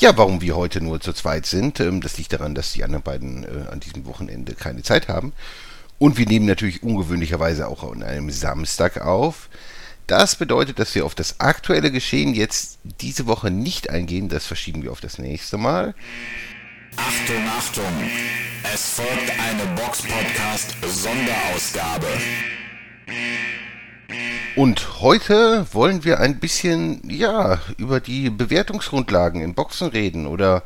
Ja, 0.00 0.16
warum 0.16 0.40
wir 0.40 0.56
heute 0.56 0.80
nur 0.80 1.00
zu 1.02 1.12
zweit 1.12 1.44
sind, 1.44 1.78
ähm, 1.78 2.00
das 2.00 2.16
liegt 2.16 2.32
daran, 2.32 2.54
dass 2.54 2.72
die 2.72 2.84
anderen 2.84 3.02
beiden 3.02 3.44
äh, 3.44 3.68
an 3.70 3.80
diesem 3.80 4.06
Wochenende 4.06 4.54
keine 4.54 4.82
Zeit 4.82 5.08
haben. 5.08 5.34
Und 5.98 6.16
wir 6.16 6.24
nehmen 6.24 6.46
natürlich 6.46 6.82
ungewöhnlicherweise 6.82 7.68
auch 7.68 7.84
an 7.84 8.02
einem 8.02 8.30
Samstag 8.30 9.02
auf. 9.02 9.50
Das 10.06 10.36
bedeutet, 10.36 10.78
dass 10.78 10.94
wir 10.94 11.04
auf 11.04 11.14
das 11.14 11.40
aktuelle 11.40 11.90
Geschehen 11.90 12.32
jetzt 12.32 12.78
diese 13.02 13.26
Woche 13.26 13.50
nicht 13.50 13.90
eingehen. 13.90 14.30
Das 14.30 14.46
verschieben 14.46 14.82
wir 14.82 14.90
auf 14.90 15.02
das 15.02 15.18
nächste 15.18 15.58
Mal. 15.58 15.94
Achtung, 16.96 17.46
Achtung! 17.46 17.84
Es 18.72 18.94
folgt 18.94 19.30
eine 19.38 19.66
Box-Podcast-Sonderausgabe. 19.76 22.06
Und 24.56 25.00
heute 25.00 25.66
wollen 25.72 26.04
wir 26.04 26.20
ein 26.20 26.40
bisschen, 26.40 27.08
ja, 27.08 27.60
über 27.76 28.00
die 28.00 28.30
Bewertungsgrundlagen 28.30 29.40
in 29.40 29.54
Boxen 29.54 29.88
reden. 29.88 30.26
Oder 30.26 30.62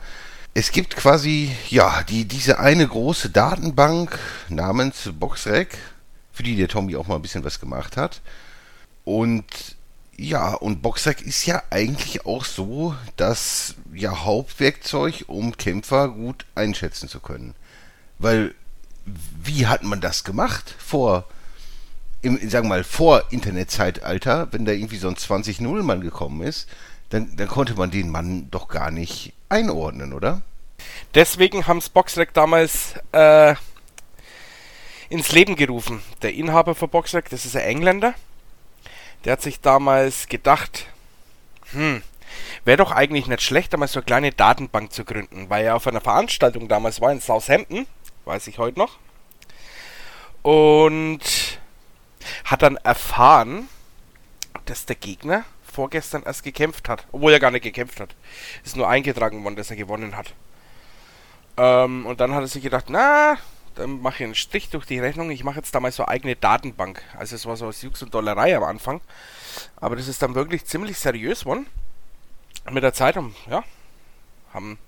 es 0.54 0.72
gibt 0.72 0.96
quasi, 0.96 1.54
ja, 1.68 2.02
die, 2.04 2.24
diese 2.24 2.58
eine 2.58 2.86
große 2.86 3.30
Datenbank 3.30 4.18
namens 4.48 5.10
Boxrec, 5.18 5.76
für 6.32 6.42
die 6.42 6.56
der 6.56 6.68
Tommy 6.68 6.96
auch 6.96 7.06
mal 7.06 7.16
ein 7.16 7.22
bisschen 7.22 7.44
was 7.44 7.60
gemacht 7.60 7.96
hat. 7.96 8.20
Und 9.04 9.44
ja, 10.16 10.54
und 10.54 10.80
Boxrec 10.80 11.22
ist 11.22 11.44
ja 11.44 11.62
eigentlich 11.70 12.24
auch 12.24 12.44
so 12.44 12.94
das 13.16 13.74
ja, 13.92 14.24
Hauptwerkzeug, 14.24 15.24
um 15.26 15.56
Kämpfer 15.56 16.08
gut 16.08 16.46
einschätzen 16.54 17.08
zu 17.08 17.20
können. 17.20 17.54
Weil, 18.18 18.54
wie 19.04 19.66
hat 19.66 19.82
man 19.82 20.00
das 20.00 20.24
gemacht 20.24 20.74
vor 20.78 21.26
im, 22.24 22.38
sagen 22.48 22.66
wir 22.66 22.76
mal, 22.76 22.84
vor 22.84 23.24
Internetzeitalter, 23.30 24.48
wenn 24.52 24.64
da 24.64 24.72
irgendwie 24.72 24.96
so 24.96 25.08
ein 25.08 25.16
20-0-Mann 25.16 26.00
gekommen 26.00 26.42
ist, 26.42 26.68
dann, 27.10 27.36
dann 27.36 27.48
konnte 27.48 27.74
man 27.74 27.90
den 27.90 28.10
Mann 28.10 28.48
doch 28.50 28.68
gar 28.68 28.90
nicht 28.90 29.32
einordnen, 29.48 30.12
oder? 30.12 30.42
Deswegen 31.14 31.66
haben 31.66 31.80
Boxrec 31.92 32.32
damals 32.32 32.94
äh, 33.12 33.54
ins 35.08 35.32
Leben 35.32 35.54
gerufen. 35.54 36.02
Der 36.22 36.34
Inhaber 36.34 36.74
von 36.74 36.88
Boxrec, 36.88 37.28
das 37.28 37.44
ist 37.44 37.56
ein 37.56 37.62
Engländer, 37.62 38.14
der 39.24 39.34
hat 39.34 39.42
sich 39.42 39.60
damals 39.60 40.26
gedacht, 40.28 40.86
hm, 41.72 42.02
wäre 42.64 42.78
doch 42.78 42.90
eigentlich 42.90 43.26
nicht 43.26 43.42
schlecht, 43.42 43.72
damals 43.72 43.92
so 43.92 44.00
eine 44.00 44.06
kleine 44.06 44.32
Datenbank 44.32 44.92
zu 44.92 45.04
gründen, 45.04 45.48
weil 45.50 45.66
er 45.66 45.76
auf 45.76 45.86
einer 45.86 46.00
Veranstaltung 46.00 46.68
damals 46.68 47.00
war 47.00 47.12
in 47.12 47.20
Southampton, 47.20 47.86
weiß 48.24 48.46
ich 48.46 48.58
heute 48.58 48.78
noch. 48.78 48.98
Und 50.42 51.20
hat 52.44 52.62
dann 52.62 52.76
erfahren, 52.76 53.68
dass 54.66 54.86
der 54.86 54.96
Gegner 54.96 55.44
vorgestern 55.70 56.22
erst 56.22 56.42
gekämpft 56.42 56.88
hat. 56.88 57.06
Obwohl 57.12 57.32
er 57.32 57.40
gar 57.40 57.50
nicht 57.50 57.62
gekämpft 57.62 58.00
hat. 58.00 58.14
Ist 58.64 58.76
nur 58.76 58.88
eingetragen 58.88 59.42
worden, 59.44 59.56
dass 59.56 59.70
er 59.70 59.76
gewonnen 59.76 60.16
hat. 60.16 60.32
Ähm, 61.56 62.06
und 62.06 62.20
dann 62.20 62.32
hat 62.32 62.42
er 62.42 62.46
sich 62.46 62.62
gedacht, 62.62 62.86
na, 62.88 63.36
dann 63.74 64.00
mache 64.00 64.16
ich 64.16 64.24
einen 64.24 64.34
Strich 64.34 64.70
durch 64.70 64.86
die 64.86 65.00
Rechnung. 65.00 65.30
Ich 65.30 65.44
mache 65.44 65.56
jetzt 65.56 65.74
da 65.74 65.80
mal 65.80 65.92
so 65.92 66.04
eine 66.04 66.12
eigene 66.12 66.36
Datenbank. 66.36 67.02
Also 67.18 67.34
es 67.34 67.46
war 67.46 67.56
so 67.56 67.66
aus 67.66 67.82
Jux 67.82 68.02
und 68.02 68.14
Dollerei 68.14 68.56
am 68.56 68.62
Anfang. 68.62 69.00
Aber 69.76 69.96
das 69.96 70.08
ist 70.08 70.22
dann 70.22 70.34
wirklich 70.34 70.64
ziemlich 70.64 70.98
seriös 70.98 71.40
geworden. 71.40 71.66
Mit 72.70 72.82
der 72.82 72.94
Zeit 72.94 73.16
haben, 73.16 73.34
ja, 73.50 73.62
haben 74.52 74.78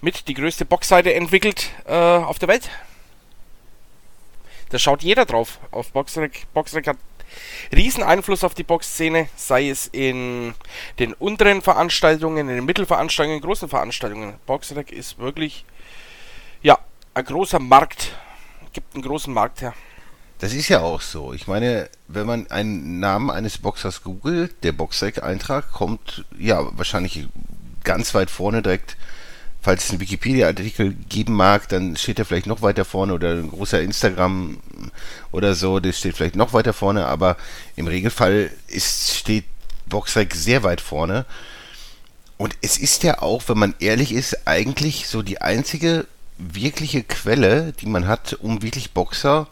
mit 0.00 0.28
die 0.28 0.34
größte 0.34 0.64
Boxseite 0.64 1.12
entwickelt 1.12 1.70
äh, 1.86 1.92
auf 1.92 2.38
der 2.38 2.48
Welt. 2.48 2.70
Da 4.70 4.78
schaut 4.78 5.02
jeder 5.02 5.24
drauf 5.24 5.58
auf 5.70 5.92
Boxrec. 5.92 6.46
Boxrec 6.52 6.86
hat 6.86 6.96
riesen 7.72 8.02
Einfluss 8.02 8.44
auf 8.44 8.54
die 8.54 8.64
Boxszene, 8.64 9.28
sei 9.36 9.68
es 9.68 9.86
in 9.86 10.54
den 10.98 11.12
unteren 11.14 11.62
Veranstaltungen, 11.62 12.48
in 12.48 12.56
den 12.56 12.64
Mittelveranstaltungen, 12.64 13.40
großen 13.40 13.68
Veranstaltungen. 13.68 14.34
Boxrec 14.46 14.90
ist 14.90 15.18
wirklich, 15.18 15.64
ja, 16.62 16.78
ein 17.14 17.24
großer 17.24 17.58
Markt. 17.58 18.12
Gibt 18.72 18.94
einen 18.94 19.02
großen 19.02 19.32
Markt 19.32 19.62
her. 19.62 19.74
Das 20.38 20.52
ist 20.52 20.68
ja 20.68 20.80
auch 20.80 21.00
so. 21.00 21.32
Ich 21.32 21.48
meine, 21.48 21.88
wenn 22.06 22.26
man 22.26 22.48
einen 22.50 23.00
Namen 23.00 23.30
eines 23.30 23.58
Boxers 23.58 24.04
googelt, 24.04 24.62
der 24.62 24.72
Boxrec-Eintrag 24.72 25.72
kommt 25.72 26.24
ja 26.38 26.64
wahrscheinlich 26.76 27.26
ganz 27.82 28.14
weit 28.14 28.30
vorne 28.30 28.62
direkt 28.62 28.96
falls 29.68 29.84
es 29.84 29.90
einen 29.90 30.00
Wikipedia-Artikel 30.00 30.94
geben 31.10 31.34
mag, 31.34 31.68
dann 31.68 31.94
steht 31.94 32.18
er 32.18 32.24
vielleicht 32.24 32.46
noch 32.46 32.62
weiter 32.62 32.86
vorne 32.86 33.12
oder 33.12 33.32
ein 33.32 33.50
großer 33.50 33.82
Instagram 33.82 34.56
oder 35.30 35.54
so, 35.54 35.78
das 35.78 35.98
steht 35.98 36.16
vielleicht 36.16 36.36
noch 36.36 36.54
weiter 36.54 36.72
vorne, 36.72 37.04
aber 37.04 37.36
im 37.76 37.86
Regelfall 37.86 38.50
ist, 38.68 39.14
steht 39.14 39.44
Boxrec 39.84 40.34
sehr 40.34 40.62
weit 40.62 40.80
vorne. 40.80 41.26
Und 42.38 42.56
es 42.62 42.78
ist 42.78 43.02
ja 43.02 43.20
auch, 43.20 43.42
wenn 43.48 43.58
man 43.58 43.74
ehrlich 43.78 44.12
ist, 44.12 44.46
eigentlich 44.46 45.06
so 45.06 45.20
die 45.20 45.42
einzige 45.42 46.06
wirkliche 46.38 47.02
Quelle, 47.02 47.74
die 47.78 47.88
man 47.88 48.08
hat, 48.08 48.38
um 48.40 48.62
wirklich 48.62 48.92
Boxer 48.92 49.48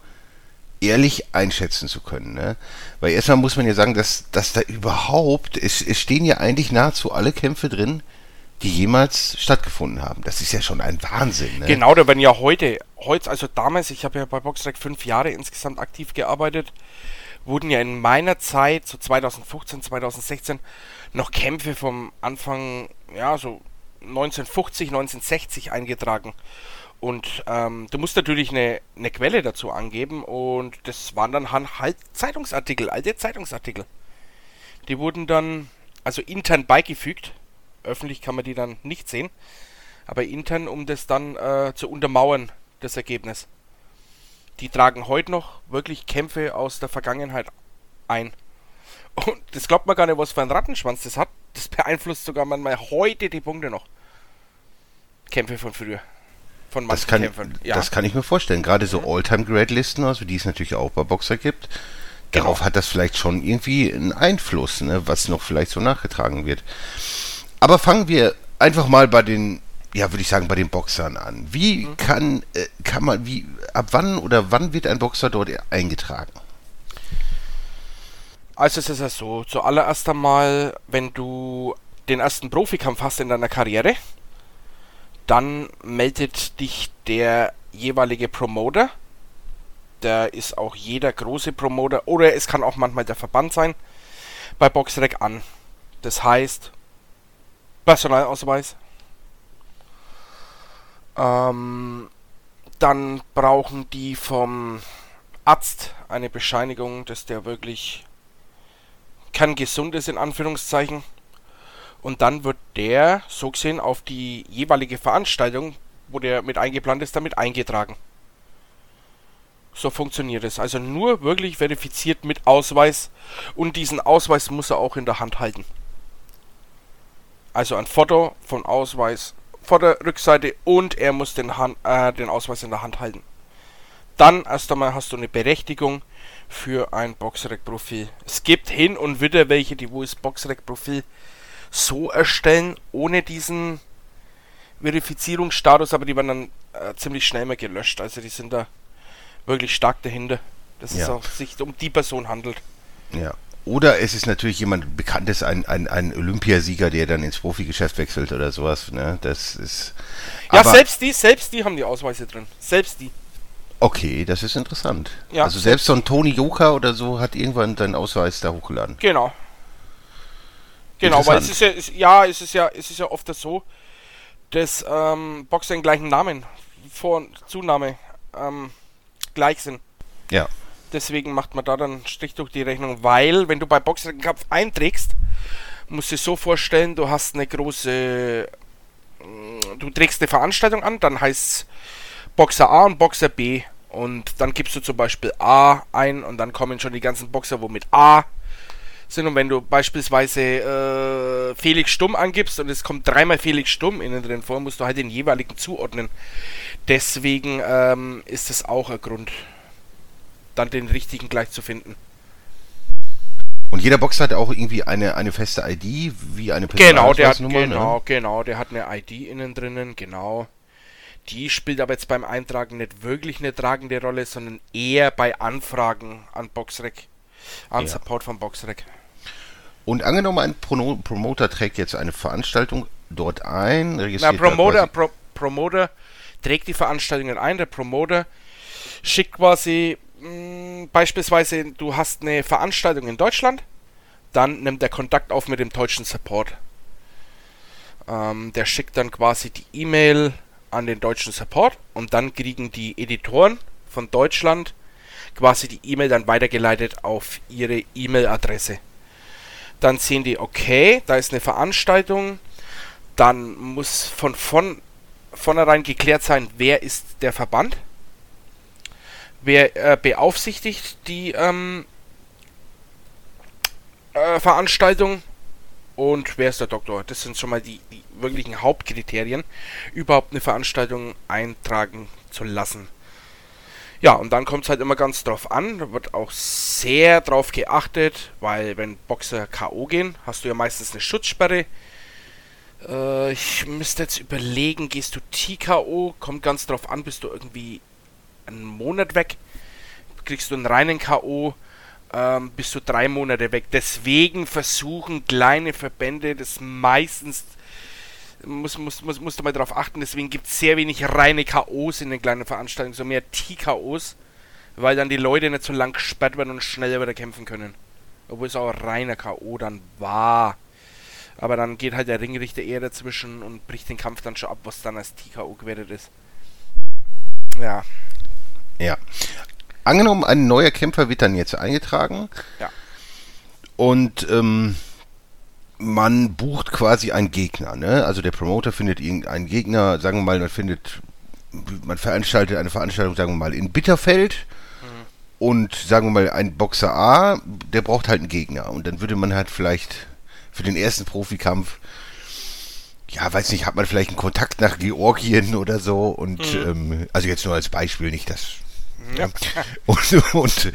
ehrlich 0.80 1.34
einschätzen 1.34 1.88
zu 1.88 2.00
können. 2.00 2.32
Ne? 2.32 2.56
Weil 3.00 3.12
erstmal 3.12 3.36
muss 3.36 3.56
man 3.56 3.66
ja 3.66 3.74
sagen, 3.74 3.92
dass, 3.92 4.24
dass 4.32 4.54
da 4.54 4.62
überhaupt, 4.62 5.58
es, 5.58 5.82
es 5.82 6.00
stehen 6.00 6.24
ja 6.24 6.38
eigentlich 6.38 6.72
nahezu 6.72 7.12
alle 7.12 7.32
Kämpfe 7.32 7.68
drin, 7.68 8.02
die 8.62 8.70
jemals 8.70 9.36
stattgefunden 9.38 10.02
haben. 10.02 10.22
Das 10.22 10.40
ist 10.40 10.52
ja 10.52 10.62
schon 10.62 10.80
ein 10.80 11.02
Wahnsinn. 11.02 11.58
Ne? 11.58 11.66
Genau, 11.66 11.94
da 11.94 12.06
werden 12.06 12.20
ja 12.20 12.38
heute, 12.38 12.78
heute, 12.96 13.30
also 13.30 13.46
damals, 13.46 13.90
ich 13.90 14.04
habe 14.04 14.18
ja 14.18 14.24
bei 14.24 14.40
Boxrec 14.40 14.78
fünf 14.78 15.04
Jahre 15.04 15.30
insgesamt 15.30 15.78
aktiv 15.78 16.14
gearbeitet, 16.14 16.72
wurden 17.44 17.70
ja 17.70 17.80
in 17.80 18.00
meiner 18.00 18.38
Zeit, 18.38 18.86
so 18.86 18.96
2015, 18.98 19.82
2016, 19.82 20.58
noch 21.12 21.30
Kämpfe 21.30 21.74
vom 21.74 22.12
Anfang, 22.20 22.88
ja, 23.14 23.36
so 23.36 23.60
1950, 24.00 24.88
1960 24.88 25.72
eingetragen. 25.72 26.32
Und 26.98 27.44
ähm, 27.46 27.88
du 27.90 27.98
musst 27.98 28.16
natürlich 28.16 28.50
eine, 28.50 28.80
eine 28.96 29.10
Quelle 29.10 29.42
dazu 29.42 29.70
angeben 29.70 30.24
und 30.24 30.76
das 30.84 31.14
waren 31.14 31.30
dann 31.30 31.52
halt 31.52 31.96
Zeitungsartikel, 32.14 32.88
alte 32.88 33.16
Zeitungsartikel. 33.16 33.84
Die 34.88 34.98
wurden 34.98 35.26
dann 35.26 35.68
also 36.04 36.22
intern 36.22 36.64
beigefügt 36.64 37.32
öffentlich 37.86 38.20
kann 38.20 38.34
man 38.34 38.44
die 38.44 38.54
dann 38.54 38.76
nicht 38.82 39.08
sehen, 39.08 39.30
aber 40.06 40.24
intern, 40.24 40.68
um 40.68 40.86
das 40.86 41.06
dann 41.06 41.36
äh, 41.36 41.72
zu 41.74 41.90
untermauern, 41.90 42.52
das 42.80 42.96
Ergebnis. 42.96 43.46
Die 44.60 44.68
tragen 44.68 45.08
heute 45.08 45.30
noch 45.30 45.60
wirklich 45.68 46.06
Kämpfe 46.06 46.54
aus 46.54 46.78
der 46.78 46.88
Vergangenheit 46.88 47.48
ein. 48.08 48.32
Und 49.14 49.42
das 49.52 49.68
glaubt 49.68 49.86
man 49.86 49.96
gar 49.96 50.06
nicht, 50.06 50.18
was 50.18 50.32
für 50.32 50.42
ein 50.42 50.50
Rattenschwanz 50.50 51.02
das 51.02 51.16
hat. 51.16 51.28
Das 51.54 51.68
beeinflusst 51.68 52.24
sogar 52.24 52.44
manchmal 52.44 52.78
heute 52.90 53.30
die 53.30 53.40
Punkte 53.40 53.70
noch. 53.70 53.86
Kämpfe 55.30 55.58
von 55.58 55.72
früher. 55.72 56.00
Von 56.70 56.84
manchen 56.84 57.00
das 57.00 57.06
kann, 57.06 57.22
Kämpfern. 57.22 57.58
Ja. 57.62 57.74
Das 57.74 57.90
kann 57.90 58.04
ich 58.04 58.14
mir 58.14 58.22
vorstellen. 58.22 58.62
Gerade 58.62 58.86
so 58.86 59.00
All-Time-Grade-Listen, 59.00 60.04
also 60.04 60.24
die 60.24 60.36
es 60.36 60.44
natürlich 60.44 60.74
auch 60.74 60.90
bei 60.90 61.02
Boxer 61.02 61.36
gibt. 61.36 61.68
Darauf 62.32 62.58
genau. 62.58 62.66
hat 62.66 62.76
das 62.76 62.88
vielleicht 62.88 63.16
schon 63.16 63.42
irgendwie 63.42 63.92
einen 63.92 64.12
Einfluss, 64.12 64.80
ne, 64.80 65.06
was 65.06 65.28
noch 65.28 65.40
vielleicht 65.40 65.70
so 65.70 65.80
nachgetragen 65.80 66.44
wird. 66.44 66.62
Aber 67.60 67.78
fangen 67.78 68.08
wir 68.08 68.34
einfach 68.58 68.88
mal 68.88 69.08
bei 69.08 69.22
den, 69.22 69.60
ja, 69.94 70.10
würde 70.12 70.22
ich 70.22 70.28
sagen, 70.28 70.48
bei 70.48 70.54
den 70.54 70.68
Boxern 70.68 71.16
an. 71.16 71.46
Wie 71.50 71.86
mhm. 71.86 71.96
kann, 71.96 72.42
äh, 72.54 72.66
kann 72.84 73.04
man, 73.04 73.26
wie, 73.26 73.46
ab 73.72 73.86
wann 73.92 74.18
oder 74.18 74.50
wann 74.50 74.72
wird 74.72 74.86
ein 74.86 74.98
Boxer 74.98 75.30
dort 75.30 75.50
eingetragen? 75.70 76.32
Also 78.54 78.80
es 78.80 78.88
ist 78.88 79.00
ja 79.00 79.08
so, 79.10 79.44
zuallererst 79.44 80.08
einmal, 80.08 80.74
wenn 80.86 81.12
du 81.12 81.74
den 82.08 82.20
ersten 82.20 82.48
Profikampf 82.48 83.02
hast 83.02 83.20
in 83.20 83.28
deiner 83.28 83.48
Karriere, 83.48 83.96
dann 85.26 85.68
meldet 85.82 86.58
dich 86.60 86.90
der 87.06 87.52
jeweilige 87.72 88.28
Promoter. 88.28 88.90
Der 90.02 90.32
ist 90.32 90.56
auch 90.56 90.76
jeder 90.76 91.12
große 91.12 91.52
Promoter 91.52 92.02
oder 92.06 92.34
es 92.34 92.46
kann 92.46 92.62
auch 92.62 92.76
manchmal 92.76 93.04
der 93.04 93.14
Verband 93.14 93.52
sein 93.52 93.74
bei 94.58 94.68
Boxrec 94.68 95.20
an. 95.20 95.42
Das 96.02 96.22
heißt, 96.22 96.72
Personalausweis. 97.86 98.76
Ähm, 101.16 102.10
dann 102.80 103.22
brauchen 103.34 103.88
die 103.90 104.16
vom 104.16 104.82
Arzt 105.44 105.94
eine 106.08 106.28
Bescheinigung, 106.28 107.04
dass 107.04 107.24
der 107.24 107.44
wirklich 107.44 108.04
kerngesund 109.32 109.94
ist, 109.94 110.08
in 110.08 110.18
Anführungszeichen. 110.18 111.04
Und 112.02 112.22
dann 112.22 112.42
wird 112.42 112.56
der, 112.74 113.22
so 113.28 113.52
gesehen, 113.52 113.78
auf 113.80 114.02
die 114.02 114.44
jeweilige 114.48 114.98
Veranstaltung, 114.98 115.76
wo 116.08 116.18
der 116.18 116.42
mit 116.42 116.58
eingeplant 116.58 117.02
ist, 117.02 117.14
damit 117.14 117.38
eingetragen. 117.38 117.96
So 119.74 119.90
funktioniert 119.90 120.42
es. 120.42 120.58
Also 120.58 120.80
nur 120.80 121.22
wirklich 121.22 121.58
verifiziert 121.58 122.24
mit 122.24 122.46
Ausweis. 122.46 123.10
Und 123.54 123.76
diesen 123.76 124.00
Ausweis 124.00 124.50
muss 124.50 124.70
er 124.70 124.78
auch 124.78 124.96
in 124.96 125.06
der 125.06 125.20
Hand 125.20 125.38
halten. 125.38 125.64
Also 127.56 127.76
ein 127.76 127.86
Foto 127.86 128.36
von 128.46 128.66
Ausweis, 128.66 129.32
Vorder-Rückseite 129.62 130.54
und 130.64 130.98
er 130.98 131.14
muss 131.14 131.32
den, 131.32 131.56
Hand, 131.56 131.78
äh, 131.84 132.12
den 132.12 132.28
Ausweis 132.28 132.62
in 132.62 132.68
der 132.68 132.82
Hand 132.82 133.00
halten. 133.00 133.22
Dann 134.18 134.42
erst 134.44 134.70
einmal 134.70 134.92
hast 134.92 135.10
du 135.12 135.16
eine 135.16 135.26
Berechtigung 135.26 136.02
für 136.50 136.92
ein 136.92 137.14
Boxrec-Profil. 137.14 138.10
Es 138.26 138.42
gibt 138.42 138.68
hin 138.68 138.98
und 138.98 139.22
wieder 139.22 139.48
welche, 139.48 139.74
die 139.74 139.90
wo 139.90 140.02
das 140.02 140.14
Boxrec-Profil 140.14 141.02
so 141.70 142.10
erstellen, 142.10 142.76
ohne 142.92 143.22
diesen 143.22 143.80
Verifizierungsstatus, 144.82 145.94
aber 145.94 146.04
die 146.04 146.14
werden 146.14 146.28
dann 146.28 146.50
äh, 146.74 146.94
ziemlich 146.96 147.26
schnell 147.26 147.46
mal 147.46 147.56
gelöscht. 147.56 148.02
Also 148.02 148.20
die 148.20 148.28
sind 148.28 148.52
da 148.52 148.66
wirklich 149.46 149.74
stark 149.74 150.02
dahinter, 150.02 150.40
dass 150.80 150.92
es 150.92 151.08
Ja. 151.08 151.14
auch 151.14 151.24
sich 151.24 151.58
um 151.62 151.74
die 151.78 151.88
Person 151.88 152.28
handelt. 152.28 152.60
Ja. 153.12 153.32
Oder 153.66 153.98
es 153.98 154.14
ist 154.14 154.26
natürlich 154.26 154.60
jemand 154.60 154.96
Bekanntes, 154.96 155.42
ein, 155.42 155.66
ein, 155.66 155.88
ein 155.88 156.14
Olympiasieger, 156.14 156.88
der 156.88 157.06
dann 157.06 157.24
ins 157.24 157.40
Profigeschäft 157.40 157.98
wechselt 157.98 158.30
oder 158.30 158.52
sowas. 158.52 158.92
Ne? 158.92 159.18
Das 159.22 159.56
ist. 159.56 159.92
Ja, 160.52 160.62
selbst 160.62 161.02
die, 161.02 161.12
selbst 161.12 161.52
die 161.52 161.64
haben 161.64 161.76
die 161.76 161.82
Ausweise 161.82 162.26
drin. 162.28 162.46
Selbst 162.60 163.00
die. 163.00 163.10
Okay, 163.80 164.24
das 164.24 164.44
ist 164.44 164.54
interessant. 164.54 165.10
Ja. 165.32 165.44
also 165.44 165.58
selbst 165.58 165.84
so 165.84 165.94
ein 165.94 166.04
Tony 166.04 166.30
Joka 166.30 166.70
oder 166.70 166.94
so 166.94 167.18
hat 167.18 167.34
irgendwann 167.34 167.76
seinen 167.76 167.96
Ausweis 167.96 168.40
da 168.40 168.52
hochgeladen. 168.52 168.96
Genau. 169.00 169.32
Genau, 170.98 171.26
weil 171.26 171.38
es 171.38 171.50
ist 171.50 171.60
ja, 171.60 171.68
es 171.68 171.88
ist 171.88 171.96
ja, 171.96 172.24
es 172.24 172.40
ist 172.40 172.54
ja, 172.54 172.68
es 172.68 172.90
ist 172.90 172.98
ja 172.98 173.10
oft 173.10 173.34
so, 173.34 173.64
dass 174.50 174.84
ähm, 174.88 175.46
Boxer 175.50 175.74
den 175.74 175.82
gleichen 175.82 176.08
Namen, 176.08 176.44
Vor- 176.90 177.18
und 177.18 177.36
Zunahme 177.48 177.98
ähm, 178.34 178.70
gleich 179.34 179.60
sind. 179.60 179.80
Ja. 180.30 180.48
Deswegen 180.92 181.32
macht 181.32 181.54
man 181.54 181.64
da 181.64 181.76
dann 181.76 181.92
einen 181.92 182.06
Strich 182.06 182.34
durch 182.34 182.50
die 182.50 182.62
Rechnung, 182.62 183.02
weil 183.02 183.48
wenn 183.48 183.58
du 183.58 183.66
bei 183.66 183.80
Boxer 183.80 184.12
den 184.12 184.20
Kampf 184.20 184.44
einträgst, 184.50 185.16
musst 185.88 186.10
du 186.10 186.16
dir 186.16 186.22
so 186.22 186.36
vorstellen, 186.36 186.94
du 186.94 187.08
hast 187.08 187.34
eine 187.34 187.46
große, 187.46 188.48
mm, 189.20 189.78
du 189.78 189.90
trägst 189.90 190.20
eine 190.20 190.28
Veranstaltung 190.28 190.82
an, 190.82 191.00
dann 191.00 191.20
heißt 191.20 191.66
Boxer 192.36 192.70
A 192.70 192.84
und 192.84 192.98
Boxer 192.98 193.28
B 193.28 193.62
und 193.88 194.40
dann 194.40 194.52
gibst 194.52 194.76
du 194.76 194.80
zum 194.80 194.96
Beispiel 194.96 195.32
A 195.38 195.82
ein 195.92 196.22
und 196.22 196.38
dann 196.38 196.52
kommen 196.52 196.78
schon 196.78 196.92
die 196.92 197.00
ganzen 197.00 197.30
Boxer, 197.30 197.60
wo 197.60 197.68
mit 197.68 197.84
A 197.90 198.24
sind 199.08 199.26
und 199.26 199.34
wenn 199.34 199.48
du 199.48 199.60
beispielsweise 199.60 200.40
äh, 200.40 201.54
Felix 201.54 201.90
Stumm 201.90 202.16
angibst 202.16 202.58
und 202.58 202.68
es 202.68 202.82
kommt 202.82 203.06
dreimal 203.06 203.38
Felix 203.38 203.70
Stumm 203.70 204.00
innen 204.00 204.22
drin 204.22 204.42
vor, 204.42 204.60
musst 204.60 204.80
du 204.80 204.84
halt 204.84 204.96
den 204.96 205.10
jeweiligen 205.10 205.56
zuordnen. 205.56 206.08
Deswegen 206.88 207.62
ähm, 207.64 208.22
ist 208.26 208.50
es 208.50 208.64
auch 208.64 208.90
ein 208.90 209.00
Grund, 209.00 209.30
dann 210.58 210.70
den 210.70 210.88
richtigen 210.88 211.28
gleich 211.28 211.50
zu 211.50 211.62
finden. 211.62 211.94
Und 213.70 213.80
jeder 213.80 213.98
Boxer 213.98 214.24
hat 214.24 214.32
auch 214.32 214.50
irgendwie 214.50 214.84
eine, 214.84 215.16
eine 215.16 215.32
feste 215.32 215.62
ID, 215.66 216.14
wie 216.36 216.52
eine 216.52 216.66
Genau, 216.68 217.12
der 217.12 217.28
hat 217.30 217.38
genau, 217.38 217.96
Ne? 217.96 218.02
genau, 218.04 218.42
der 218.42 218.58
hat 218.58 218.68
eine 218.70 218.86
ID 218.96 219.10
innen 219.28 219.54
drinnen, 219.54 219.96
genau. 219.96 220.46
Die 221.28 221.50
spielt 221.50 221.80
aber 221.80 221.92
jetzt 221.94 222.06
beim 222.06 222.24
Eintragen 222.24 222.76
nicht 222.76 223.02
wirklich 223.02 223.40
eine 223.40 223.52
tragende 223.52 224.00
Rolle, 224.00 224.24
sondern 224.26 224.60
eher 224.72 225.10
bei 225.10 225.38
Anfragen 225.40 226.22
an 226.32 226.48
Boxrec, 226.48 227.08
an 227.68 227.82
Ja. 227.86 227.88
Support 227.92 228.22
von 228.22 228.38
Boxrec. 228.38 228.84
Und 229.84 230.04
angenommen, 230.04 230.38
ein 230.38 230.54
Prono 230.54 230.96
Promoter 231.02 231.50
trägt 231.50 231.78
jetzt 231.78 231.96
eine 231.96 232.12
Veranstaltung 232.12 232.86
dort 233.10 233.44
ein, 233.44 233.96
Na, 233.96 234.04
registriert 234.04 234.34
da 234.34 234.48
Promoter, 234.48 234.86
Pro, 234.86 235.10
Promoter 235.34 235.90
trägt 236.42 236.68
die 236.68 236.74
Veranstaltungen 236.74 237.38
ein. 237.38 237.58
Der 237.58 237.66
Promoter 237.66 238.26
schickt 239.02 239.32
quasi 239.32 239.98
mh, 240.20 240.88
beispielsweise, 240.92 241.72
du 241.72 241.96
hast 241.96 242.22
eine 242.22 242.42
Veranstaltung 242.42 243.08
in 243.08 243.16
Deutschland, 243.16 243.62
dann 244.32 244.62
nimmt 244.62 244.82
er 244.82 244.88
Kontakt 244.88 245.32
auf 245.32 245.48
mit 245.48 245.60
dem 245.60 245.70
deutschen 245.70 246.04
Support. 246.04 246.56
Ähm, 248.08 248.52
der 248.52 248.66
schickt 248.66 248.96
dann 248.96 249.10
quasi 249.10 249.50
die 249.50 249.64
E-Mail 249.72 250.32
an 250.70 250.86
den 250.86 251.00
deutschen 251.00 251.32
Support 251.32 251.78
und 251.94 252.14
dann 252.14 252.34
kriegen 252.34 252.70
die 252.70 252.94
Editoren 253.00 253.58
von 253.88 254.10
Deutschland 254.10 254.74
quasi 255.34 255.68
die 255.68 255.80
E-Mail 255.82 256.08
dann 256.08 256.26
weitergeleitet 256.26 257.04
auf 257.04 257.40
ihre 257.48 257.84
E-Mail-Adresse. 257.94 258.78
Dann 259.80 259.98
sehen 259.98 260.24
die, 260.24 260.38
okay, 260.38 261.02
da 261.06 261.16
ist 261.16 261.32
eine 261.32 261.40
Veranstaltung, 261.40 262.38
dann 263.14 263.56
muss 263.56 264.06
von, 264.06 264.34
von 264.34 264.80
vornherein 265.32 265.82
geklärt 265.82 266.22
sein, 266.22 266.48
wer 266.56 266.82
ist 266.82 267.04
der 267.20 267.32
Verband, 267.32 267.76
wer 269.46 269.76
äh, 269.76 269.96
beaufsichtigt 269.96 270.98
die 271.06 271.30
ähm, 271.30 271.86
äh, 274.12 274.40
Veranstaltung 274.40 275.22
und 275.94 276.36
wer 276.36 276.50
ist 276.50 276.60
der 276.60 276.66
Doktor. 276.66 277.04
Das 277.04 277.22
sind 277.22 277.38
schon 277.38 277.50
mal 277.50 277.60
die, 277.60 277.80
die 277.92 278.02
wirklichen 278.20 278.60
Hauptkriterien, 278.60 279.44
überhaupt 279.94 280.32
eine 280.32 280.40
Veranstaltung 280.40 281.14
eintragen 281.28 282.08
zu 282.30 282.44
lassen. 282.44 282.88
Ja, 284.00 284.12
und 284.12 284.30
dann 284.32 284.44
kommt 284.44 284.64
es 284.64 284.68
halt 284.68 284.80
immer 284.80 284.96
ganz 284.96 285.24
drauf 285.24 285.50
an. 285.50 285.78
Da 285.78 285.92
wird 285.92 286.12
auch 286.12 286.30
sehr 286.30 287.20
drauf 287.20 287.52
geachtet, 287.52 288.32
weil 288.40 288.76
wenn 288.76 288.96
Boxer 289.08 289.46
K.O. 289.46 289.86
gehen, 289.86 290.16
hast 290.26 290.44
du 290.44 290.48
ja 290.48 290.54
meistens 290.54 290.90
eine 290.90 291.00
Schutzsperre. 291.00 291.64
Äh, 292.86 293.32
ich 293.32 293.64
müsste 293.66 294.02
jetzt 294.02 294.18
überlegen, 294.18 294.88
gehst 294.88 295.16
du 295.16 295.20
TKO? 295.30 296.14
Kommt 296.20 296.42
ganz 296.42 296.66
drauf 296.66 296.90
an, 296.90 297.04
bist 297.04 297.22
du 297.24 297.28
irgendwie 297.28 297.80
einen 298.46 298.64
Monat 298.64 299.14
weg. 299.14 299.36
Kriegst 300.24 300.50
du 300.50 300.54
einen 300.54 300.66
reinen 300.66 300.98
K.O., 300.98 301.54
ähm, 302.12 302.50
bist 302.50 302.74
du 302.74 302.80
drei 302.80 303.08
Monate 303.08 303.52
weg. 303.52 303.64
Deswegen 303.72 304.46
versuchen 304.46 305.24
kleine 305.24 305.72
Verbände 305.72 306.34
das 306.34 306.60
meistens 306.60 307.44
muss, 308.44 308.78
muss, 308.78 309.02
muss, 309.02 309.20
musst 309.20 309.38
du 309.38 309.42
mal 309.42 309.52
darauf 309.52 309.76
achten, 309.76 310.00
deswegen 310.00 310.30
gibt 310.30 310.46
es 310.46 310.58
sehr 310.58 310.76
wenig 310.76 311.04
reine 311.08 311.44
K.O.s 311.44 312.00
in 312.00 312.10
den 312.10 312.22
kleinen 312.22 312.44
Veranstaltungen, 312.44 312.94
so 312.94 313.04
mehr 313.04 313.28
T-K.O.s, 313.30 314.16
weil 314.76 314.96
dann 314.96 315.08
die 315.08 315.16
Leute 315.16 315.50
nicht 315.50 315.64
so 315.64 315.72
lang 315.72 315.92
gesperrt 315.92 316.36
werden 316.36 316.50
und 316.50 316.62
schneller 316.62 317.00
wieder 317.00 317.14
kämpfen 317.14 317.44
können. 317.44 317.74
Obwohl 318.28 318.46
es 318.48 318.56
auch 318.56 318.68
ein 318.68 318.78
reiner 318.78 319.16
K.O. 319.16 319.58
dann 319.58 319.80
war. 319.98 320.56
Aber 321.38 321.56
dann 321.56 321.78
geht 321.78 321.94
halt 321.94 322.08
der 322.08 322.20
Ringrichter 322.20 322.62
eher 322.62 322.80
dazwischen 322.80 323.42
und 323.42 323.66
bricht 323.66 323.88
den 323.88 323.96
Kampf 323.96 324.22
dann 324.22 324.36
schon 324.36 324.50
ab, 324.50 324.58
was 324.64 324.82
dann 324.82 324.96
als 324.96 325.14
T.K.O. 325.14 325.54
gewertet 325.54 325.90
ist. 325.90 326.10
Ja, 327.60 327.84
Ja. 328.78 328.96
Angenommen, 329.84 330.24
ein 330.24 330.46
neuer 330.46 330.70
Kämpfer 330.70 331.08
wird 331.08 331.22
dann 331.22 331.34
jetzt 331.34 331.54
eingetragen. 331.54 332.28
Ja. 332.58 332.70
Und 333.76 334.26
ähm, 334.30 334.76
man 335.78 336.34
bucht 336.34 336.72
quasi 336.72 337.12
einen 337.12 337.30
Gegner. 337.30 337.76
Ne? 337.76 338.04
Also 338.04 338.22
der 338.22 338.30
Promoter 338.30 338.72
findet 338.72 339.00
irgendeinen 339.00 339.46
Gegner, 339.46 340.00
sagen 340.00 340.18
wir 340.18 340.24
mal, 340.24 340.40
man 340.40 340.48
findet, 340.48 341.00
man 341.84 341.98
veranstaltet 341.98 342.56
eine 342.56 342.70
Veranstaltung, 342.70 343.14
sagen 343.14 343.32
wir 343.32 343.36
mal, 343.36 343.54
in 343.54 343.70
Bitterfeld. 343.70 344.46
Und 345.38 345.74
sagen 345.74 346.06
wir 346.06 346.12
mal, 346.12 346.30
ein 346.30 346.56
Boxer 346.56 346.94
A, 346.94 347.40
der 347.44 347.82
braucht 347.82 348.08
halt 348.08 348.20
einen 348.20 348.30
Gegner. 348.30 348.70
Und 348.70 348.86
dann 348.86 349.02
würde 349.02 349.16
man 349.16 349.34
halt 349.34 349.50
vielleicht 349.50 350.06
für 350.50 350.62
den 350.62 350.76
ersten 350.76 351.04
Profikampf 351.04 351.78
ja, 353.08 353.32
weiß 353.32 353.52
nicht, 353.52 353.66
hat 353.66 353.76
man 353.76 353.86
vielleicht 353.86 354.10
einen 354.10 354.16
Kontakt 354.16 354.60
nach 354.60 354.78
Georgien 354.78 355.54
oder 355.54 355.78
so 355.78 356.08
und 356.08 356.40
ähm, 356.54 357.06
also 357.12 357.28
jetzt 357.28 357.44
nur 357.44 357.54
als 357.54 357.68
Beispiel, 357.68 358.10
nicht 358.10 358.28
das. 358.30 358.56
Ja. 359.16 359.28
Und, 359.86 360.34
und 360.34 360.72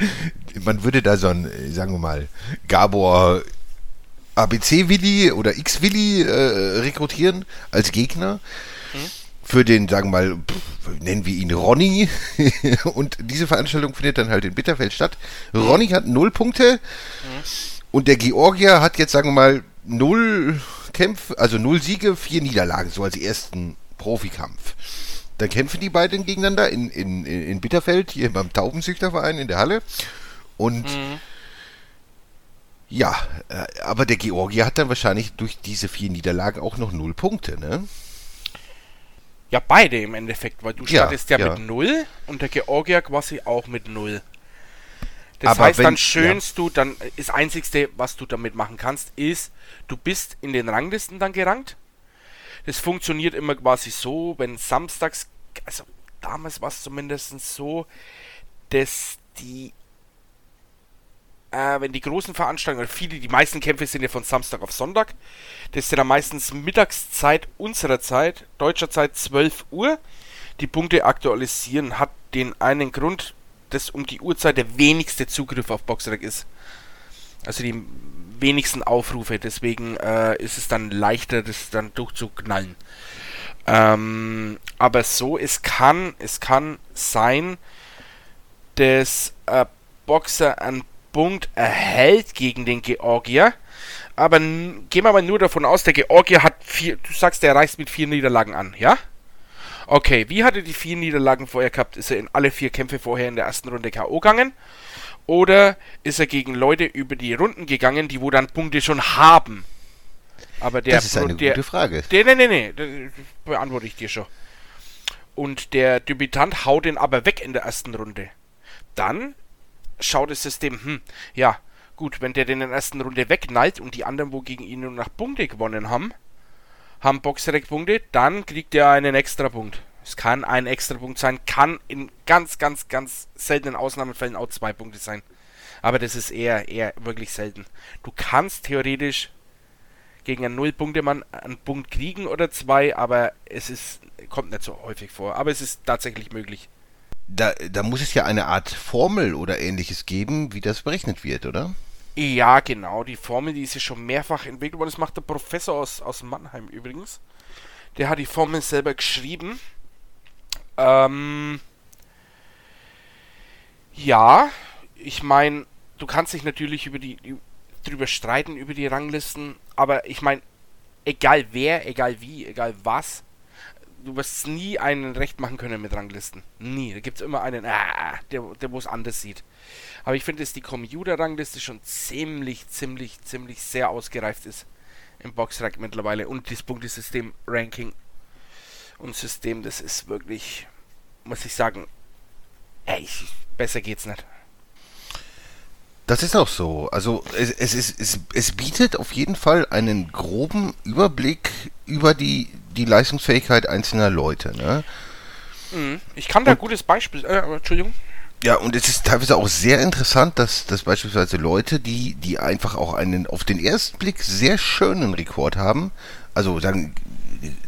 man 0.63 0.83
würde 0.83 1.01
da 1.01 1.17
so 1.17 1.27
ein, 1.27 1.45
äh, 1.45 1.71
sagen 1.71 1.93
wir 1.93 1.99
mal, 1.99 2.27
Gabor 2.67 3.41
ABC-Willi 4.35 5.31
oder 5.31 5.57
X-Willi 5.57 6.21
äh, 6.21 6.79
rekrutieren 6.79 7.45
als 7.71 7.91
Gegner. 7.91 8.39
Für 9.43 9.65
den, 9.65 9.87
sagen 9.89 10.11
wir 10.11 10.21
mal, 10.21 10.37
pff, 10.37 11.01
nennen 11.01 11.25
wir 11.25 11.33
ihn 11.33 11.51
Ronny. 11.51 12.07
und 12.93 13.17
diese 13.19 13.47
Veranstaltung 13.47 13.93
findet 13.93 14.17
dann 14.17 14.29
halt 14.29 14.45
in 14.45 14.53
Bitterfeld 14.53 14.93
statt. 14.93 15.17
Ronny 15.53 15.87
hat 15.89 16.07
null 16.07 16.31
Punkte. 16.31 16.79
Und 17.91 18.07
der 18.07 18.15
Georgier 18.15 18.81
hat 18.81 18.97
jetzt, 18.97 19.11
sagen 19.11 19.29
wir 19.29 19.33
mal, 19.33 19.63
null 19.85 20.61
Kämpfe, 20.93 21.37
also 21.37 21.57
null 21.57 21.81
Siege, 21.81 22.15
vier 22.15 22.41
Niederlagen, 22.41 22.91
so 22.91 23.03
als 23.03 23.17
ersten 23.17 23.75
Profikampf. 23.97 24.75
Dann 25.41 25.49
kämpfen 25.49 25.79
die 25.79 25.89
beiden 25.89 26.23
gegeneinander 26.23 26.69
in, 26.69 26.91
in, 26.91 27.25
in 27.25 27.61
Bitterfeld, 27.61 28.11
hier 28.11 28.31
beim 28.31 28.53
Taubenzüchterverein 28.53 29.39
in 29.39 29.47
der 29.47 29.57
Halle. 29.57 29.81
Und 30.57 30.85
ja, 32.89 33.15
äh, 33.49 33.65
aber 33.81 34.05
der 34.05 34.17
Georgier 34.17 34.67
hat 34.67 34.77
dann 34.77 34.87
wahrscheinlich 34.89 35.33
durch 35.33 35.57
diese 35.59 35.87
vier 35.87 36.11
Niederlagen 36.11 36.61
auch 36.61 36.77
noch 36.77 36.91
null 36.91 37.15
Punkte, 37.15 37.59
ne? 37.59 37.87
Ja, 39.49 39.59
beide 39.65 39.99
im 40.01 40.13
Endeffekt, 40.13 40.63
weil 40.63 40.73
du 40.73 40.83
Ja, 40.85 41.01
startest 41.03 41.31
ja, 41.31 41.39
ja. 41.39 41.49
mit 41.55 41.65
0 41.65 42.05
und 42.27 42.43
der 42.43 42.49
Georgier 42.49 43.01
quasi 43.01 43.41
auch 43.43 43.65
mit 43.65 43.87
0. 43.87 44.21
Das 45.39 45.51
Aber 45.57 45.63
heißt, 45.65 45.79
wenn- 45.79 45.85
dann 45.85 45.97
schönst 45.97 46.59
du, 46.59 46.69
dann 46.69 46.95
das 47.17 47.31
Einzigste, 47.31 47.89
was 47.97 48.15
du 48.15 48.27
damit 48.27 48.53
machen 48.53 48.77
kannst, 48.77 49.11
ist, 49.15 49.51
du 49.87 49.97
bist 49.97 50.37
in 50.41 50.53
den 50.53 50.69
Ranglisten 50.69 51.17
dann 51.17 51.33
gerankt. 51.33 51.77
Das 52.65 52.77
funktioniert 52.77 53.33
immer 53.33 53.55
quasi 53.55 53.89
so, 53.89 54.35
wenn 54.37 54.57
samstags, 54.57 55.27
also 55.65 55.83
damals 56.21 56.61
war 56.61 56.69
es 56.69 56.81
zumindest 56.81 57.39
so, 57.39 57.85
dass 58.69 59.17
die, 59.39 59.73
äh, 61.51 61.79
wenn 61.79 61.91
die 61.91 62.01
großen 62.01 62.33
Veranstaltungen, 62.33 62.87
viele, 62.87 63.19
die 63.19 63.27
meisten 63.27 63.59
Kämpfe 63.59 63.87
sind 63.87 64.01
ja 64.01 64.07
von 64.07 64.23
Samstag 64.23 64.61
auf 64.61 64.71
Sonntag, 64.71 65.13
das 65.73 65.89
sind 65.89 65.97
dann 65.97 66.07
meistens 66.07 66.53
Mittagszeit 66.53 67.47
unserer 67.57 67.99
Zeit, 67.99 68.45
deutscher 68.57 68.89
Zeit 68.89 69.15
12 69.15 69.65
Uhr. 69.71 69.99
Die 70.59 70.67
Punkte 70.67 71.05
aktualisieren 71.05 71.97
hat 71.97 72.11
den 72.33 72.59
einen 72.61 72.91
Grund, 72.91 73.33
dass 73.71 73.89
um 73.89 74.05
die 74.05 74.21
Uhrzeit 74.21 74.57
der 74.57 74.77
wenigste 74.77 75.27
Zugriff 75.27 75.69
auf 75.69 75.83
Boxrec 75.83 76.21
ist. 76.21 76.45
Also 77.45 77.63
die 77.63 77.83
wenigsten 78.39 78.83
Aufrufe, 78.83 79.39
deswegen 79.39 79.97
äh, 79.97 80.35
ist 80.41 80.57
es 80.57 80.67
dann 80.67 80.91
leichter, 80.91 81.41
das 81.41 81.69
dann 81.69 81.93
durchzuknallen. 81.93 82.75
Ähm, 83.67 84.57
aber 84.79 85.03
so, 85.03 85.37
es 85.37 85.61
kann, 85.61 86.15
es 86.19 86.39
kann 86.39 86.79
sein, 86.93 87.57
dass 88.75 89.33
äh, 89.45 89.65
Boxer 90.05 90.61
einen 90.61 90.83
Punkt 91.11 91.49
erhält 91.55 92.33
gegen 92.33 92.65
den 92.65 92.81
Georgier. 92.81 93.53
Aber 94.15 94.39
gehen 94.39 94.89
wir 94.91 95.13
mal 95.13 95.21
nur 95.21 95.39
davon 95.39 95.65
aus, 95.65 95.83
der 95.83 95.93
Georgier 95.93 96.43
hat 96.43 96.55
vier, 96.59 96.97
du 96.97 97.13
sagst, 97.13 97.43
der 97.43 97.55
reist 97.55 97.77
mit 97.79 97.89
vier 97.89 98.07
Niederlagen 98.07 98.55
an, 98.55 98.75
ja? 98.77 98.97
Okay, 99.87 100.29
wie 100.29 100.43
hat 100.43 100.55
er 100.55 100.61
die 100.61 100.73
vier 100.73 100.95
Niederlagen 100.95 101.47
vorher 101.47 101.69
gehabt? 101.69 101.97
Ist 101.97 102.11
er 102.11 102.17
in 102.17 102.29
alle 102.33 102.51
vier 102.51 102.69
Kämpfe 102.69 102.99
vorher 102.99 103.27
in 103.27 103.35
der 103.35 103.45
ersten 103.45 103.69
Runde 103.69 103.91
K.O. 103.91 104.19
gegangen? 104.19 104.53
Oder 105.27 105.77
ist 106.03 106.19
er 106.19 106.27
gegen 106.27 106.55
Leute 106.55 106.85
über 106.85 107.15
die 107.15 107.33
Runden 107.33 107.65
gegangen, 107.65 108.07
die 108.07 108.21
wo 108.21 108.29
dann 108.29 108.47
Punkte 108.47 108.81
schon 108.81 109.01
haben? 109.01 109.65
Aber 110.61 110.81
der 110.81 110.95
das 110.95 111.05
ist 111.05 111.17
eine 111.17 111.35
der, 111.35 111.51
gute 111.51 111.63
Frage. 111.63 112.03
der, 112.09 112.25
nee, 112.25 112.35
nee, 112.35 112.47
nee, 112.47 112.73
das 112.75 112.87
beantworte 113.45 113.87
ich 113.87 113.95
dir 113.95 114.09
schon. 114.09 114.25
Und 115.35 115.73
der 115.73 115.99
Debütant 115.99 116.65
haut 116.65 116.85
den 116.85 116.97
aber 116.97 117.25
weg 117.25 117.41
in 117.41 117.53
der 117.53 117.63
ersten 117.63 117.95
Runde. 117.95 118.29
Dann 118.95 119.35
schaut 119.99 120.29
das 120.29 120.43
System, 120.43 120.83
hm, 120.83 121.01
ja, 121.33 121.57
gut, 121.95 122.21
wenn 122.21 122.33
der 122.33 122.45
den 122.45 122.61
in 122.61 122.69
der 122.69 122.75
ersten 122.75 123.01
Runde 123.01 123.29
wegknallt 123.29 123.79
und 123.79 123.95
die 123.95 124.05
anderen, 124.05 124.31
wo 124.31 124.41
gegen 124.41 124.63
ihn 124.63 124.81
nur 124.81 124.91
nach 124.91 125.09
Punkte 125.15 125.47
gewonnen 125.47 125.89
haben, 125.89 126.13
haben 126.99 127.21
Boxrec-Punkte, 127.21 128.01
dann 128.11 128.45
kriegt 128.45 128.75
er 128.75 128.91
einen 128.91 129.15
Extrapunkt. 129.15 129.81
Es 130.03 130.15
kann 130.15 130.43
ein 130.43 130.67
Extrapunkt 130.67 131.19
sein, 131.19 131.39
kann 131.45 131.79
in 131.87 132.11
ganz, 132.25 132.57
ganz, 132.57 132.87
ganz 132.87 133.27
seltenen 133.35 133.75
Ausnahmefällen 133.75 134.35
auch 134.35 134.49
zwei 134.49 134.73
Punkte 134.73 134.99
sein. 134.99 135.21
Aber 135.81 135.99
das 135.99 136.15
ist 136.15 136.31
eher, 136.31 136.69
eher 136.69 136.93
wirklich 136.99 137.31
selten. 137.31 137.65
Du 138.03 138.11
kannst 138.15 138.65
theoretisch 138.65 139.29
gegen 140.23 140.45
einen 140.45 140.55
Null-Punkte-Mann 140.55 141.23
einen 141.31 141.57
Punkt 141.57 141.91
kriegen 141.91 142.27
oder 142.27 142.51
zwei, 142.51 142.95
aber 142.95 143.33
es 143.45 143.69
ist, 143.69 144.01
kommt 144.29 144.51
nicht 144.51 144.63
so 144.63 144.79
häufig 144.83 145.11
vor. 145.11 145.35
Aber 145.35 145.51
es 145.51 145.61
ist 145.61 145.81
tatsächlich 145.85 146.31
möglich. 146.31 146.69
Da, 147.27 147.53
da 147.53 147.83
muss 147.83 148.01
es 148.01 148.13
ja 148.13 148.25
eine 148.25 148.45
Art 148.45 148.69
Formel 148.69 149.33
oder 149.33 149.59
ähnliches 149.59 150.05
geben, 150.05 150.53
wie 150.53 150.61
das 150.61 150.81
berechnet 150.81 151.23
wird, 151.23 151.45
oder? 151.45 151.73
Ja, 152.15 152.59
genau. 152.59 153.03
Die 153.03 153.15
Formel, 153.15 153.53
die 153.53 153.63
ist 153.63 153.73
ja 153.73 153.79
schon 153.79 154.05
mehrfach 154.05 154.45
entwickelt 154.45 154.79
worden. 154.79 154.89
Das 154.89 154.97
macht 154.97 155.15
der 155.17 155.21
Professor 155.21 155.75
aus, 155.75 156.01
aus 156.01 156.23
Mannheim 156.23 156.67
übrigens. 156.67 157.19
Der 157.97 158.09
hat 158.09 158.19
die 158.19 158.25
Formel 158.25 158.61
selber 158.61 158.93
geschrieben. 158.93 159.59
Ähm, 160.77 161.59
ja, 163.93 164.49
ich 164.95 165.23
meine, 165.23 165.65
du 165.97 166.05
kannst 166.05 166.33
dich 166.33 166.43
natürlich 166.43 166.85
über 166.85 166.99
die 166.99 167.17
drüber 167.83 168.07
streiten 168.07 168.57
über 168.57 168.73
die 168.73 168.87
Ranglisten, 168.87 169.55
aber 169.75 170.07
ich 170.09 170.21
meine, 170.21 170.41
egal 171.05 171.45
wer, 171.51 171.87
egal 171.87 172.19
wie, 172.21 172.45
egal 172.45 172.75
was, 172.83 173.23
du 174.03 174.15
wirst 174.15 174.47
nie 174.47 174.79
einen 174.79 175.15
recht 175.15 175.39
machen 175.39 175.57
können 175.57 175.81
mit 175.81 175.93
Ranglisten. 175.93 176.43
Nie. 176.59 176.93
Da 176.93 176.99
gibt 176.99 177.17
es 177.17 177.25
immer 177.25 177.41
einen, 177.41 177.65
ah, 177.65 178.19
der, 178.31 178.41
der 178.59 178.71
wo 178.71 178.77
es 178.77 178.87
anders 178.87 179.21
sieht. 179.21 179.43
Aber 180.03 180.15
ich 180.15 180.23
finde, 180.23 180.43
dass 180.43 180.53
die 180.53 180.61
Computer-Rangliste 180.61 181.59
schon 181.59 181.81
ziemlich, 181.83 182.67
ziemlich, 182.67 183.21
ziemlich 183.21 183.61
sehr 183.61 183.89
ausgereift 183.89 184.45
ist 184.45 184.65
im 185.19 185.33
Boxrack 185.33 185.79
mittlerweile. 185.79 186.27
Und 186.27 186.49
das 186.51 186.63
Punktesystem, 186.63 187.33
Ranking 187.47 187.93
und 188.97 189.15
System, 189.15 189.63
das 189.63 189.81
ist 189.81 190.07
wirklich, 190.07 190.67
muss 191.23 191.45
ich 191.45 191.53
sagen, 191.53 191.87
ey, 192.85 193.07
besser 193.57 193.81
geht's 193.81 194.05
nicht. 194.05 194.25
Das 196.11 196.23
ist 196.23 196.35
auch 196.35 196.49
so. 196.49 196.89
Also 196.91 197.23
es, 197.37 197.51
es, 197.51 197.73
es, 197.97 198.19
es 198.33 198.51
bietet 198.51 198.97
auf 198.97 199.13
jeden 199.13 199.37
Fall 199.37 199.65
einen 199.69 200.11
groben 200.11 200.73
Überblick 200.83 201.49
über 201.85 202.13
die, 202.13 202.49
die 202.75 202.83
Leistungsfähigkeit 202.83 203.65
einzelner 203.69 204.09
Leute. 204.09 204.51
Ne? 204.57 204.83
Mhm. 205.71 206.01
Ich 206.15 206.27
kann 206.27 206.43
da 206.43 206.51
ein 206.51 206.57
gutes 206.57 206.83
Beispiel, 206.83 207.23
äh, 207.23 207.37
Entschuldigung. 207.37 207.93
Ja, 208.43 208.55
und 208.55 208.75
es 208.75 208.89
ist 208.89 209.05
teilweise 209.05 209.37
auch 209.37 209.47
sehr 209.47 209.79
interessant, 209.79 210.37
dass, 210.37 210.65
dass 210.65 210.83
beispielsweise 210.83 211.37
Leute, 211.37 211.79
die, 211.79 212.15
die 212.15 212.39
einfach 212.39 212.75
auch 212.75 212.93
einen 212.93 213.25
auf 213.25 213.45
den 213.45 213.63
ersten 213.63 213.97
Blick 213.97 214.21
sehr 214.21 214.57
schönen 214.57 215.13
Rekord 215.13 215.55
haben, 215.55 215.93
also 216.33 216.59
sagen 216.59 216.93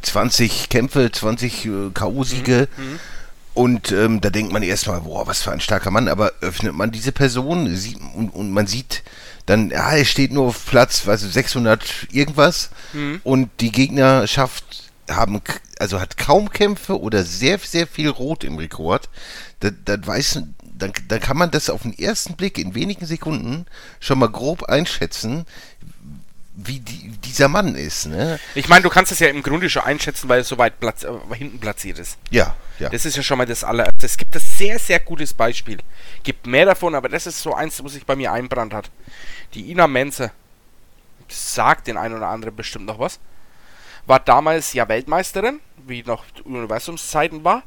20 0.01 0.67
Kämpfe, 0.67 1.09
20 1.09 1.65
äh, 1.65 1.69
K.O.-Siege, 1.93 2.67
und 3.53 3.91
ähm, 3.91 4.19
da 4.19 4.29
denkt 4.29 4.51
man 4.51 4.63
erstmal, 4.63 5.01
boah, 5.01 5.27
was 5.27 5.41
für 5.41 5.51
ein 5.51 5.59
starker 5.59 5.91
Mann, 5.91 6.07
aber 6.07 6.33
öffnet 6.41 6.73
man 6.73 6.91
diese 6.91 7.11
Person 7.11 7.75
sieht, 7.75 7.99
und, 8.15 8.29
und 8.29 8.51
man 8.51 8.67
sieht 8.67 9.03
dann, 9.45 9.69
ja, 9.71 9.91
er 9.91 10.05
steht 10.05 10.31
nur 10.31 10.47
auf 10.47 10.65
Platz, 10.65 11.05
weißt 11.05 11.23
du, 11.23 11.27
600 11.27 12.07
irgendwas. 12.11 12.69
Und 13.23 13.49
die 13.59 13.71
Gegnerschaft 13.71 14.91
haben, 15.09 15.41
also 15.79 15.99
hat 15.99 16.17
kaum 16.17 16.49
Kämpfe 16.49 16.99
oder 16.99 17.23
sehr, 17.23 17.59
sehr 17.59 17.87
viel 17.87 18.09
Rot 18.09 18.43
im 18.43 18.57
Rekord. 18.57 19.09
Da, 19.59 19.69
dann 19.83 20.07
weiß, 20.07 20.41
dann, 20.75 20.93
dann 21.07 21.19
kann 21.19 21.37
man 21.37 21.51
das 21.51 21.69
auf 21.69 21.83
den 21.83 21.97
ersten 21.97 22.35
Blick 22.35 22.57
in 22.57 22.73
wenigen 22.73 23.05
Sekunden 23.05 23.65
schon 23.99 24.19
mal 24.19 24.29
grob 24.29 24.63
einschätzen, 24.63 25.45
wie 26.55 26.79
die, 26.79 27.09
dieser 27.25 27.47
Mann 27.47 27.75
ist, 27.75 28.05
ne? 28.05 28.39
Ich 28.53 28.67
meine, 28.67 28.83
du 28.83 28.89
kannst 28.89 29.11
es 29.11 29.19
ja 29.19 29.27
im 29.27 29.41
Grunde 29.41 29.69
schon 29.69 29.83
einschätzen, 29.83 30.29
weil 30.29 30.41
es 30.41 30.47
so 30.47 30.57
weit 30.57 30.79
Platz, 30.79 31.03
äh, 31.03 31.09
hinten 31.35 31.59
platziert 31.59 31.97
ist. 31.97 32.17
Ja, 32.29 32.55
ja. 32.77 32.89
Das 32.89 33.05
ist 33.05 33.17
ja 33.17 33.23
schon 33.23 33.39
mal 33.39 33.47
das 33.47 33.63
allererste. 33.63 34.05
Es 34.05 34.17
gibt 34.17 34.35
ein 34.35 34.41
sehr, 34.41 34.77
sehr 34.77 34.99
gutes 34.99 35.33
Beispiel. 35.33 35.79
Gibt 36.21 36.45
mehr 36.45 36.65
davon, 36.65 36.93
aber 36.93 37.09
das 37.09 37.25
ist 37.25 37.41
so 37.41 37.55
eins, 37.55 37.83
was 37.83 37.93
sich 37.93 38.05
bei 38.05 38.15
mir 38.15 38.31
einbrannt 38.31 38.73
hat. 38.73 38.91
Die 39.55 39.71
Ina 39.71 39.87
Menzer, 39.87 40.31
das 41.27 41.55
sagt 41.55 41.87
den 41.87 41.97
einen 41.97 42.15
oder 42.15 42.27
anderen 42.27 42.55
bestimmt 42.55 42.85
noch 42.85 42.99
was, 42.99 43.19
war 44.05 44.19
damals 44.19 44.73
ja 44.73 44.87
Weltmeisterin, 44.87 45.59
wie 45.87 46.03
noch 46.03 46.23
Universumszeiten 46.43 47.43
war. 47.43 47.63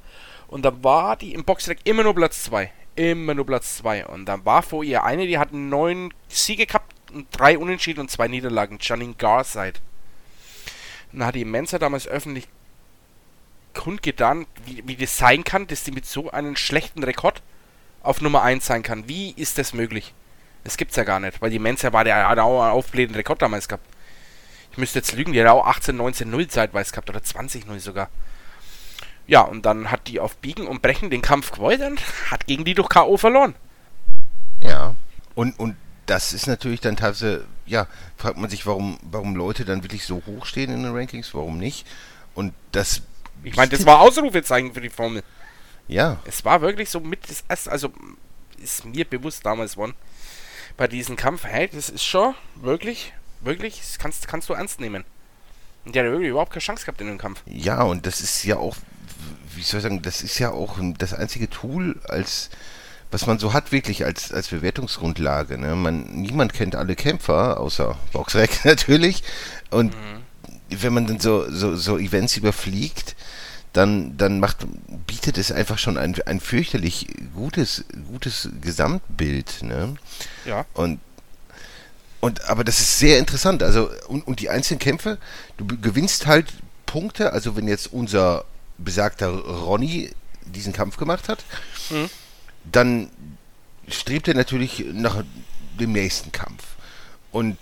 Und 0.46 0.64
da 0.64 0.84
war 0.84 1.16
die 1.16 1.34
im 1.34 1.44
Boxrec 1.44 1.78
immer 1.84 2.04
nur 2.04 2.14
Platz 2.14 2.44
2. 2.44 2.70
Immer 2.94 3.34
nur 3.34 3.46
Platz 3.46 3.78
2. 3.78 4.06
Und 4.06 4.26
dann 4.26 4.44
war 4.44 4.62
vor 4.62 4.84
ihr 4.84 5.02
eine, 5.02 5.26
die 5.26 5.38
hat 5.38 5.52
neun 5.52 6.14
Siege 6.28 6.66
gehabt, 6.66 6.95
drei 7.30 7.58
Unentschieden 7.58 8.00
und 8.00 8.10
zwei 8.10 8.28
Niederlagen. 8.28 8.78
Janine 8.80 9.14
Garside. 9.14 9.80
Und 11.12 11.20
dann 11.20 11.28
hat 11.28 11.34
die 11.34 11.44
Menzer 11.44 11.78
damals 11.78 12.06
öffentlich 12.06 12.48
kundgetan, 13.74 14.46
wie, 14.64 14.82
wie 14.86 14.96
das 14.96 15.16
sein 15.16 15.44
kann, 15.44 15.66
dass 15.66 15.84
die 15.84 15.92
mit 15.92 16.06
so 16.06 16.30
einem 16.30 16.56
schlechten 16.56 17.04
Rekord 17.04 17.42
auf 18.02 18.20
Nummer 18.20 18.42
1 18.42 18.64
sein 18.64 18.82
kann. 18.82 19.08
Wie 19.08 19.32
ist 19.32 19.58
das 19.58 19.72
möglich? 19.74 20.14
Das 20.64 20.76
gibt's 20.76 20.96
ja 20.96 21.04
gar 21.04 21.20
nicht, 21.20 21.40
weil 21.40 21.50
die 21.50 21.58
Mensa 21.58 21.92
war 21.92 22.04
der 22.04 22.28
hat 22.28 22.38
auch 22.38 22.62
einen 22.62 22.72
aufblähenden 22.72 23.16
Rekord 23.16 23.42
damals 23.42 23.68
gehabt. 23.68 23.86
Ich 24.72 24.78
müsste 24.78 24.98
jetzt 24.98 25.12
lügen, 25.12 25.32
die 25.32 25.40
hat 25.40 25.48
auch 25.48 25.66
18, 25.66 25.96
19, 25.96 26.28
0 26.28 26.48
zeitweise 26.48 26.90
gehabt 26.90 27.08
oder 27.08 27.22
20, 27.22 27.66
0 27.66 27.78
sogar. 27.80 28.08
Ja, 29.26 29.42
und 29.42 29.66
dann 29.66 29.90
hat 29.90 30.08
die 30.08 30.20
auf 30.20 30.36
Biegen 30.36 30.66
und 30.66 30.82
Brechen 30.82 31.10
den 31.10 31.22
Kampf 31.22 31.50
gewollt 31.50 31.80
und 31.80 32.00
hat 32.30 32.46
gegen 32.46 32.64
die 32.64 32.74
durch 32.74 32.88
K.O. 32.88 33.16
verloren. 33.16 33.54
Ja. 34.62 34.94
Und, 35.34 35.58
und 35.58 35.76
das 36.06 36.32
ist 36.32 36.46
natürlich 36.46 36.80
dann 36.80 36.96
teilweise, 36.96 37.44
ja, 37.66 37.86
fragt 38.16 38.38
man 38.38 38.48
sich, 38.48 38.66
warum, 38.66 38.98
warum 39.02 39.36
Leute 39.36 39.64
dann 39.64 39.82
wirklich 39.82 40.04
so 40.04 40.22
hoch 40.26 40.46
stehen 40.46 40.72
in 40.72 40.82
den 40.82 40.94
Rankings, 40.94 41.34
warum 41.34 41.58
nicht? 41.58 41.86
Und 42.34 42.54
das. 42.72 43.02
Ich 43.42 43.56
meine, 43.56 43.70
das 43.70 43.84
war 43.84 44.00
Ausrufezeichen 44.00 44.72
für 44.72 44.80
die 44.80 44.90
Formel. 44.90 45.22
Ja, 45.88 46.18
Es 46.24 46.44
war 46.44 46.60
wirklich 46.62 46.90
so 46.90 47.00
mit 47.00 47.28
das 47.28 47.44
erste, 47.48 47.70
also 47.70 47.92
ist 48.58 48.84
mir 48.84 49.04
bewusst 49.04 49.44
damals 49.46 49.72
geworden, 49.72 49.94
bei 50.76 50.88
diesem 50.88 51.16
Kampf, 51.16 51.44
hey, 51.44 51.68
das 51.68 51.90
ist 51.90 52.04
schon 52.04 52.34
wirklich, 52.56 53.12
wirklich, 53.40 53.78
das 53.78 53.98
kannst, 53.98 54.26
kannst 54.26 54.48
du 54.48 54.54
ernst 54.54 54.80
nehmen. 54.80 55.04
Und 55.84 55.94
der 55.94 56.04
hat 56.04 56.10
wirklich 56.10 56.30
überhaupt 56.30 56.52
keine 56.52 56.62
Chance 56.62 56.84
gehabt 56.84 57.00
in 57.00 57.06
dem 57.06 57.18
Kampf. 57.18 57.42
ja, 57.46 57.82
und 57.82 58.06
das 58.06 58.20
ist 58.20 58.42
ja 58.44 58.56
auch, 58.56 58.76
wie 59.54 59.62
soll 59.62 59.78
ich 59.78 59.82
sagen, 59.84 60.02
das 60.02 60.22
ist 60.22 60.38
ja 60.38 60.50
auch 60.50 60.76
das 60.98 61.14
einzige 61.14 61.48
Tool, 61.48 62.00
als 62.08 62.50
was 63.10 63.26
man 63.26 63.38
so 63.38 63.52
hat, 63.52 63.72
wirklich 63.72 64.04
als, 64.04 64.32
als 64.32 64.48
Bewertungsgrundlage. 64.48 65.58
Ne? 65.58 65.74
Man, 65.74 66.04
niemand 66.12 66.52
kennt 66.52 66.74
alle 66.74 66.96
Kämpfer, 66.96 67.60
außer 67.60 67.96
Boxrec 68.12 68.60
natürlich. 68.64 69.22
Und 69.70 69.94
wenn 70.70 70.92
man 70.92 71.06
dann 71.06 71.20
so, 71.20 71.48
so, 71.50 71.76
so 71.76 71.98
Events 71.98 72.36
überfliegt, 72.36 73.16
dann, 73.72 74.16
dann 74.16 74.40
macht, 74.40 74.66
bietet 75.06 75.38
es 75.38 75.52
einfach 75.52 75.78
schon 75.78 75.98
ein, 75.98 76.20
ein 76.26 76.40
fürchterlich 76.40 77.06
gutes, 77.34 77.84
gutes 78.10 78.48
Gesamtbild. 78.60 79.62
Ne? 79.62 79.94
Ja. 80.44 80.64
Und, 80.74 80.98
und 82.20 82.48
aber 82.48 82.64
das 82.64 82.80
ist 82.80 82.98
sehr 82.98 83.18
interessant. 83.18 83.62
Also, 83.62 83.90
und, 84.08 84.26
und 84.26 84.40
die 84.40 84.48
einzelnen 84.48 84.80
Kämpfe, 84.80 85.18
du 85.58 85.66
gewinnst 85.66 86.26
halt 86.26 86.52
Punkte, 86.86 87.32
also 87.32 87.54
wenn 87.56 87.68
jetzt 87.68 87.92
unser 87.92 88.44
besagter 88.78 89.28
Ronny 89.28 90.10
diesen 90.46 90.72
Kampf 90.72 90.96
gemacht 90.96 91.28
hat, 91.28 91.44
Mhm. 91.90 92.10
Dann 92.72 93.10
strebt 93.88 94.28
er 94.28 94.34
natürlich 94.34 94.84
nach 94.92 95.22
dem 95.78 95.92
nächsten 95.92 96.32
Kampf. 96.32 96.64
Und 97.32 97.58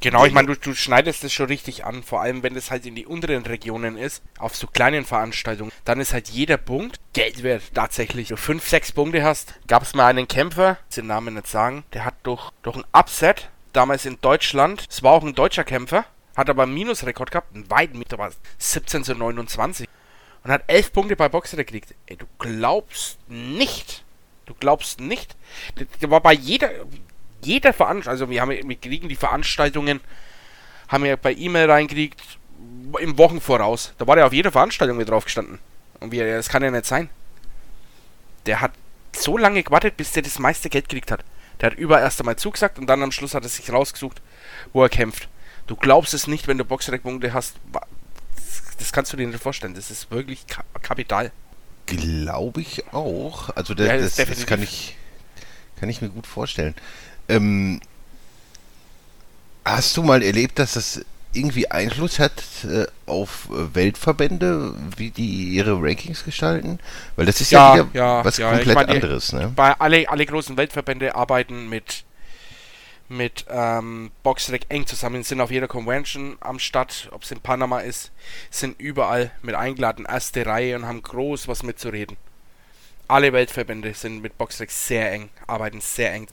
Genau, 0.00 0.24
ich 0.24 0.32
meine, 0.32 0.46
du, 0.46 0.54
du 0.54 0.74
schneidest 0.74 1.24
es 1.24 1.32
schon 1.32 1.46
richtig 1.46 1.84
an, 1.84 2.04
vor 2.04 2.20
allem 2.20 2.44
wenn 2.44 2.54
es 2.54 2.70
halt 2.70 2.86
in 2.86 2.94
die 2.94 3.04
unteren 3.04 3.44
Regionen 3.44 3.96
ist, 3.96 4.22
auf 4.38 4.54
so 4.54 4.68
kleinen 4.68 5.04
Veranstaltungen, 5.04 5.72
dann 5.84 5.98
ist 5.98 6.12
halt 6.12 6.28
jeder 6.28 6.56
Punkt 6.56 7.00
Geld 7.14 7.42
wert, 7.42 7.74
tatsächlich. 7.74 8.30
Wenn 8.30 8.36
du 8.36 8.42
5, 8.42 8.68
6 8.68 8.92
Punkte 8.92 9.24
hast, 9.24 9.54
gab 9.66 9.82
es 9.82 9.94
mal 9.94 10.06
einen 10.06 10.28
Kämpfer, 10.28 10.78
ich 10.88 10.98
will 10.98 11.02
den 11.02 11.08
Namen 11.08 11.34
nicht 11.34 11.48
sagen, 11.48 11.82
der 11.94 12.04
hat 12.04 12.14
durch, 12.22 12.50
durch 12.62 12.76
ein 12.76 12.84
Upset, 12.92 13.50
damals 13.72 14.06
in 14.06 14.18
Deutschland, 14.20 14.86
es 14.88 15.02
war 15.02 15.12
auch 15.12 15.24
ein 15.24 15.34
deutscher 15.34 15.64
Kämpfer, 15.64 16.04
hat 16.36 16.48
aber 16.48 16.62
einen 16.62 16.74
Minusrekord 16.74 17.32
gehabt, 17.32 17.54
einen 17.56 17.68
weiten 17.68 17.98
mit, 17.98 18.12
der 18.12 18.18
war 18.18 18.30
17 18.58 19.02
zu 19.02 19.16
29 19.16 19.88
und 20.44 20.50
hat 20.50 20.62
11 20.66 20.92
Punkte 20.92 21.16
bei 21.16 21.28
Boxer 21.28 21.56
gekriegt. 21.56 21.94
Ey, 22.06 22.16
du 22.16 22.26
glaubst 22.38 23.18
nicht, 23.28 24.04
du 24.46 24.54
glaubst 24.54 25.00
nicht, 25.00 25.36
der, 26.02 26.10
war 26.10 26.20
bei 26.20 26.32
jeder, 26.32 26.70
jeder 27.42 27.72
Veranstaltung, 27.72 28.10
also 28.10 28.30
wir 28.30 28.40
haben 28.40 28.50
wir 28.50 28.76
kriegen 28.76 29.08
die 29.08 29.16
Veranstaltungen, 29.16 30.00
haben 30.88 31.04
wir 31.04 31.16
bei 31.16 31.34
E-Mail 31.34 31.70
reingekriegt 31.70 32.20
im 32.98 33.18
Wochenvoraus. 33.18 33.94
Da 33.98 34.06
war 34.06 34.16
er 34.16 34.26
auf 34.26 34.32
jeder 34.32 34.50
Veranstaltung 34.50 34.96
mit 34.96 35.08
drauf 35.08 35.24
gestanden. 35.24 35.58
Und 36.00 36.12
wir, 36.12 36.26
das 36.36 36.48
kann 36.48 36.62
ja 36.62 36.70
nicht 36.70 36.86
sein. 36.86 37.10
Der 38.46 38.60
hat 38.60 38.72
so 39.14 39.36
lange 39.36 39.62
gewartet, 39.62 39.96
bis 39.96 40.12
der 40.12 40.22
das 40.22 40.38
meiste 40.38 40.70
Geld 40.70 40.88
gekriegt 40.88 41.10
hat. 41.10 41.24
Der 41.60 41.70
hat 41.70 41.78
über 41.78 42.00
erst 42.00 42.20
einmal 42.20 42.36
zugesagt 42.36 42.78
und 42.78 42.86
dann 42.86 43.02
am 43.02 43.12
Schluss 43.12 43.34
hat 43.34 43.42
er 43.42 43.48
sich 43.48 43.70
rausgesucht, 43.72 44.22
wo 44.72 44.82
er 44.82 44.88
kämpft. 44.88 45.28
Du 45.66 45.76
glaubst 45.76 46.14
es 46.14 46.26
nicht, 46.26 46.48
wenn 46.48 46.56
du 46.56 46.64
Boxrekpunkte 46.64 47.34
hast. 47.34 47.56
Das 48.78 48.92
kannst 48.92 49.12
du 49.12 49.16
dir 49.16 49.26
nicht 49.26 49.40
vorstellen. 49.42 49.74
Das 49.74 49.90
ist 49.90 50.10
wirklich 50.10 50.46
ka 50.46 50.64
kapital. 50.82 51.32
glaube 51.86 52.60
ich 52.60 52.92
auch. 52.92 53.50
Also 53.56 53.74
das, 53.74 53.86
Ja, 53.86 53.96
das 53.96 54.16
das, 54.16 54.28
das 54.28 54.46
kann 54.46 54.62
ich 54.62 54.96
kann 55.76 55.88
ich 55.88 56.02
mir 56.02 56.08
gut 56.10 56.26
vorstellen. 56.26 56.74
Ähm, 57.28 57.80
hast 59.64 59.96
du 59.96 60.02
mal 60.02 60.22
erlebt, 60.22 60.58
dass 60.58 60.74
das 60.74 61.04
irgendwie 61.32 61.70
Einfluss 61.70 62.18
hat 62.18 62.42
äh, 62.64 62.86
auf 63.06 63.48
äh, 63.50 63.74
Weltverbände, 63.74 64.74
wie 64.96 65.10
die 65.10 65.50
ihre 65.54 65.80
Rankings 65.80 66.24
gestalten? 66.24 66.80
Weil 67.16 67.26
das 67.26 67.40
ist 67.40 67.50
ja, 67.50 67.76
Ja, 67.76 67.88
ja, 67.92 68.24
was 68.24 68.38
ja, 68.38 68.58
ich 68.58 68.64
komplett 68.64 68.74
meine, 68.74 68.88
anderes, 68.88 69.32
ne? 69.32 69.52
Bei 69.54 69.78
alle, 69.78 70.08
alle 70.08 70.24
großen 70.26 70.56
Weltverbände 70.56 71.14
arbeiten 71.14 71.68
mit 71.68 72.04
mit 73.08 73.46
ähm, 73.48 74.10
Boxrec 74.22 74.66
eng 74.68 74.86
zusammen, 74.86 75.22
sind 75.24 75.40
auf 75.40 75.50
jeder 75.50 75.68
Convention 75.68 76.36
am 76.40 76.58
Start, 76.58 77.08
ob 77.12 77.22
es 77.22 77.30
in 77.30 77.40
Panama 77.40 77.80
ist, 77.80 78.10
sind 78.50 78.78
überall 78.80 79.30
mit 79.42 79.54
eingeladen, 79.54 80.04
erste 80.06 80.44
Reihe 80.44 80.76
und 80.76 80.86
haben 80.86 81.02
groß 81.02 81.48
was 81.48 81.62
mitzureden. 81.62 82.16
Alle 83.06 83.32
Weltverbände 83.32 83.94
sind 83.94 84.20
mit 84.20 84.36
Boxrec 84.36 84.70
sehr 84.70 85.10
eng, 85.12 85.30
arbeiten 85.46 85.80
sehr 85.80 86.12
eng. 86.12 86.26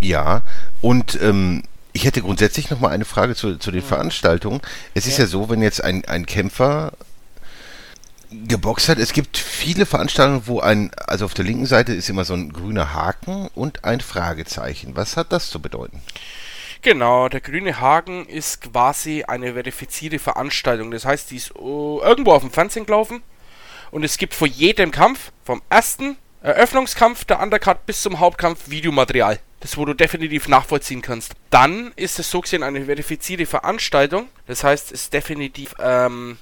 Ja, 0.00 0.42
und 0.80 1.20
ähm, 1.20 1.62
ich 1.92 2.04
hätte 2.04 2.22
grundsätzlich 2.22 2.70
noch 2.70 2.80
mal 2.80 2.90
eine 2.90 3.04
Frage 3.04 3.34
zu, 3.34 3.56
zu 3.56 3.70
den 3.70 3.82
Veranstaltungen. 3.82 4.60
Es 4.94 5.06
ist 5.06 5.18
Ja. 5.18 5.24
ja 5.24 5.28
so, 5.28 5.48
wenn 5.50 5.60
jetzt 5.60 5.82
ein, 5.82 6.04
ein 6.06 6.24
Kämpfer 6.24 6.92
geboxt 8.30 8.88
hat, 8.88 8.98
es 8.98 9.12
gibt 9.12 9.36
viele 9.38 9.86
Veranstaltungen, 9.86 10.42
wo 10.46 10.60
ein, 10.60 10.90
also 11.06 11.24
auf 11.24 11.34
der 11.34 11.44
linken 11.44 11.66
Seite 11.66 11.92
ist 11.92 12.08
immer 12.08 12.24
so 12.24 12.34
ein 12.34 12.52
grüner 12.52 12.92
Haken 12.92 13.48
und 13.54 13.84
ein 13.84 14.00
Fragezeichen. 14.00 14.96
Was 14.96 15.16
hat 15.16 15.32
das 15.32 15.50
zu 15.50 15.60
bedeuten? 15.60 16.00
Genau, 16.82 17.28
der 17.28 17.40
grüne 17.40 17.80
Haken 17.80 18.26
ist 18.26 18.60
quasi 18.60 19.24
eine 19.24 19.54
verifizierte 19.54 20.18
Veranstaltung. 20.18 20.90
Das 20.90 21.04
heißt, 21.04 21.30
die 21.30 21.36
ist 21.36 21.56
oh, 21.56 22.00
irgendwo 22.04 22.32
auf 22.32 22.42
dem 22.42 22.52
Fernsehen 22.52 22.86
gelaufen 22.86 23.22
und 23.90 24.04
es 24.04 24.16
gibt 24.16 24.34
vor 24.34 24.46
jedem 24.46 24.90
Kampf, 24.90 25.32
vom 25.44 25.62
ersten 25.70 26.16
Eröffnungskampf, 26.42 27.24
der 27.24 27.40
Undercard 27.40 27.84
bis 27.86 28.02
zum 28.02 28.20
Hauptkampf, 28.20 28.68
Videomaterial. 28.68 29.40
Das, 29.60 29.76
wo 29.76 29.84
du 29.84 29.92
definitiv 29.92 30.46
nachvollziehen 30.46 31.02
kannst. 31.02 31.32
Dann 31.50 31.90
ist 31.96 32.20
es 32.20 32.30
so 32.30 32.40
gesehen 32.40 32.62
eine 32.62 32.84
verifizierte 32.84 33.44
Veranstaltung. 33.44 34.28
Das 34.46 34.62
heißt, 34.62 34.92
es 34.92 35.02
ist 35.02 35.12
definitiv 35.12 35.74
ähm, 35.80 36.38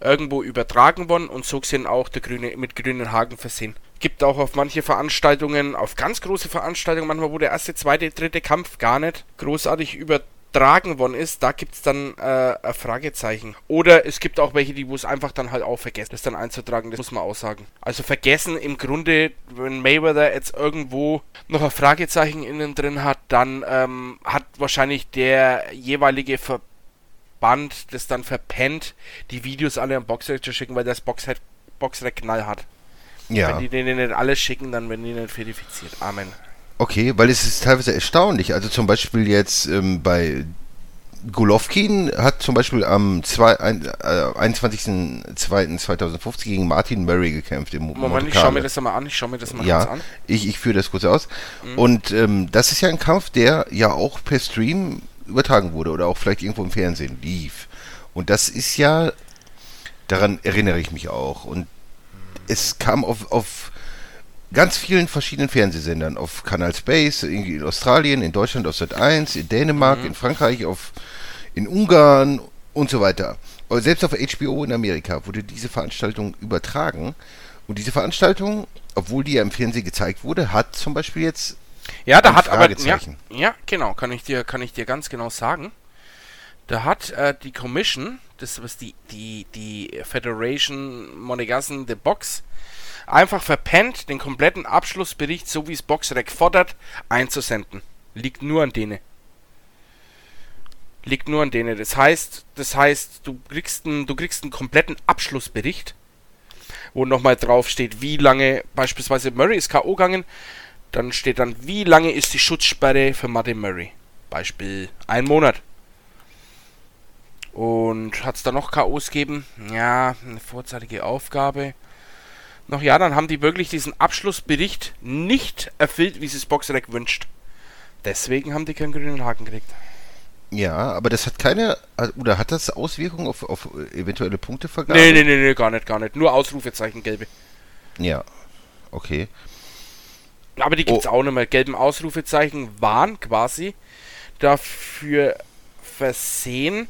irgendwo 0.00 0.42
übertragen 0.42 1.08
worden 1.08 1.28
und 1.28 1.44
so 1.44 1.60
gesehen 1.60 1.86
auch 1.86 2.08
der 2.08 2.22
grüne, 2.22 2.56
mit 2.56 2.76
grünen 2.76 3.12
Haken 3.12 3.36
versehen. 3.36 3.76
Gibt 3.98 4.24
auch 4.24 4.38
auf 4.38 4.54
manche 4.54 4.82
Veranstaltungen, 4.82 5.76
auf 5.76 5.94
ganz 5.94 6.20
große 6.20 6.48
Veranstaltungen, 6.48 7.06
manchmal 7.06 7.32
wo 7.32 7.38
der 7.38 7.50
erste, 7.50 7.74
zweite, 7.74 8.10
dritte 8.10 8.40
Kampf 8.40 8.78
gar 8.78 8.98
nicht 8.98 9.26
großartig 9.36 9.94
übertragen 9.94 10.98
worden 10.98 11.14
ist, 11.14 11.42
da 11.42 11.52
gibt 11.52 11.74
es 11.74 11.82
dann 11.82 12.14
äh, 12.16 12.54
ein 12.62 12.74
Fragezeichen. 12.74 13.56
Oder 13.68 14.06
es 14.06 14.20
gibt 14.20 14.40
auch 14.40 14.54
welche, 14.54 14.72
die 14.72 14.88
wo 14.88 14.94
es 14.94 15.04
einfach 15.04 15.32
dann 15.32 15.50
halt 15.50 15.62
auch 15.62 15.76
vergessen, 15.76 16.12
das 16.12 16.22
dann 16.22 16.34
einzutragen, 16.34 16.90
das 16.90 16.98
muss 16.98 17.12
man 17.12 17.22
auch 17.22 17.34
sagen. 17.34 17.66
Also 17.82 18.02
vergessen 18.02 18.56
im 18.56 18.78
Grunde, 18.78 19.32
wenn 19.54 19.82
Mayweather 19.82 20.32
jetzt 20.32 20.56
irgendwo 20.56 21.20
noch 21.48 21.62
ein 21.62 21.70
Fragezeichen 21.70 22.42
innen 22.42 22.74
drin 22.74 23.04
hat, 23.04 23.18
dann 23.28 23.64
ähm, 23.68 24.18
hat 24.24 24.46
wahrscheinlich 24.56 25.10
der 25.10 25.72
jeweilige 25.72 26.38
Ver 26.38 26.60
Band 27.40 27.92
das 27.92 28.06
dann 28.06 28.22
verpennt, 28.24 28.94
die 29.30 29.42
Videos 29.44 29.78
alle 29.78 29.96
am 29.96 30.04
Boxrec 30.04 30.44
zu 30.44 30.52
schicken, 30.52 30.74
weil 30.74 30.84
das 30.84 31.00
Boxrec, 31.00 31.38
Boxrec 31.78 32.16
Knall 32.16 32.46
hat. 32.46 32.64
Ja, 33.28 33.48
Wenn 33.48 33.58
die 33.60 33.68
denen 33.68 33.96
nicht 33.96 34.12
alles 34.12 34.38
schicken, 34.38 34.72
dann 34.72 34.88
werden 34.90 35.04
die 35.04 35.12
nicht 35.12 35.30
verifiziert. 35.30 35.92
Amen. 36.00 36.28
okay, 36.78 37.12
weil 37.16 37.30
es 37.30 37.44
ist 37.46 37.62
teilweise 37.64 37.94
erstaunlich. 37.94 38.52
Also 38.54 38.68
zum 38.68 38.86
Beispiel 38.86 39.28
jetzt 39.28 39.66
ähm, 39.66 40.02
bei 40.02 40.44
Golovkin 41.32 42.10
hat 42.16 42.42
zum 42.42 42.54
Beispiel 42.54 42.82
am 42.84 43.22
zwei- 43.22 43.58
ein- 43.60 43.84
äh, 43.84 44.24
21.02.2015 45.28 46.44
gegen 46.44 46.66
Martin 46.68 47.04
Murray 47.04 47.32
gekämpft 47.32 47.74
im 47.74 47.82
Moment, 47.82 48.04
ich 48.04 48.10
Monte 48.10 48.30
schau 48.32 48.40
Carlo. 48.40 48.52
mir 48.54 48.62
das 48.62 48.80
mal 48.80 48.94
an. 48.94 49.06
Ich 49.06 49.16
schau 49.16 49.28
mir 49.28 49.38
das 49.38 49.52
mal 49.52 49.58
kurz 49.58 49.68
Ja, 49.68 49.82
an. 49.84 49.98
Mhm. 49.98 50.02
ich, 50.26 50.48
ich 50.48 50.58
führe 50.58 50.74
das 50.76 50.90
kurz 50.90 51.04
aus. 51.04 51.28
Und 51.76 52.10
ähm, 52.12 52.50
das 52.50 52.72
ist 52.72 52.80
ja 52.80 52.88
ein 52.88 52.98
Kampf, 52.98 53.30
der 53.30 53.66
ja 53.70 53.92
auch 53.92 54.20
per 54.24 54.38
Stream 54.38 55.02
übertragen 55.30 55.72
wurde 55.72 55.90
oder 55.90 56.06
auch 56.06 56.16
vielleicht 56.18 56.42
irgendwo 56.42 56.62
im 56.62 56.70
Fernsehen 56.70 57.18
lief. 57.22 57.68
Und 58.14 58.30
das 58.30 58.48
ist 58.48 58.76
ja, 58.76 59.12
daran 60.08 60.38
erinnere 60.42 60.80
ich 60.80 60.90
mich 60.90 61.08
auch. 61.08 61.44
Und 61.44 61.66
es 62.48 62.78
kam 62.78 63.04
auf, 63.04 63.30
auf 63.32 63.70
ganz 64.52 64.76
vielen 64.76 65.08
verschiedenen 65.08 65.48
Fernsehsendern, 65.48 66.18
auf 66.18 66.42
Kanal 66.44 66.74
Space, 66.74 67.22
irgendwie 67.22 67.56
in 67.56 67.62
Australien, 67.62 68.22
in 68.22 68.32
Deutschland 68.32 68.66
auf 68.66 68.76
Sat 68.76 68.94
1, 68.94 69.36
in 69.36 69.48
Dänemark, 69.48 70.04
in 70.04 70.14
Frankreich, 70.14 70.64
auf, 70.64 70.92
in 71.54 71.68
Ungarn 71.68 72.40
und 72.72 72.90
so 72.90 73.00
weiter. 73.00 73.36
Aber 73.68 73.80
selbst 73.80 74.04
auf 74.04 74.12
HBO 74.12 74.64
in 74.64 74.72
Amerika 74.72 75.24
wurde 75.26 75.44
diese 75.44 75.68
Veranstaltung 75.68 76.36
übertragen. 76.40 77.14
Und 77.68 77.78
diese 77.78 77.92
Veranstaltung, 77.92 78.66
obwohl 78.96 79.22
die 79.22 79.34
ja 79.34 79.42
im 79.42 79.52
Fernsehen 79.52 79.84
gezeigt 79.84 80.24
wurde, 80.24 80.52
hat 80.52 80.74
zum 80.74 80.92
Beispiel 80.92 81.22
jetzt 81.22 81.56
Ja, 82.10 82.20
da 82.20 82.34
hat 82.34 82.48
aber. 82.48 82.68
Ja, 82.80 82.98
ja, 83.28 83.54
genau, 83.66 83.94
kann 83.94 84.10
ich 84.10 84.24
dir, 84.24 84.42
kann 84.42 84.62
ich 84.62 84.72
dir 84.72 84.84
ganz 84.84 85.10
genau 85.10 85.30
sagen. 85.30 85.70
Da 86.66 86.82
hat 86.82 87.10
äh, 87.10 87.36
die 87.40 87.52
Commission, 87.52 88.18
das 88.38 88.60
was 88.60 88.76
die, 88.76 88.96
die, 89.12 89.46
die 89.54 90.00
Federation 90.02 91.16
Monegassen, 91.20 91.86
the 91.86 91.94
Box, 91.94 92.42
einfach 93.06 93.44
verpennt, 93.44 94.08
den 94.08 94.18
kompletten 94.18 94.66
Abschlussbericht, 94.66 95.48
so 95.48 95.68
wie 95.68 95.72
es 95.72 95.82
Boxrec 95.82 96.32
fordert, 96.32 96.74
einzusenden. 97.08 97.80
Liegt 98.14 98.42
nur 98.42 98.64
an 98.64 98.72
denen. 98.72 98.98
Liegt 101.04 101.28
nur 101.28 101.42
an 101.42 101.52
denen. 101.52 101.78
Das 101.78 101.96
heißt, 101.96 102.44
das 102.56 102.74
heißt, 102.74 103.20
du 103.22 103.38
kriegst 103.48 103.86
einen, 103.86 104.06
du 104.06 104.16
kriegst 104.16 104.42
einen 104.42 104.50
kompletten 104.50 104.96
Abschlussbericht, 105.06 105.94
wo 106.92 107.04
nochmal 107.04 107.36
drauf 107.36 107.68
steht, 107.68 108.00
wie 108.00 108.16
lange 108.16 108.64
beispielsweise 108.74 109.30
Murray 109.30 109.56
ist 109.56 109.68
K.O. 109.68 109.94
gegangen, 109.94 110.24
dann 110.92 111.12
steht 111.12 111.38
dann, 111.38 111.56
wie 111.66 111.84
lange 111.84 112.10
ist 112.10 112.34
die 112.34 112.38
Schutzsperre 112.38 113.14
für 113.14 113.28
Martin 113.28 113.58
Murray? 113.58 113.92
Beispiel 114.28 114.88
ein 115.06 115.24
Monat. 115.24 115.62
Und 117.52 118.24
hat 118.24 118.36
es 118.36 118.42
da 118.42 118.52
noch 118.52 118.70
K.O.s 118.70 119.10
gegeben? 119.10 119.44
Ja, 119.72 120.14
eine 120.24 120.40
vorzeitige 120.40 121.04
Aufgabe. 121.04 121.74
Noch 122.68 122.82
ja, 122.82 122.98
dann 122.98 123.16
haben 123.16 123.26
die 123.26 123.42
wirklich 123.42 123.68
diesen 123.68 123.98
Abschlussbericht 123.98 124.94
nicht 125.00 125.72
erfüllt, 125.78 126.20
wie 126.20 126.26
es 126.26 126.34
das 126.34 126.46
Boxrec 126.46 126.92
wünscht. 126.92 127.26
Deswegen 128.04 128.54
haben 128.54 128.64
die 128.64 128.74
keinen 128.74 128.92
grünen 128.92 129.24
Haken 129.24 129.44
gekriegt. 129.44 129.68
Ja, 130.50 130.76
aber 130.76 131.10
das 131.10 131.26
hat 131.26 131.38
keine, 131.38 131.76
oder 132.16 132.38
hat 132.38 132.50
das 132.50 132.70
Auswirkungen 132.70 133.28
auf, 133.28 133.42
auf 133.42 133.68
eventuelle 133.92 134.38
Punktevergabe? 134.38 134.98
Nee, 134.98 135.12
nee, 135.12 135.22
nee, 135.22 135.36
nee, 135.36 135.54
gar 135.54 135.70
nicht, 135.70 135.86
gar 135.86 135.98
nicht. 135.98 136.16
Nur 136.16 136.32
Ausrufezeichen 136.32 137.02
gelbe. 137.02 137.26
Ja, 137.98 138.24
okay. 138.90 139.28
Aber 140.60 140.76
die 140.76 140.84
gibt's 140.84 141.06
Oh. 141.06 141.10
auch 141.10 141.22
nicht 141.22 141.32
mehr. 141.32 141.46
Gelben 141.46 141.74
Ausrufezeichen 141.74 142.70
waren 142.80 143.18
quasi 143.20 143.74
dafür 144.38 145.36
versehen, 145.82 146.88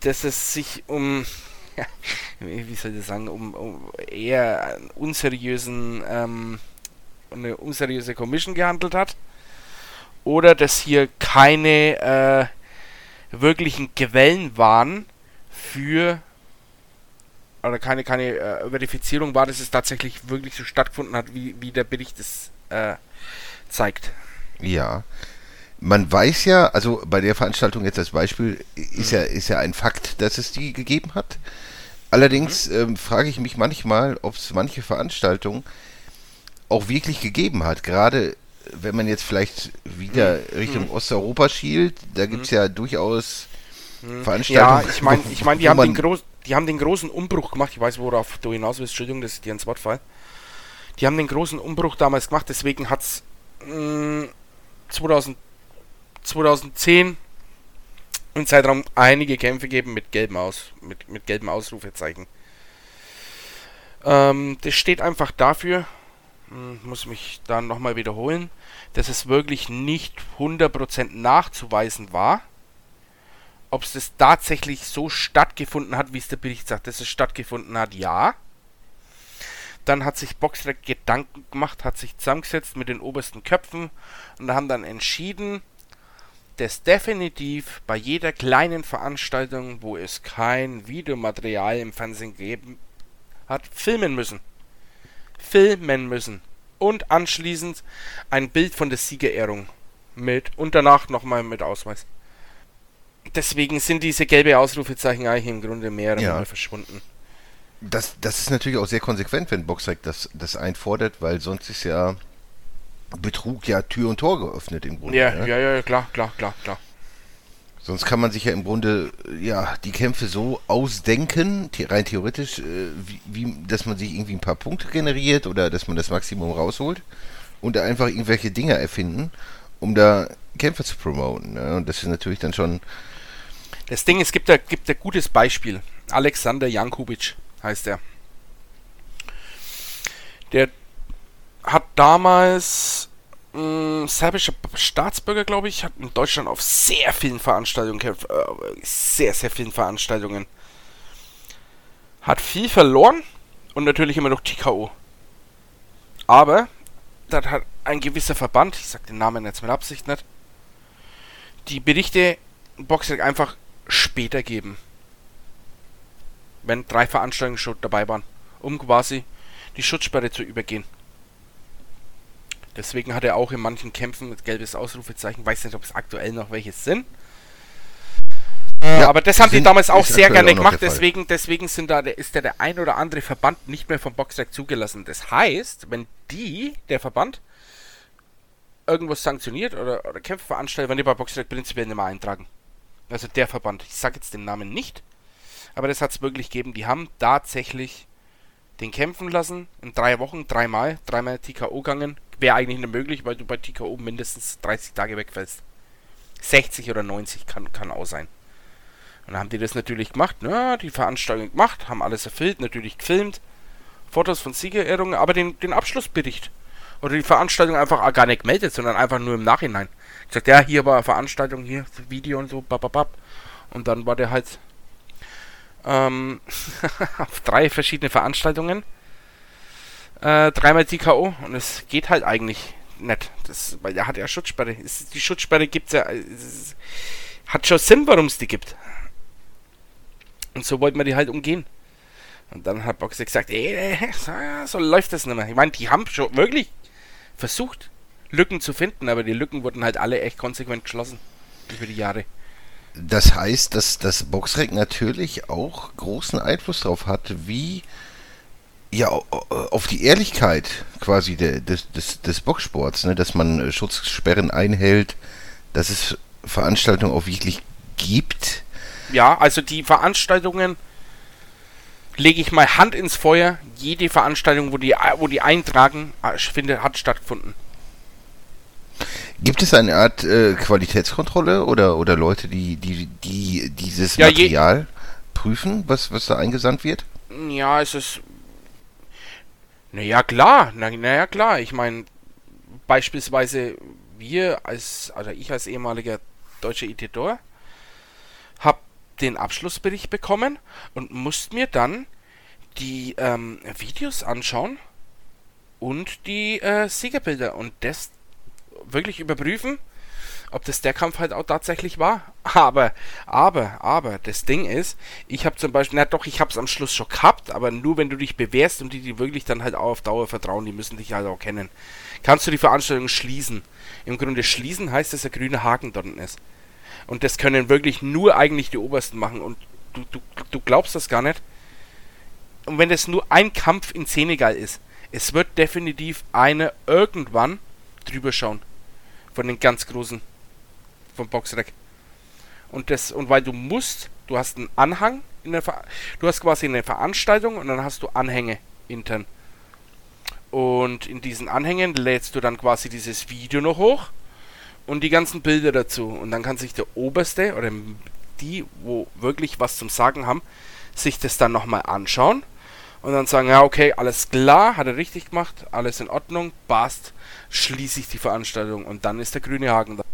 dass 0.00 0.24
es 0.24 0.52
sich 0.52 0.84
um 0.86 1.24
wie 2.40 2.74
soll 2.74 2.96
ich 2.96 3.06
sagen, 3.06 3.28
um, 3.28 3.54
um 3.54 3.92
eher 4.08 4.78
unseriösen, 4.94 6.02
ähm, 6.08 6.58
eine 7.30 7.56
unseriöse 7.56 8.14
Commission 8.14 8.54
gehandelt 8.54 8.94
hat. 8.94 9.16
Oder 10.24 10.54
dass 10.54 10.78
hier 10.78 11.08
keine 11.18 11.98
äh, 12.00 12.46
wirklichen 13.36 13.94
Quellen 13.94 14.56
waren 14.56 15.06
für 15.50 16.20
oder 17.62 17.78
keine, 17.78 18.04
keine 18.04 18.36
äh, 18.36 18.70
Verifizierung 18.70 19.34
war, 19.34 19.46
dass 19.46 19.60
es 19.60 19.70
tatsächlich 19.70 20.28
wirklich 20.28 20.54
so 20.54 20.64
stattgefunden 20.64 21.16
hat, 21.16 21.32
wie, 21.34 21.54
wie 21.60 21.70
der 21.70 21.84
Bericht 21.84 22.18
es 22.18 22.50
äh, 22.72 22.96
zeigt. 23.68 24.10
Ja. 24.60 25.04
Man 25.80 26.10
weiß 26.10 26.44
ja, 26.44 26.66
also 26.68 27.02
bei 27.06 27.20
der 27.20 27.34
Veranstaltung 27.34 27.84
jetzt 27.84 27.98
als 27.98 28.10
Beispiel, 28.10 28.64
ist 28.74 29.10
ja, 29.10 29.22
ist 29.22 29.48
ja 29.48 29.58
ein 29.58 29.74
Fakt, 29.74 30.20
dass 30.22 30.38
es 30.38 30.52
die 30.52 30.72
gegeben 30.72 31.14
hat. 31.14 31.38
Allerdings 32.10 32.68
mhm. 32.68 32.76
ähm, 32.76 32.96
frage 32.96 33.28
ich 33.28 33.40
mich 33.40 33.56
manchmal, 33.56 34.18
ob 34.22 34.36
es 34.36 34.52
manche 34.54 34.82
Veranstaltungen 34.82 35.64
auch 36.68 36.88
wirklich 36.88 37.20
gegeben 37.20 37.64
hat. 37.64 37.82
Gerade 37.82 38.36
wenn 38.70 38.94
man 38.94 39.08
jetzt 39.08 39.24
vielleicht 39.24 39.72
wieder 39.84 40.36
mhm. 40.36 40.58
Richtung 40.58 40.84
mhm. 40.84 40.90
Osteuropa 40.92 41.48
schielt, 41.48 41.96
da 42.14 42.26
gibt 42.26 42.44
es 42.44 42.50
mhm. 42.52 42.56
ja 42.56 42.68
durchaus 42.68 43.46
mhm. 44.02 44.22
Veranstaltungen. 44.22 44.82
Ja, 44.82 44.88
ich 44.88 45.02
meine, 45.02 45.22
ich 45.32 45.44
mein, 45.44 45.58
die, 45.58 45.68
haben 45.68 45.80
den 45.80 45.94
groß, 45.94 46.22
die 46.46 46.54
haben 46.54 46.66
den 46.66 46.78
großen 46.78 47.10
Umbruch 47.10 47.50
gemacht. 47.50 47.70
Ich 47.72 47.80
weiß, 47.80 47.98
worauf 47.98 48.38
du 48.38 48.52
hinaus 48.52 48.78
willst. 48.78 48.92
Entschuldigung, 48.92 49.20
dass 49.20 49.34
ich 49.34 49.40
dir 49.40 49.52
ins 49.52 49.66
Wort 49.66 49.80
fall. 49.80 49.98
Die 50.98 51.06
haben 51.06 51.16
den 51.16 51.26
großen 51.26 51.58
Umbruch 51.58 51.96
damals 51.96 52.28
gemacht, 52.28 52.48
deswegen 52.48 52.90
hat 52.90 53.00
es 53.00 53.22
2000 54.88 55.36
2010 56.22 57.16
im 58.34 58.46
Zeitraum 58.46 58.84
einige 58.94 59.36
Kämpfe 59.36 59.68
geben 59.68 59.92
mit 59.92 60.12
gelben 60.12 60.36
Aus, 60.36 60.72
mit, 60.80 61.08
mit 61.08 61.26
gelben 61.26 61.48
Ausrufezeichen. 61.48 62.26
Ähm, 64.04 64.58
das 64.62 64.74
steht 64.74 65.00
einfach 65.00 65.30
dafür, 65.30 65.86
hm, 66.48 66.80
muss 66.84 67.06
mich 67.06 67.40
dann 67.46 67.66
nochmal 67.66 67.96
wiederholen, 67.96 68.50
dass 68.94 69.08
es 69.08 69.28
wirklich 69.28 69.68
nicht 69.68 70.14
100% 70.38 71.10
nachzuweisen 71.12 72.12
war. 72.12 72.42
Ob 73.70 73.84
es 73.84 73.92
das 73.92 74.12
tatsächlich 74.16 74.84
so 74.84 75.08
stattgefunden 75.08 75.96
hat, 75.96 76.12
wie 76.12 76.18
es 76.18 76.28
der 76.28 76.36
Bericht 76.36 76.68
sagt, 76.68 76.86
dass 76.86 77.00
es 77.00 77.08
stattgefunden 77.08 77.76
hat, 77.78 77.94
ja. 77.94 78.34
Dann 79.84 80.04
hat 80.04 80.16
sich 80.16 80.36
Boxrec 80.36 80.82
Gedanken 80.82 81.44
gemacht, 81.50 81.84
hat 81.84 81.98
sich 81.98 82.16
zusammengesetzt 82.16 82.76
mit 82.76 82.88
den 82.88 83.00
obersten 83.00 83.42
Köpfen 83.42 83.90
und 84.38 84.50
haben 84.52 84.68
dann 84.68 84.84
entschieden, 84.84 85.62
dass 86.56 86.82
definitiv 86.82 87.82
bei 87.86 87.96
jeder 87.96 88.32
kleinen 88.32 88.84
Veranstaltung, 88.84 89.82
wo 89.82 89.96
es 89.96 90.22
kein 90.22 90.86
Videomaterial 90.86 91.78
im 91.78 91.92
Fernsehen 91.92 92.36
gegeben 92.36 92.78
hat, 93.48 93.62
filmen 93.72 94.14
müssen. 94.14 94.40
Filmen 95.38 96.08
müssen. 96.08 96.40
Und 96.78 97.10
anschließend 97.10 97.82
ein 98.30 98.50
Bild 98.50 98.74
von 98.74 98.90
der 98.90 98.98
Siegerehrung 98.98 99.68
mit 100.14 100.50
und 100.56 100.74
danach 100.74 101.08
nochmal 101.08 101.42
mit 101.42 101.62
Ausweis. 101.62 102.06
Deswegen 103.34 103.80
sind 103.80 104.02
diese 104.02 104.26
gelbe 104.26 104.58
Ausrufezeichen 104.58 105.26
eigentlich 105.26 105.46
im 105.46 105.62
Grunde 105.62 105.90
mehr 105.90 106.14
oder 106.14 106.22
ja. 106.22 106.44
verschwunden. 106.44 107.00
Das, 107.82 108.14
das 108.20 108.38
ist 108.38 108.50
natürlich 108.50 108.78
auch 108.78 108.86
sehr 108.86 109.00
konsequent, 109.00 109.50
wenn 109.50 109.66
Boxrec 109.66 110.02
das, 110.02 110.30
das 110.34 110.56
einfordert, 110.56 111.14
weil 111.20 111.40
sonst 111.40 111.68
ist 111.68 111.84
ja 111.84 112.14
Betrug 113.20 113.66
ja 113.66 113.82
Tür 113.82 114.08
und 114.08 114.18
Tor 114.18 114.38
geöffnet 114.40 114.86
im 114.86 115.00
Grunde. 115.00 115.18
Ja, 115.18 115.34
ne? 115.34 115.48
ja, 115.48 115.58
ja, 115.58 115.82
klar, 115.82 116.08
klar, 116.12 116.32
klar, 116.36 116.54
klar. 116.62 116.78
Sonst 117.84 118.04
kann 118.04 118.20
man 118.20 118.30
sich 118.30 118.44
ja 118.44 118.52
im 118.52 118.62
Grunde 118.62 119.12
ja 119.40 119.74
die 119.82 119.90
Kämpfe 119.90 120.28
so 120.28 120.60
ausdenken, 120.68 121.68
rein 121.88 122.04
theoretisch, 122.04 122.60
äh, 122.60 122.62
wie, 123.06 123.20
wie, 123.26 123.56
dass 123.66 123.86
man 123.86 123.98
sich 123.98 124.14
irgendwie 124.14 124.34
ein 124.34 124.40
paar 124.40 124.54
Punkte 124.54 124.86
generiert 124.86 125.48
oder 125.48 125.68
dass 125.68 125.88
man 125.88 125.96
das 125.96 126.08
Maximum 126.08 126.52
rausholt 126.52 127.02
und 127.60 127.74
da 127.74 127.82
einfach 127.82 128.06
irgendwelche 128.06 128.52
Dinge 128.52 128.74
erfinden, 128.74 129.32
um 129.80 129.96
da 129.96 130.28
Kämpfe 130.58 130.84
zu 130.84 130.96
promoten. 130.96 131.54
Ne? 131.54 131.74
Und 131.74 131.88
das 131.88 132.04
ist 132.04 132.08
natürlich 132.08 132.38
dann 132.38 132.52
schon. 132.52 132.80
Das 133.88 134.04
Ding, 134.04 134.20
es 134.20 134.30
gibt 134.30 134.48
da 134.48 134.58
gibt 134.58 134.88
ein 134.88 134.96
gutes 135.00 135.28
Beispiel. 135.28 135.82
Alexander 136.10 136.68
Jankovic 136.68 137.34
heißt 137.62 137.86
er. 137.86 138.00
Der 140.52 140.68
hat 141.62 141.84
damals 141.94 143.08
mh, 143.52 144.06
serbischer 144.08 144.54
Staatsbürger, 144.74 145.44
glaube 145.44 145.68
ich, 145.68 145.84
hat 145.84 145.92
in 145.98 146.12
Deutschland 146.12 146.48
auf 146.48 146.60
sehr 146.60 147.12
vielen 147.12 147.40
Veranstaltungen 147.40 147.98
gekämpft. 147.98 148.28
Äh, 148.30 148.44
sehr, 148.82 149.34
sehr 149.34 149.50
vielen 149.50 149.72
Veranstaltungen. 149.72 150.46
Hat 152.22 152.40
viel 152.40 152.68
verloren 152.68 153.22
und 153.74 153.84
natürlich 153.84 154.16
immer 154.16 154.28
noch 154.28 154.40
TKO. 154.40 154.90
Aber 156.26 156.68
das 157.28 157.46
hat 157.46 157.62
ein 157.84 158.00
gewisser 158.00 158.34
Verband, 158.34 158.76
ich 158.76 158.86
sag 158.86 159.06
den 159.06 159.18
Namen 159.18 159.44
jetzt 159.44 159.62
mit 159.62 159.70
Absicht 159.70 160.06
nicht, 160.06 160.24
die 161.68 161.80
Berichte 161.80 162.38
Boxrec 162.76 163.20
einfach 163.20 163.56
später 163.88 164.42
geben. 164.42 164.76
Wenn 166.62 166.86
drei 166.86 167.06
Veranstaltungen 167.06 167.58
schon 167.58 167.76
dabei 167.80 168.08
waren, 168.08 168.22
um 168.60 168.78
quasi 168.78 169.24
die 169.76 169.82
Schutzsperre 169.82 170.30
zu 170.30 170.42
übergehen. 170.42 170.84
Deswegen 172.76 173.14
hat 173.14 173.24
er 173.24 173.36
auch 173.36 173.52
in 173.52 173.60
manchen 173.60 173.92
Kämpfen 173.92 174.30
mit 174.30 174.44
gelbes 174.44 174.74
Ausrufezeichen. 174.74 175.44
Weiß 175.44 175.64
nicht, 175.64 175.74
ob 175.74 175.84
es 175.84 175.94
aktuell 175.94 176.32
noch 176.32 176.50
welche 176.50 176.72
sind. 176.72 177.04
Ja, 178.82 179.08
aber 179.08 179.20
das 179.20 179.38
haben 179.38 179.50
die 179.50 179.62
damals 179.62 179.90
auch 179.90 180.04
sehr 180.04 180.30
gerne 180.30 180.50
auch 180.50 180.56
gemacht. 180.56 180.78
Deswegen, 180.80 181.26
deswegen 181.26 181.68
sind 181.68 181.90
da, 181.90 182.00
ist 182.00 182.34
der, 182.34 182.42
der 182.42 182.60
ein 182.60 182.78
oder 182.78 182.96
andere 182.96 183.20
Verband 183.20 183.68
nicht 183.68 183.88
mehr 183.88 183.98
vom 183.98 184.14
Boxrec 184.14 184.52
zugelassen. 184.52 185.04
Das 185.04 185.30
heißt, 185.30 185.90
wenn 185.90 186.06
die, 186.30 186.74
der 186.88 186.98
Verband, 186.98 187.40
irgendwas 188.86 189.22
sanktioniert 189.22 189.74
oder, 189.74 190.04
oder 190.04 190.20
Kämpfe 190.20 190.46
veranstaltet, 190.46 190.88
werden 190.88 190.98
die 190.98 191.04
bei 191.04 191.14
Boxrec 191.14 191.48
prinzipiell 191.48 191.86
nicht 191.86 191.94
mehr 191.94 192.04
eintragen. 192.04 192.46
Also 193.08 193.28
der 193.28 193.46
Verband. 193.46 193.84
Ich 193.84 193.94
sage 193.94 194.16
jetzt 194.16 194.34
den 194.34 194.44
Namen 194.44 194.72
nicht. 194.72 195.02
Aber 195.74 195.88
das 195.88 196.00
hat 196.00 196.10
es 196.10 196.22
wirklich 196.22 196.50
gegeben. 196.50 196.74
Die 196.74 196.86
haben 196.86 197.08
tatsächlich 197.18 198.06
den 198.80 198.90
kämpfen 198.90 199.30
lassen. 199.30 199.68
In 199.80 199.94
drei 199.94 200.18
Wochen, 200.18 200.46
dreimal, 200.46 200.98
dreimal 201.06 201.38
TKO 201.38 201.82
gegangen, 201.82 202.16
wäre 202.38 202.56
eigentlich 202.56 202.78
nicht 202.78 202.92
möglich, 202.92 203.24
weil 203.24 203.36
du 203.36 203.44
bei 203.44 203.56
TKO 203.56 203.96
mindestens 203.96 204.60
30 204.60 204.92
Tage 204.92 205.16
wegfällst. 205.16 205.62
60 206.40 206.90
oder 206.90 207.02
90 207.02 207.46
kann, 207.46 207.72
kann 207.72 207.90
auch 207.90 208.04
sein. 208.04 208.26
Und 209.26 209.34
dann 209.34 209.40
haben 209.40 209.48
die 209.50 209.58
das 209.58 209.76
natürlich 209.76 210.12
gemacht, 210.12 210.36
na, 210.40 210.76
die 210.76 210.90
Veranstaltung 210.90 211.52
gemacht, 211.52 211.88
haben 211.88 212.02
alles 212.02 212.26
erfüllt, 212.26 212.60
natürlich 212.60 212.98
gefilmt, 212.98 213.40
Fotos 214.10 214.40
von 214.40 214.52
Siegerehrungen, 214.52 215.14
aber 215.14 215.32
den, 215.32 215.58
den 215.60 215.72
Abschlussbericht 215.72 216.50
oder 217.00 217.14
die 217.14 217.22
Veranstaltung 217.22 217.76
einfach 217.76 218.12
gar 218.12 218.26
nicht 218.26 218.42
gemeldet, 218.42 218.74
sondern 218.74 218.96
einfach 218.96 219.20
nur 219.20 219.34
im 219.34 219.44
Nachhinein. 219.44 219.88
Gesagt, 220.28 220.48
ja, 220.48 220.60
hier 220.60 220.84
war 220.84 220.94
eine 220.94 221.02
Veranstaltung, 221.02 221.64
hier 221.64 221.86
Video 222.08 222.38
und 222.38 222.50
so, 222.50 222.62
bababab. 222.62 223.16
Und 223.70 223.88
dann 223.88 224.06
war 224.06 224.16
der 224.16 224.30
halt 224.30 224.58
ähm, 225.84 226.40
auf 227.18 227.40
drei 227.40 227.70
verschiedene 227.70 228.10
Veranstaltungen 228.10 228.84
äh, 230.22 230.52
dreimal 230.52 230.84
TKO 230.84 231.34
und 231.44 231.54
es 231.54 231.84
geht 231.88 232.08
halt 232.08 232.22
eigentlich 232.22 232.74
nicht. 232.98 233.30
Das, 233.46 233.78
weil 233.82 233.96
er 233.96 234.06
hat 234.06 234.16
ja 234.16 234.28
Schutzsperre. 234.28 234.76
Es, 234.84 235.08
die 235.10 235.20
Schutzsperre 235.20 235.66
gibt's 235.66 235.92
ja. 235.92 236.02
Es, 236.02 236.76
hat 237.48 237.66
schon 237.66 237.78
Sinn, 237.78 238.06
warum 238.06 238.26
es 238.26 238.38
die 238.38 238.46
gibt. 238.46 238.76
Und 240.54 240.64
so 240.64 240.80
wollten 240.80 240.98
wir 240.98 241.04
die 241.04 241.16
halt 241.16 241.28
umgehen. 241.28 241.66
Und 242.50 242.66
dann 242.66 242.84
hat 242.84 242.98
Boxer 242.98 243.24
gesagt, 243.24 243.50
ey, 243.50 243.98
so, 244.12 244.32
so 244.66 244.78
läuft 244.78 245.12
das 245.12 245.26
nicht 245.26 245.34
mehr. 245.34 245.48
Ich 245.48 245.54
meine, 245.54 245.72
die 245.72 245.88
haben 245.88 246.06
schon 246.06 246.34
wirklich 246.36 246.70
versucht, 247.36 247.90
Lücken 248.30 248.60
zu 248.60 248.72
finden, 248.72 249.08
aber 249.08 249.24
die 249.24 249.32
Lücken 249.32 249.64
wurden 249.64 249.84
halt 249.84 249.96
alle 249.96 250.20
echt 250.20 250.38
konsequent 250.38 250.84
geschlossen 250.84 251.18
über 251.70 251.86
die 251.86 251.96
Jahre. 251.96 252.24
Das 252.94 253.34
heißt, 253.34 253.74
dass 253.74 253.98
das 253.98 254.24
Boxrec 254.24 254.72
natürlich 254.72 255.48
auch 255.48 255.96
großen 255.96 256.38
Einfluss 256.38 256.80
darauf 256.80 257.06
hat, 257.06 257.34
wie 257.46 257.82
ja, 258.92 259.08
auf 259.08 259.86
die 259.86 260.04
Ehrlichkeit 260.04 260.68
quasi 261.00 261.36
des, 261.36 261.90
des, 261.92 262.20
des 262.20 262.40
Boxsports, 262.42 263.04
ne? 263.04 263.14
dass 263.14 263.34
man 263.34 263.68
äh, 263.68 263.72
Schutzsperren 263.72 264.50
einhält, 264.50 265.16
dass 265.72 265.88
es 265.88 266.18
Veranstaltungen 266.44 267.14
auch 267.14 267.26
wirklich 267.26 267.62
gibt. 267.96 268.64
Ja, 269.10 269.38
also 269.38 269.62
die 269.62 269.82
Veranstaltungen 269.82 270.76
lege 272.16 272.42
ich 272.42 272.52
mal 272.52 272.76
Hand 272.76 272.94
ins 272.94 273.16
Feuer. 273.16 273.58
Jede 273.76 274.10
Veranstaltung, 274.10 274.72
wo 274.72 274.78
die, 274.78 274.94
wo 275.16 275.26
die 275.26 275.40
eintragen, 275.40 276.12
äh, 276.22 276.36
finde, 276.36 276.82
hat 276.82 276.98
stattgefunden. 276.98 277.54
Gibt 279.42 279.62
es 279.62 279.74
eine 279.74 279.96
Art 279.96 280.24
äh, 280.24 280.54
Qualitätskontrolle 280.54 281.64
oder, 281.64 281.96
oder 281.96 282.16
Leute, 282.16 282.48
die, 282.48 282.76
die, 282.76 283.06
die 283.06 283.70
dieses 283.70 284.16
ja, 284.16 284.26
Material 284.26 284.86
prüfen, 285.34 285.84
was, 285.86 286.12
was 286.12 286.26
da 286.26 286.36
eingesandt 286.36 286.84
wird? 286.84 287.04
Ja, 287.48 287.80
es 287.80 287.94
ist 287.94 288.20
naja, 289.92 290.22
klar. 290.22 290.72
Naja, 290.74 290.96
na 290.96 291.26
klar. 291.26 291.60
Ich 291.60 291.72
meine, 291.72 292.06
beispielsweise 292.86 293.76
wir 294.18 294.64
als, 294.64 295.12
also 295.14 295.30
ich 295.30 295.52
als 295.52 295.66
ehemaliger 295.66 296.18
deutscher 296.62 296.86
Editor, 296.86 297.38
hab 298.58 298.80
den 299.20 299.36
Abschlussbericht 299.36 300.08
bekommen 300.08 300.58
und 300.94 301.10
musste 301.10 301.54
mir 301.54 301.66
dann 301.66 302.06
die 302.78 303.14
ähm, 303.18 303.60
Videos 303.76 304.22
anschauen 304.22 304.78
und 305.78 306.26
die 306.26 306.62
äh, 306.62 306.88
Siegerbilder 306.88 307.54
und 307.56 307.72
das 307.80 308.10
wirklich 308.88 309.20
überprüfen, 309.20 309.78
ob 310.50 310.64
das 310.64 310.80
der 310.80 310.92
Kampf 310.92 311.18
halt 311.18 311.32
auch 311.32 311.44
tatsächlich 311.44 311.98
war. 311.98 312.32
Aber, 312.44 312.92
aber, 313.24 313.82
aber, 313.82 314.18
das 314.18 314.44
Ding 314.44 314.64
ist, 314.66 314.98
ich 315.28 315.46
habe 315.46 315.56
zum 315.56 315.70
Beispiel, 315.70 315.96
na 315.96 316.04
doch, 316.04 316.26
ich 316.26 316.40
habe 316.40 316.50
es 316.50 316.58
am 316.58 316.66
Schluss 316.66 316.92
schon 316.92 317.08
gehabt, 317.08 317.52
aber 317.52 317.70
nur 317.70 317.96
wenn 317.96 318.10
du 318.10 318.16
dich 318.16 318.36
bewährst 318.36 318.82
und 318.82 318.92
die, 318.92 319.00
die 319.00 319.18
wirklich 319.18 319.44
dann 319.44 319.62
halt 319.62 319.76
auch 319.76 319.92
auf 319.92 320.02
Dauer 320.02 320.26
vertrauen, 320.26 320.64
die 320.66 320.72
müssen 320.72 320.96
dich 320.96 321.12
halt 321.12 321.26
auch 321.26 321.38
kennen, 321.38 321.68
kannst 322.24 322.46
du 322.46 322.50
die 322.50 322.58
Veranstaltung 322.58 323.06
schließen. 323.06 323.62
Im 324.04 324.18
Grunde 324.18 324.42
schließen 324.42 324.90
heißt, 324.90 325.12
dass 325.12 325.22
der 325.22 325.30
grüne 325.30 325.62
Haken 325.62 325.92
dort 325.92 326.06
ist. 326.06 326.40
Und 327.06 327.22
das 327.22 327.38
können 327.38 327.68
wirklich 327.68 328.02
nur 328.02 328.36
eigentlich 328.36 328.70
die 328.70 328.78
Obersten 328.78 329.18
machen 329.18 329.40
und 329.40 329.56
du, 329.92 330.04
du, 330.10 330.20
du 330.50 330.60
glaubst 330.60 330.94
das 330.94 331.08
gar 331.08 331.22
nicht. 331.22 331.40
Und 332.66 332.78
wenn 332.78 332.88
das 332.88 333.08
nur 333.08 333.24
ein 333.28 333.52
Kampf 333.52 333.92
in 333.94 334.06
Senegal 334.06 334.56
ist, 334.56 334.80
es 335.12 335.32
wird 335.32 335.58
definitiv 335.58 336.24
einer 336.32 336.72
irgendwann 336.86 337.58
drüber 338.04 338.32
schauen. 338.32 338.60
Von 339.34 339.46
den 339.46 339.58
ganz 339.58 339.86
großen 339.86 340.20
vom 341.16 341.28
Boxrec. 341.28 341.72
Und 342.70 342.90
das, 342.90 343.12
und 343.12 343.28
weil 343.28 343.42
du 343.42 343.52
musst, 343.52 344.08
du 344.26 344.38
hast 344.38 344.56
einen 344.56 344.70
Anhang, 344.76 345.22
in 345.44 345.52
der 345.52 345.62
Ver 345.62 345.84
du 346.20 346.26
hast 346.26 346.40
quasi 346.40 346.66
eine 346.66 346.82
Veranstaltung 346.82 347.56
und 347.56 347.68
dann 347.68 347.82
hast 347.82 348.02
du 348.02 348.08
Anhänge 348.14 348.58
intern. 348.88 349.26
Und 350.50 351.06
in 351.06 351.20
diesen 351.20 351.48
Anhängen 351.48 351.94
lädst 351.94 352.34
du 352.34 352.40
dann 352.40 352.58
quasi 352.58 352.88
dieses 352.88 353.30
Video 353.30 353.60
noch 353.60 353.78
hoch 353.78 354.08
und 354.86 355.02
die 355.02 355.10
ganzen 355.10 355.40
Bilder 355.40 355.72
dazu. 355.72 356.08
Und 356.08 356.30
dann 356.30 356.42
kann 356.42 356.58
sich 356.58 356.74
der 356.74 356.86
Oberste 356.94 357.54
oder 357.54 357.70
die, 358.40 358.64
wo 358.82 359.06
wirklich 359.14 359.60
was 359.60 359.76
zum 359.76 359.88
Sagen 359.88 360.26
haben, 360.26 360.42
sich 360.94 361.18
das 361.18 361.38
dann 361.38 361.52
nochmal 361.52 361.82
anschauen 361.82 362.42
und 363.02 363.12
dann 363.12 363.26
sagen, 363.26 363.48
ja, 363.48 363.62
okay, 363.62 363.92
alles 363.96 364.30
klar, 364.30 364.76
hat 364.76 364.86
er 364.86 364.96
richtig 364.96 365.30
gemacht, 365.30 365.66
alles 365.72 366.00
in 366.00 366.08
Ordnung, 366.08 366.52
passt, 366.68 367.12
schließe 367.50 368.00
ich 368.00 368.08
die 368.08 368.18
Veranstaltung 368.18 368.86
und 368.86 369.04
dann 369.04 369.20
ist 369.20 369.34
der 369.34 369.40
grüne 369.40 369.70
Haken 369.70 369.98
da. 369.98 370.04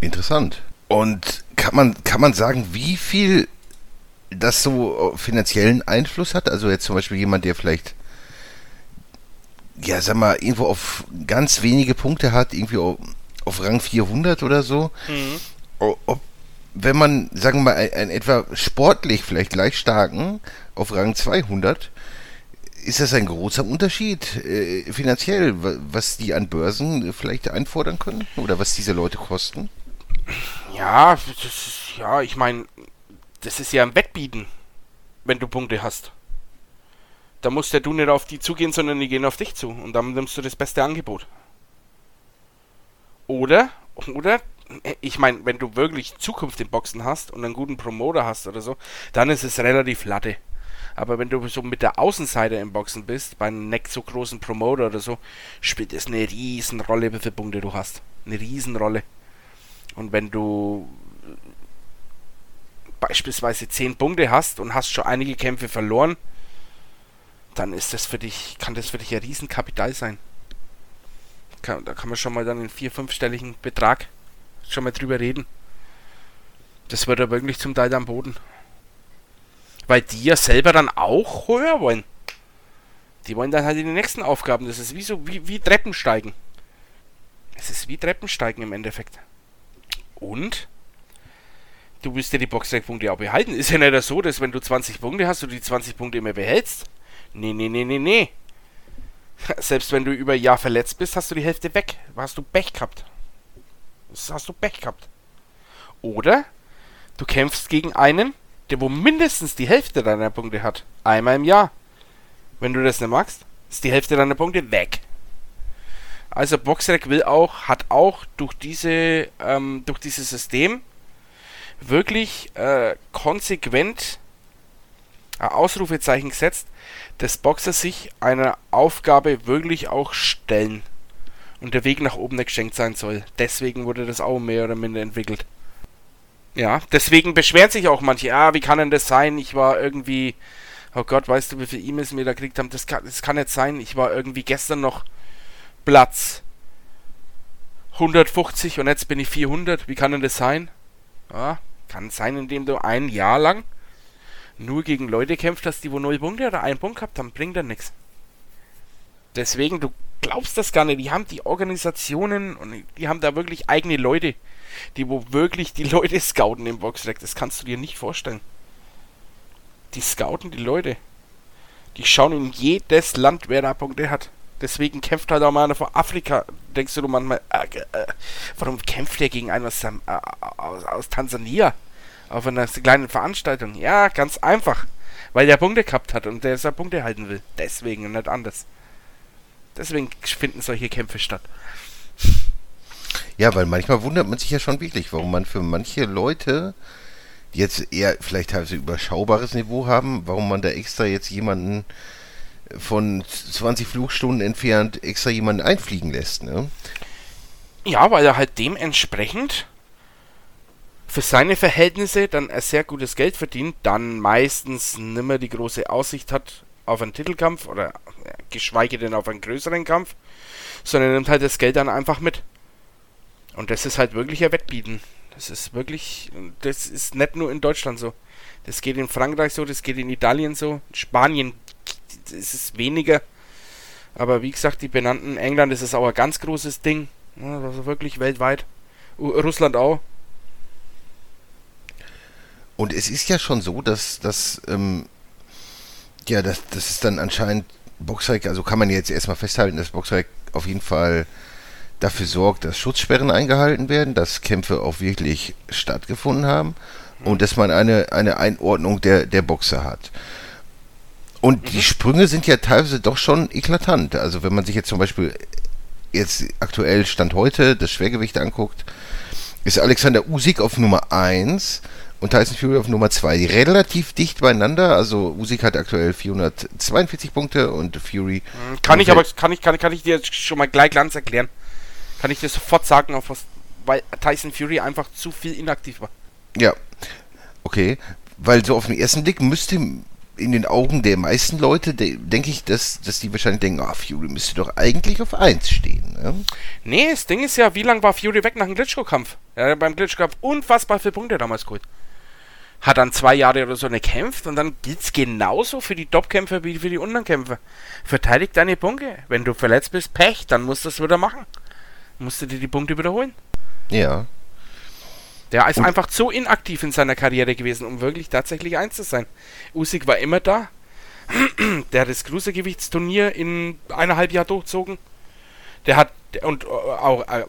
Interessant. 0.00 0.62
Und 0.88 1.44
kann 1.56 1.74
man, 1.74 2.04
kann 2.04 2.20
man 2.20 2.32
sagen, 2.32 2.68
wie 2.72 2.96
viel 2.96 3.48
das 4.30 4.62
so 4.62 5.14
finanziellen 5.16 5.86
Einfluss 5.86 6.34
hat? 6.34 6.48
Also 6.48 6.70
jetzt 6.70 6.84
zum 6.84 6.94
Beispiel 6.94 7.18
jemand, 7.18 7.44
der 7.44 7.54
vielleicht, 7.54 7.94
ja, 9.82 10.00
sag 10.00 10.16
mal, 10.16 10.36
irgendwo 10.36 10.66
auf 10.66 11.04
ganz 11.26 11.62
wenige 11.62 11.94
Punkte 11.94 12.32
hat, 12.32 12.54
irgendwie 12.54 12.76
auf, 12.78 12.96
auf 13.44 13.62
Rang 13.62 13.80
400 13.80 14.42
oder 14.42 14.62
so. 14.62 14.90
Mhm. 15.08 15.40
Ob, 15.78 16.20
wenn 16.78 16.96
man, 16.96 17.30
sagen 17.32 17.60
wir 17.60 17.72
mal, 17.72 17.76
ein, 17.76 17.92
ein 17.92 18.10
etwa 18.10 18.44
sportlich 18.52 19.22
vielleicht 19.22 19.52
gleich 19.52 19.78
starken 19.78 20.40
auf 20.74 20.92
Rang 20.92 21.14
200, 21.14 21.90
ist 22.84 23.00
das 23.00 23.14
ein 23.14 23.26
großer 23.26 23.64
Unterschied 23.64 24.36
äh, 24.44 24.92
finanziell, 24.92 25.54
was 25.56 26.18
die 26.18 26.34
an 26.34 26.48
Börsen 26.48 27.12
vielleicht 27.12 27.48
einfordern 27.48 27.98
können 27.98 28.26
oder 28.36 28.58
was 28.58 28.74
diese 28.74 28.92
Leute 28.92 29.18
kosten? 29.18 29.70
Ja, 30.74 31.14
ist, 31.14 31.96
ja, 31.98 32.20
ich 32.20 32.36
meine, 32.36 32.66
das 33.40 33.58
ist 33.58 33.72
ja 33.72 33.82
ein 33.82 33.94
Wettbieten, 33.94 34.46
wenn 35.24 35.38
du 35.38 35.48
Punkte 35.48 35.82
hast. 35.82 36.12
Da 37.40 37.50
musst 37.50 37.72
ja 37.72 37.80
du 37.80 37.92
nicht 37.92 38.08
auf 38.08 38.24
die 38.26 38.38
zugehen, 38.38 38.72
sondern 38.72 39.00
die 39.00 39.08
gehen 39.08 39.24
auf 39.24 39.36
dich 39.36 39.54
zu. 39.54 39.70
Und 39.70 39.94
dann 39.94 40.12
nimmst 40.12 40.36
du 40.36 40.42
das 40.42 40.56
beste 40.56 40.82
Angebot. 40.82 41.26
Oder, 43.26 43.70
oder, 44.14 44.40
ich 45.00 45.18
meine, 45.18 45.44
wenn 45.44 45.58
du 45.58 45.76
wirklich 45.76 46.16
Zukunft 46.18 46.60
im 46.60 46.68
Boxen 46.68 47.04
hast 47.04 47.30
und 47.30 47.44
einen 47.44 47.54
guten 47.54 47.76
Promoter 47.76 48.24
hast 48.24 48.46
oder 48.46 48.60
so, 48.60 48.76
dann 49.12 49.30
ist 49.30 49.44
es 49.44 49.58
relativ 49.58 50.04
latte. 50.04 50.36
Aber 50.96 51.18
wenn 51.18 51.28
du 51.28 51.46
so 51.48 51.62
mit 51.62 51.82
der 51.82 51.98
Außenseite 51.98 52.56
im 52.56 52.72
Boxen 52.72 53.04
bist, 53.04 53.38
bei 53.38 53.46
einem 53.46 53.68
nicht 53.68 53.88
so 53.88 54.02
großen 54.02 54.40
Promoter 54.40 54.86
oder 54.86 54.98
so, 54.98 55.18
spielt 55.60 55.92
es 55.92 56.06
eine 56.06 56.28
riesen 56.28 56.80
Rolle, 56.80 57.12
wie 57.12 57.18
viele 57.18 57.32
Punkte 57.32 57.60
du 57.60 57.74
hast. 57.74 58.02
Eine 58.24 58.40
riesen 58.40 58.76
Rolle. 58.76 59.02
Und 59.94 60.12
wenn 60.12 60.30
du 60.30 60.88
beispielsweise 62.98 63.68
10 63.68 63.96
Punkte 63.96 64.30
hast 64.30 64.58
und 64.58 64.74
hast 64.74 64.90
schon 64.90 65.04
einige 65.04 65.36
Kämpfe 65.36 65.68
verloren, 65.68 66.16
dann 67.54 67.72
ist 67.72 67.92
das 67.92 68.06
für 68.06 68.18
dich, 68.18 68.56
kann 68.58 68.74
das 68.74 68.90
für 68.90 68.98
dich 68.98 69.14
ein 69.14 69.20
Riesenkapital 69.20 69.92
sein. 69.92 70.18
Da 71.62 71.94
kann 71.94 72.08
man 72.08 72.16
schon 72.16 72.32
mal 72.32 72.44
dann 72.44 72.58
einen 72.58 72.68
vier-, 72.68 72.90
fünfstelligen 72.90 73.54
Betrag 73.60 74.08
schon 74.68 74.84
mal 74.84 74.92
drüber 74.92 75.20
reden. 75.20 75.46
Das 76.88 77.06
wird 77.06 77.18
ja 77.18 77.30
wirklich 77.30 77.58
zum 77.58 77.74
Teil 77.74 77.92
am 77.94 78.06
Boden. 78.06 78.36
Weil 79.86 80.02
die 80.02 80.22
ja 80.22 80.36
selber 80.36 80.72
dann 80.72 80.88
auch 80.88 81.48
höher 81.48 81.80
wollen. 81.80 82.04
Die 83.26 83.36
wollen 83.36 83.50
dann 83.50 83.64
halt 83.64 83.76
in 83.76 83.86
die 83.86 83.92
nächsten 83.92 84.22
Aufgaben. 84.22 84.66
Das 84.66 84.78
ist 84.78 84.94
wie 84.94 85.02
so, 85.02 85.26
wie, 85.26 85.46
wie 85.48 85.58
Treppensteigen. 85.58 86.32
Es 87.56 87.70
ist 87.70 87.88
wie 87.88 87.96
Treppensteigen 87.96 88.62
im 88.62 88.72
Endeffekt. 88.72 89.18
Und 90.14 90.68
du 92.02 92.14
willst 92.14 92.32
ja 92.32 92.38
die 92.38 92.46
Boxrec-Punkte 92.46 93.12
auch 93.12 93.18
behalten. 93.18 93.52
Ist 93.52 93.70
ja 93.70 93.78
nicht 93.78 94.02
so, 94.02 94.22
dass 94.22 94.40
wenn 94.40 94.52
du 94.52 94.60
20 94.60 95.00
Punkte 95.00 95.26
hast, 95.26 95.42
du 95.42 95.46
die 95.46 95.60
20 95.60 95.96
Punkte 95.96 96.18
immer 96.18 96.32
behältst. 96.32 96.84
Nee, 97.32 97.52
nee, 97.52 97.68
nee, 97.68 97.84
nee, 97.84 97.98
nee. 97.98 98.30
Selbst 99.58 99.92
wenn 99.92 100.04
du 100.04 100.12
über 100.12 100.34
ein 100.34 100.40
Jahr 100.40 100.58
verletzt 100.58 100.98
bist, 100.98 101.16
hast 101.16 101.30
du 101.30 101.34
die 101.34 101.42
Hälfte 101.42 101.74
weg. 101.74 101.96
Hast 102.16 102.38
du 102.38 102.42
Pech 102.42 102.72
gehabt. 102.72 103.04
Das 104.10 104.30
hast 104.30 104.48
du 104.48 104.52
Pech 104.52 104.80
gehabt. 104.80 105.08
Oder 106.02 106.44
du 107.16 107.24
kämpfst 107.24 107.68
gegen 107.68 107.94
einen, 107.94 108.34
der 108.70 108.80
wo 108.80 108.88
mindestens 108.88 109.54
die 109.54 109.68
Hälfte 109.68 110.02
deiner 110.02 110.30
Punkte 110.30 110.62
hat. 110.62 110.84
Einmal 111.04 111.36
im 111.36 111.44
Jahr. 111.44 111.70
Wenn 112.60 112.72
du 112.72 112.82
das 112.82 113.00
nicht 113.00 113.10
magst, 113.10 113.44
ist 113.70 113.84
die 113.84 113.92
Hälfte 113.92 114.16
deiner 114.16 114.34
Punkte 114.34 114.70
weg. 114.70 115.00
Also 116.30 116.58
Boxrec 116.58 117.08
will 117.08 117.22
auch, 117.22 117.62
hat 117.62 117.86
auch 117.88 118.24
durch 118.36 118.54
diese, 118.54 119.28
ähm, 119.40 119.82
durch 119.86 119.98
dieses 119.98 120.28
System 120.30 120.82
wirklich 121.80 122.54
äh, 122.56 122.96
konsequent 123.12 124.18
ein 125.38 125.48
Ausrufezeichen 125.48 126.30
gesetzt, 126.30 126.66
dass 127.18 127.38
Boxer 127.38 127.72
sich 127.72 128.10
einer 128.20 128.58
Aufgabe 128.70 129.46
wirklich 129.46 129.88
auch 129.88 130.12
stellen 130.12 130.82
und 131.60 131.74
der 131.74 131.84
Weg 131.84 132.00
nach 132.00 132.16
oben 132.16 132.36
geschenkt 132.36 132.74
sein 132.74 132.94
soll. 132.94 133.24
Deswegen 133.38 133.86
wurde 133.86 134.06
das 134.06 134.20
auch 134.20 134.38
mehr 134.38 134.64
oder 134.64 134.74
minder 134.74 135.00
entwickelt. 135.00 135.46
Ja, 136.54 136.80
deswegen 136.92 137.34
beschweren 137.34 137.70
sich 137.70 137.88
auch 137.88 138.00
manche, 138.00 138.34
ah, 138.34 138.54
wie 138.54 138.60
kann 138.60 138.78
denn 138.78 138.90
das 138.90 139.06
sein? 139.06 139.36
Ich 139.38 139.54
war 139.54 139.78
irgendwie, 139.78 140.34
oh 140.94 141.04
Gott, 141.04 141.28
weißt 141.28 141.52
du, 141.52 141.60
wie 141.60 141.66
viele 141.66 141.82
E-Mails 141.82 142.12
mir 142.12 142.24
da 142.24 142.32
gekriegt 142.32 142.58
haben? 142.58 142.70
Das 142.70 142.86
kann, 142.86 143.04
das 143.04 143.20
kann 143.20 143.36
nicht 143.36 143.50
sein. 143.50 143.80
Ich 143.80 143.96
war 143.96 144.12
irgendwie 144.12 144.42
gestern 144.42 144.80
noch 144.80 145.04
Platz 145.84 146.42
150 147.92 148.80
und 148.80 148.86
jetzt 148.86 149.08
bin 149.08 149.20
ich 149.20 149.28
400. 149.28 149.88
Wie 149.88 149.94
kann 149.94 150.12
denn 150.12 150.22
das 150.22 150.36
sein? 150.36 150.70
Ja, 151.32 151.58
kann 151.88 152.10
sein, 152.10 152.36
indem 152.36 152.66
du 152.66 152.78
ein 152.78 153.08
Jahr 153.08 153.38
lang 153.38 153.64
nur 154.58 154.82
gegen 154.82 155.08
Leute 155.08 155.36
kämpft 155.36 155.66
hast, 155.66 155.84
die 155.84 155.92
wo 155.92 155.98
null 155.98 156.18
Punkte 156.18 156.46
oder 156.46 156.62
einen 156.62 156.78
Punkt 156.78 156.96
gehabt 156.96 157.18
haben, 157.18 157.32
bringt 157.32 157.56
dann 157.56 157.66
nichts. 157.66 157.92
Deswegen, 159.34 159.80
du 159.80 159.92
glaubst 160.26 160.58
das 160.58 160.72
gar 160.72 160.84
nicht. 160.84 161.00
Die 161.00 161.10
haben 161.10 161.26
die 161.26 161.44
Organisationen 161.44 162.56
und 162.56 162.84
die 162.98 163.08
haben 163.08 163.20
da 163.20 163.36
wirklich 163.36 163.68
eigene 163.68 163.96
Leute, 163.96 164.34
die 164.96 165.08
wo 165.08 165.24
wirklich 165.30 165.72
die 165.72 165.84
Leute 165.96 166.18
scouten 166.18 166.66
im 166.66 166.78
Boxrec. 166.78 167.18
Das 167.18 167.34
kannst 167.34 167.62
du 167.62 167.66
dir 167.66 167.78
nicht 167.78 167.96
vorstellen. 167.96 168.40
Die 169.94 170.00
scouten 170.00 170.50
die 170.50 170.58
Leute. 170.58 170.96
Die 171.96 172.04
schauen 172.04 172.32
in 172.32 172.52
jedes 172.52 173.16
Land, 173.16 173.48
wer 173.48 173.62
da 173.62 173.72
Punkte 173.72 174.10
hat. 174.10 174.30
Deswegen 174.60 175.00
kämpft 175.00 175.30
halt 175.30 175.42
auch 175.42 175.52
mal 175.52 175.64
einer 175.64 175.74
von 175.74 175.88
Afrika. 175.92 176.44
Denkst 176.74 176.94
du 176.94 177.08
manchmal, 177.08 177.40
äh, 177.50 177.78
äh, 177.92 178.06
warum 178.58 178.80
kämpft 178.82 179.20
der 179.20 179.28
gegen 179.28 179.50
einen 179.50 179.66
aus, 179.66 179.84
äh, 179.84 179.90
aus, 180.56 180.84
aus, 180.84 181.08
Tansania? 181.08 181.74
Auf 182.28 182.46
einer 182.46 182.66
kleinen 182.66 183.08
Veranstaltung. 183.08 183.74
Ja, 183.74 184.08
ganz 184.08 184.38
einfach. 184.38 184.86
Weil 185.32 185.46
der 185.46 185.56
Punkte 185.58 185.84
gehabt 185.84 186.14
hat 186.14 186.26
und 186.26 186.42
der 186.42 186.58
seine 186.58 186.72
Punkte 186.72 187.04
halten 187.04 187.28
will. 187.28 187.42
Deswegen 187.58 188.06
und 188.06 188.12
nicht 188.12 188.28
anders. 188.28 188.66
Deswegen 189.76 190.10
finden 190.22 190.62
solche 190.62 190.88
Kämpfe 190.88 191.18
statt. 191.18 191.42
Ja, 193.38 193.54
weil 193.54 193.66
manchmal 193.66 194.02
wundert 194.02 194.26
man 194.26 194.38
sich 194.38 194.50
ja 194.50 194.58
schon 194.58 194.80
wirklich, 194.80 195.12
warum 195.12 195.30
man 195.30 195.44
für 195.44 195.60
manche 195.60 196.04
Leute, 196.04 196.74
die 197.54 197.58
jetzt 197.58 197.92
eher 197.92 198.16
vielleicht 198.20 198.50
teilweise 198.50 198.76
überschaubares 198.76 199.54
Niveau 199.54 199.86
haben, 199.86 200.22
warum 200.26 200.48
man 200.48 200.62
da 200.62 200.70
extra 200.70 201.04
jetzt 201.04 201.30
jemanden 201.30 201.84
von 202.78 203.22
20 203.26 203.86
Flugstunden 203.86 204.40
entfernt 204.40 205.02
extra 205.04 205.30
jemanden 205.30 205.62
einfliegen 205.62 206.10
lässt, 206.12 206.42
ne? 206.42 206.70
Ja, 207.84 208.10
weil 208.10 208.24
er 208.24 208.36
halt 208.36 208.58
dementsprechend 208.58 209.66
für 211.06 211.20
seine 211.22 211.54
Verhältnisse 211.54 212.26
dann 212.26 212.50
ein 212.50 212.60
sehr 212.60 212.82
gutes 212.82 213.14
Geld 213.14 213.36
verdient, 213.36 213.76
dann 213.84 214.18
meistens 214.18 214.98
nimmer 214.98 215.38
die 215.38 215.48
große 215.48 215.88
Aussicht 215.88 216.32
hat 216.32 216.64
auf 216.86 217.02
einen 217.02 217.12
Titelkampf 217.12 217.66
oder 217.66 217.92
geschweige 218.50 218.98
denn 218.98 219.14
auf 219.14 219.28
einen 219.28 219.40
größeren 219.40 219.84
Kampf, 219.84 220.14
sondern 220.84 221.12
nimmt 221.12 221.28
halt 221.28 221.42
das 221.42 221.58
Geld 221.58 221.76
dann 221.76 221.88
einfach 221.88 222.20
mit. 222.20 222.42
Und 223.54 223.70
das 223.70 223.86
ist 223.86 223.98
halt 223.98 224.14
wirklich 224.14 224.44
ein 224.44 224.52
Wettbieten. 224.52 225.00
Das 225.34 225.50
ist 225.50 225.74
wirklich, 225.74 226.30
das 226.62 226.86
ist 226.86 227.14
nicht 227.14 227.36
nur 227.36 227.50
in 227.50 227.60
Deutschland 227.60 227.98
so. 227.98 228.14
Das 228.64 228.80
geht 228.80 228.96
in 228.96 229.08
Frankreich 229.08 229.52
so, 229.52 229.64
das 229.64 229.82
geht 229.82 229.98
in 229.98 230.10
Italien 230.10 230.54
so, 230.54 230.80
in 230.88 230.94
Spanien 230.94 231.52
ist 232.30 232.54
es 232.54 232.76
weniger. 232.76 233.22
Aber 234.14 234.42
wie 234.42 234.50
gesagt, 234.50 234.82
die 234.82 234.88
benannten 234.88 235.36
England 235.36 235.72
ist 235.72 235.94
auch 235.94 236.06
ein 236.06 236.14
ganz 236.14 236.40
großes 236.40 236.80
Ding. 236.80 237.08
Also 237.40 237.84
wirklich 237.84 238.18
weltweit. 238.18 238.64
Russland 239.18 239.76
auch. 239.76 240.00
Und 242.76 242.92
es 242.92 243.10
ist 243.10 243.28
ja 243.28 243.38
schon 243.38 243.60
so, 243.60 243.82
dass, 243.82 244.20
dass 244.20 244.60
ähm, 244.68 245.06
ja, 246.28 246.42
das, 246.42 246.60
das 246.70 246.90
ist 246.90 247.04
dann 247.04 247.18
anscheinend 247.18 247.64
Boxrec, 247.98 248.46
also 248.46 248.62
kann 248.62 248.78
man 248.78 248.90
jetzt 248.90 249.10
erstmal 249.10 249.36
festhalten, 249.36 249.76
dass 249.76 249.90
Boxrec 249.90 250.26
auf 250.52 250.66
jeden 250.66 250.80
Fall 250.80 251.26
dafür 252.00 252.26
sorgt, 252.26 252.64
dass 252.64 252.76
Schutzsperren 252.76 253.30
eingehalten 253.30 253.88
werden, 253.88 254.14
dass 254.14 254.42
Kämpfe 254.42 254.80
auch 254.82 255.00
wirklich 255.00 255.54
stattgefunden 255.68 256.46
haben 256.46 256.74
und 257.24 257.40
dass 257.40 257.56
man 257.56 257.70
eine, 257.70 258.12
eine 258.12 258.38
Einordnung 258.38 259.00
der, 259.00 259.26
der 259.26 259.42
Boxer 259.42 259.84
hat. 259.84 260.10
Und 261.40 261.64
mhm. 261.64 261.70
die 261.70 261.82
Sprünge 261.82 262.28
sind 262.28 262.46
ja 262.46 262.58
teilweise 262.58 263.00
doch 263.00 263.16
schon 263.16 263.50
eklatant. 263.50 264.14
Also 264.16 264.42
wenn 264.42 264.54
man 264.54 264.64
sich 264.64 264.74
jetzt 264.74 264.88
zum 264.88 264.98
Beispiel 264.98 265.34
jetzt 266.12 266.44
aktuell 266.60 267.06
Stand 267.06 267.34
heute 267.34 267.76
das 267.76 267.90
Schwergewicht 267.90 268.38
anguckt, 268.38 268.84
ist 269.64 269.78
Alexander 269.78 270.28
Usyk 270.28 270.60
auf 270.60 270.78
Nummer 270.78 271.12
1 271.12 271.82
und 272.20 272.30
Tyson 272.30 272.56
Fury 272.56 272.78
auf 272.78 272.88
Nummer 272.88 273.10
2. 273.10 273.46
Relativ 273.46 274.12
dicht 274.12 274.40
beieinander. 274.40 274.96
Also 274.96 275.36
Usyk 275.38 275.62
hat 275.62 275.76
aktuell 275.76 276.12
442 276.12 277.32
Punkte 277.34 277.70
und 277.70 277.96
Fury. 277.96 278.42
Mhm. 278.70 278.82
Kann 278.82 279.00
ich 279.00 279.10
aber 279.10 279.22
kann 279.24 279.52
ich, 279.52 279.60
kann, 279.60 279.78
kann 279.78 279.92
ich 279.92 280.02
dir 280.02 280.20
schon 280.22 280.58
mal 280.58 280.66
gleich 280.66 280.92
ganz 280.92 281.14
erklären. 281.14 281.48
Kann 282.20 282.30
ich 282.30 282.40
dir 282.40 282.48
sofort 282.48 282.86
sagen, 282.86 283.14
auf 283.14 283.28
was, 283.28 283.44
weil 283.84 284.02
Tyson 284.20 284.52
Fury 284.52 284.80
einfach 284.80 285.06
zu 285.14 285.30
viel 285.30 285.52
inaktiv 285.52 286.00
war. 286.00 286.08
Ja. 286.56 286.74
Okay. 287.64 287.98
Weil 288.38 288.64
so 288.64 288.76
auf 288.76 288.86
den 288.86 288.98
ersten 288.98 289.22
Blick 289.22 289.40
müsste 289.40 289.76
in 290.38 290.52
den 290.52 290.66
Augen 290.66 291.02
der 291.02 291.16
meisten 291.16 291.58
Leute, 291.58 291.94
de 291.94 292.16
denke 292.16 292.50
ich, 292.50 292.64
dass, 292.64 293.00
dass 293.00 293.20
die 293.20 293.32
wahrscheinlich 293.32 293.60
denken, 293.60 293.80
ah, 293.80 293.94
Fury 293.94 294.28
müsste 294.28 294.54
doch 294.54 294.76
eigentlich 294.76 295.20
auf 295.20 295.34
1 295.34 295.68
stehen. 295.68 296.14
Ne? 296.20 296.34
Nee, 296.84 297.10
das 297.10 297.26
Ding 297.26 297.42
ist 297.42 297.56
ja, 297.56 297.74
wie 297.74 297.82
lange 297.82 298.02
war 298.02 298.12
Fury 298.12 298.42
weg 298.44 298.56
nach 298.56 298.66
dem 298.66 298.74
Glitchko-Kampf? 298.74 299.36
Ja, 299.56 299.74
beim 299.74 299.96
Glitchko-Kampf 299.96 300.36
unfassbar 300.40 300.98
viele 300.98 301.12
Punkte 301.12 301.38
damals 301.38 301.64
geholt. 301.64 301.82
Hat 302.80 302.98
dann 302.98 303.12
zwei 303.12 303.34
Jahre 303.34 303.64
oder 303.64 303.76
so 303.76 303.88
nicht 303.88 304.04
gekämpft 304.04 304.46
und 304.46 304.56
dann 304.56 304.76
gilt 304.82 305.00
es 305.00 305.12
genauso 305.12 305.80
für 305.80 305.94
die 305.94 306.06
Top-Kämpfer 306.06 306.62
wie 306.62 306.78
für 306.78 306.90
die 306.90 306.98
Unterkämpfer. 306.98 307.58
Verteidig 308.04 308.52
deine 308.52 308.76
Punkte. 308.76 309.18
Wenn 309.28 309.44
du 309.44 309.54
verletzt 309.54 309.92
bist, 309.92 310.14
Pech, 310.14 310.46
dann 310.46 310.62
musst 310.62 310.84
du 310.84 310.88
das 310.88 311.02
wieder 311.02 311.18
machen. 311.18 311.46
Musst 312.18 312.42
du 312.42 312.46
dir 312.46 312.58
die 312.58 312.68
Punkte 312.68 312.96
wiederholen. 312.96 313.34
Ja. 313.90 314.26
Der 315.52 315.68
ist 315.68 315.78
und 315.78 315.84
einfach 315.84 316.06
zu 316.06 316.30
inaktiv 316.30 316.82
in 316.82 316.92
seiner 316.92 317.14
Karriere 317.14 317.54
gewesen, 317.54 317.86
um 317.86 318.00
wirklich 318.00 318.28
tatsächlich 318.28 318.76
eins 318.76 318.96
zu 318.96 319.04
sein. 319.04 319.26
Usyk 319.74 320.06
war 320.06 320.18
immer 320.18 320.40
da. 320.40 320.68
Der 321.92 322.02
hat 322.02 322.08
das 322.08 322.24
Cruisergewichtsturnier 322.24 323.34
in 323.34 323.78
eineinhalb 323.88 324.32
Jahr 324.32 324.44
durchzogen. 324.44 324.98
Der 325.86 325.96
hat 325.96 326.12
und 326.42 326.64
äh, 326.64 326.66
auch 326.66 327.26
äh, 327.28 327.44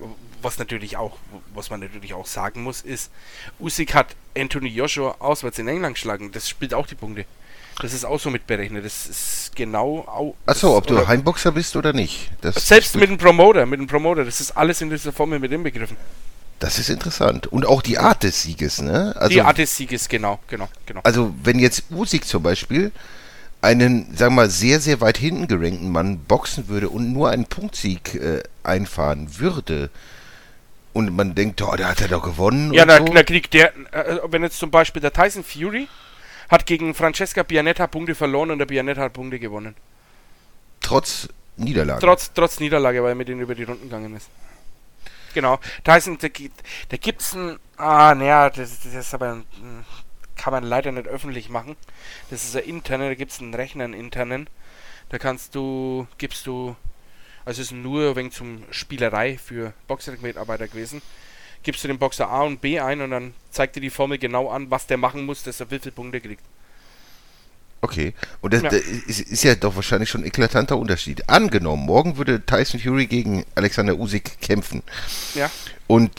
was 0.48 0.58
natürlich 0.60 0.96
auch 0.96 1.18
was 1.54 1.70
man 1.70 1.82
natürlich 1.82 2.14
auch 2.14 2.26
sagen 2.26 2.64
muss 2.64 2.82
ist, 2.82 3.12
Usyk 3.60 3.94
hat 3.94 4.16
Anthony 4.38 4.70
Joshua 4.70 5.16
auswärts 5.20 5.60
in 5.60 5.68
England 5.68 5.96
geschlagen. 5.96 6.32
Das 6.32 6.48
spielt 6.48 6.74
auch 6.74 6.88
die 6.88 6.96
Punkte. 6.96 7.26
Das 7.82 7.94
ist 7.94 8.06
auch 8.06 8.20
so 8.20 8.30
mitberechnet. 8.30 8.86
Das 8.86 9.08
ist 9.08 9.52
genau 9.56 10.00
auch. 10.08 10.36
Achso, 10.46 10.78
ob 10.78 10.88
du 10.88 11.06
Heimboxer 11.06 11.52
bist 11.52 11.76
oder 11.76 11.92
nicht. 11.94 12.32
Das 12.42 12.56
selbst 12.68 12.96
mit 12.96 13.10
dem 13.10 13.18
Promoter, 13.18 13.66
mit 13.66 13.80
dem 13.80 13.88
Promoter, 13.88 14.24
das 14.24 14.40
ist 14.40 14.52
alles 14.52 14.82
in 14.82 14.90
dieser 14.90 15.12
Formel 15.12 15.38
mit 15.40 15.52
inbegriffen. 15.52 15.98
Das 16.60 16.80
ist 16.80 16.90
interessant. 16.90 17.48
Und 17.48 17.68
auch 17.68 17.82
die 17.82 18.00
Art 18.00 18.24
des 18.24 18.42
Sieges, 18.42 18.82
ne? 18.82 19.14
Also, 19.18 19.34
die 19.34 19.42
Art 19.42 19.60
des 19.60 19.76
Sieges, 19.76 20.08
genau, 20.10 20.40
genau, 20.48 20.70
genau. 20.88 21.02
Also, 21.04 21.36
wenn 21.44 21.60
jetzt 21.60 21.84
Usyk 21.92 22.26
zum 22.26 22.42
Beispiel 22.42 22.92
einen, 23.62 24.16
sagen 24.16 24.34
wir 24.34 24.44
mal, 24.44 24.50
sehr, 24.50 24.80
sehr 24.80 25.02
weit 25.02 25.18
hinten 25.18 25.48
gerankten 25.48 25.92
Mann 25.92 26.18
boxen 26.20 26.68
würde 26.68 26.90
und 26.90 27.12
nur 27.12 27.30
einen 27.30 27.46
Punktsieg 27.46 28.16
äh, 28.16 28.42
einfahren 28.64 29.38
würde, 29.38 29.92
und 30.94 31.16
man 31.16 31.36
denkt, 31.36 31.62
oh, 31.62 31.76
der 31.76 31.90
hat 31.90 32.00
ja 32.02 32.08
doch 32.08 32.24
gewonnen. 32.24 32.74
Ja, 32.74 32.86
da, 32.86 32.98
so. 32.98 33.06
da 33.06 33.24
kriegt 33.24 33.54
der, 33.54 33.76
äh, 33.92 34.20
wenn 34.30 34.44
jetzt 34.44 34.60
zum 34.60 34.72
Beispiel 34.72 35.02
der 35.02 35.14
Tyson 35.14 35.44
Fury 35.44 35.88
hat 36.50 36.66
gegen 36.66 36.94
Francesca 36.94 37.44
Bianetta 37.44 37.88
Punkte 37.88 38.16
verloren 38.16 38.52
und 38.52 38.60
der 38.60 38.66
Bianetta 38.66 39.02
hat 39.02 39.14
Punkte 39.14 39.40
gewonnen. 39.40 39.76
Trotz 40.82 41.28
Niederlage. 41.58 42.00
Trotz, 42.00 42.32
trotz 42.34 42.60
Niederlage, 42.60 43.04
weil 43.04 43.10
er 43.10 43.16
mit 43.16 43.28
denen 43.28 43.42
über 43.42 43.56
die 43.56 43.64
Runden 43.64 43.84
gegangen 43.84 44.16
ist. 44.16 44.30
Genau. 45.34 45.60
Tyson, 45.84 46.18
da, 46.20 46.28
da 46.90 46.98
gibt's 46.98 47.34
ein. 47.34 47.60
Ah, 47.76 48.16
naja, 48.16 48.50
das, 48.50 48.80
das 48.80 48.94
ist 48.94 49.14
aber. 49.14 49.34
Ein, 49.34 49.46
kann 50.38 50.54
man 50.54 50.64
leider 50.64 50.92
nicht 50.92 51.08
öffentlich 51.08 51.50
machen. 51.50 51.76
Das 52.30 52.44
ist 52.44 52.56
ein 52.56 52.64
interner, 52.64 53.10
da 53.10 53.16
gibt 53.16 53.32
es 53.32 53.40
einen 53.40 53.54
Rechner, 53.54 53.84
einen 53.84 53.94
internen. 53.94 54.50
Da 55.10 55.18
kannst 55.18 55.56
du, 55.56 56.08
gibst 56.18 56.48
du, 56.48 56.76
also 57.48 57.62
es 57.62 57.72
ist 57.72 57.78
nur 57.78 58.18
wegen 58.18 58.30
zum 58.30 58.64
Spielerei 58.72 59.38
für 59.38 59.72
Boxer-Mitarbeiter 59.88 60.68
gewesen. 60.68 61.02
Gibst 61.64 61.82
du 61.82 61.88
den 61.88 61.98
Boxer 61.98 62.30
A 62.30 62.42
und 62.42 62.60
B 62.60 62.78
ein 62.78 63.00
und 63.00 63.12
dann 63.12 63.34
zeigt 63.52 63.78
dir 63.78 63.80
die 63.80 63.90
Formel 63.90 64.18
genau 64.18 64.50
an, 64.50 64.70
was 64.70 64.86
der 64.86 64.98
machen 64.98 65.26
muss, 65.26 65.44
dass 65.44 65.62
er 65.62 65.72
wie 65.72 65.80
viele 65.80 65.94
Punkte 65.94 66.20
kriegt. 66.20 66.42
Okay, 67.80 68.14
und 68.42 68.54
das, 68.54 68.64
ja. 68.64 68.70
das 68.70 68.82
ist, 68.82 69.22
ist, 69.22 69.44
ja 69.46 69.56
doch 69.56 69.78
wahrscheinlich 69.78 70.10
schon 70.10 70.22
ein 70.22 70.28
eklatanter 70.28 70.78
Unterschied. 70.78 71.30
Angenommen, 71.30 71.86
morgen 71.86 72.18
würde 72.18 72.46
Tyson 72.46 72.82
Fury 72.82 73.06
gegen 73.06 73.46
Alexander 73.56 73.98
Usyk 73.98 74.42
kämpfen. 74.42 74.84
Ja. 75.34 75.50
Und 75.88 76.12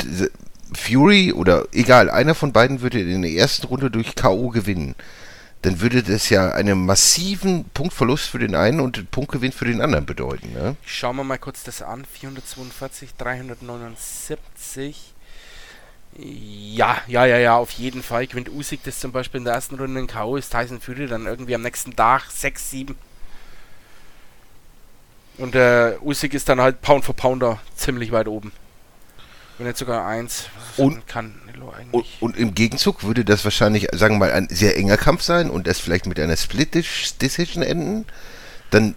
Fury 0.73 1.35
oder 1.35 1.67
egal, 1.73 2.09
einer 2.09 2.35
von 2.35 2.55
beiden 2.55 2.81
würde 2.81 3.01
in 3.01 3.21
der 3.21 3.33
ersten 3.33 3.67
Runde 3.67 3.91
durch 3.91 4.14
K.O. 4.14 4.49
gewinnen. 4.49 4.95
Dann 5.62 5.81
würde 5.81 6.05
das 6.05 6.29
ja 6.31 6.53
einen 6.53 6.87
massiven 6.87 7.64
Punktverlust 7.75 8.29
für 8.29 8.38
den 8.38 8.55
einen 8.55 8.79
und 8.81 8.97
einen 8.97 9.09
Punktgewinn 9.09 9.51
für 9.51 9.64
den 9.64 9.81
anderen 9.81 10.07
bedeuten. 10.07 10.53
Ne? 10.53 10.77
Schauen 10.85 11.16
wir 11.16 11.25
mal 11.25 11.38
kurz 11.38 11.64
das 11.64 11.83
an. 11.83 12.05
442, 12.05 13.14
379. 13.16 15.14
Ja, 16.16 16.99
ja, 17.07 17.27
ja, 17.27 17.38
ja, 17.38 17.57
auf 17.57 17.73
jeden 17.73 18.03
Fall. 18.03 18.27
Gewinnt 18.27 18.51
Usyk 18.51 18.85
das 18.85 19.01
zum 19.01 19.12
Beispiel 19.12 19.38
in 19.38 19.44
der 19.44 19.55
ersten 19.55 19.77
Runde 19.77 20.01
in 20.01 20.07
K.O. 20.07 20.37
ist 20.37 20.51
Tyson 20.51 20.81
Fury 20.81 21.07
dann 21.07 21.27
irgendwie 21.27 21.55
am 21.55 21.62
nächsten 21.62 21.94
Tag 21.94 22.31
6, 22.31 22.71
7. 22.71 22.97
Und 25.38 25.55
äh, 25.55 25.97
Usyk 26.03 26.35
ist 26.35 26.49
dann 26.49 26.61
halt 26.61 26.83
Pound 26.83 27.05
for 27.05 27.14
Pounder 27.14 27.61
ziemlich 27.77 28.11
weit 28.11 28.27
oben. 28.29 28.53
Wenn 29.59 29.66
jetzt 29.66 29.81
sogar 29.81 30.07
eins 30.07 30.49
und, 30.77 31.07
kann 31.09 31.35
und, 31.90 32.07
und, 32.21 32.37
im 32.37 32.55
Gegenzug 32.55 33.03
würde 33.03 33.25
das 33.25 33.44
wahrscheinlich, 33.44 33.88
sagen 33.92 34.14
wir 34.14 34.27
mal, 34.27 34.33
ein 34.33 34.49
sehr 34.49 34.77
enger 34.77 34.97
Kampf 34.97 35.23
sein 35.23 35.51
und 35.51 35.66
es 35.66 35.81
vielleicht 35.81 36.07
mit 36.07 36.21
einer 36.21 36.37
Split-Decision 36.37 37.62
enden. 37.62 38.07
Dann 38.71 38.94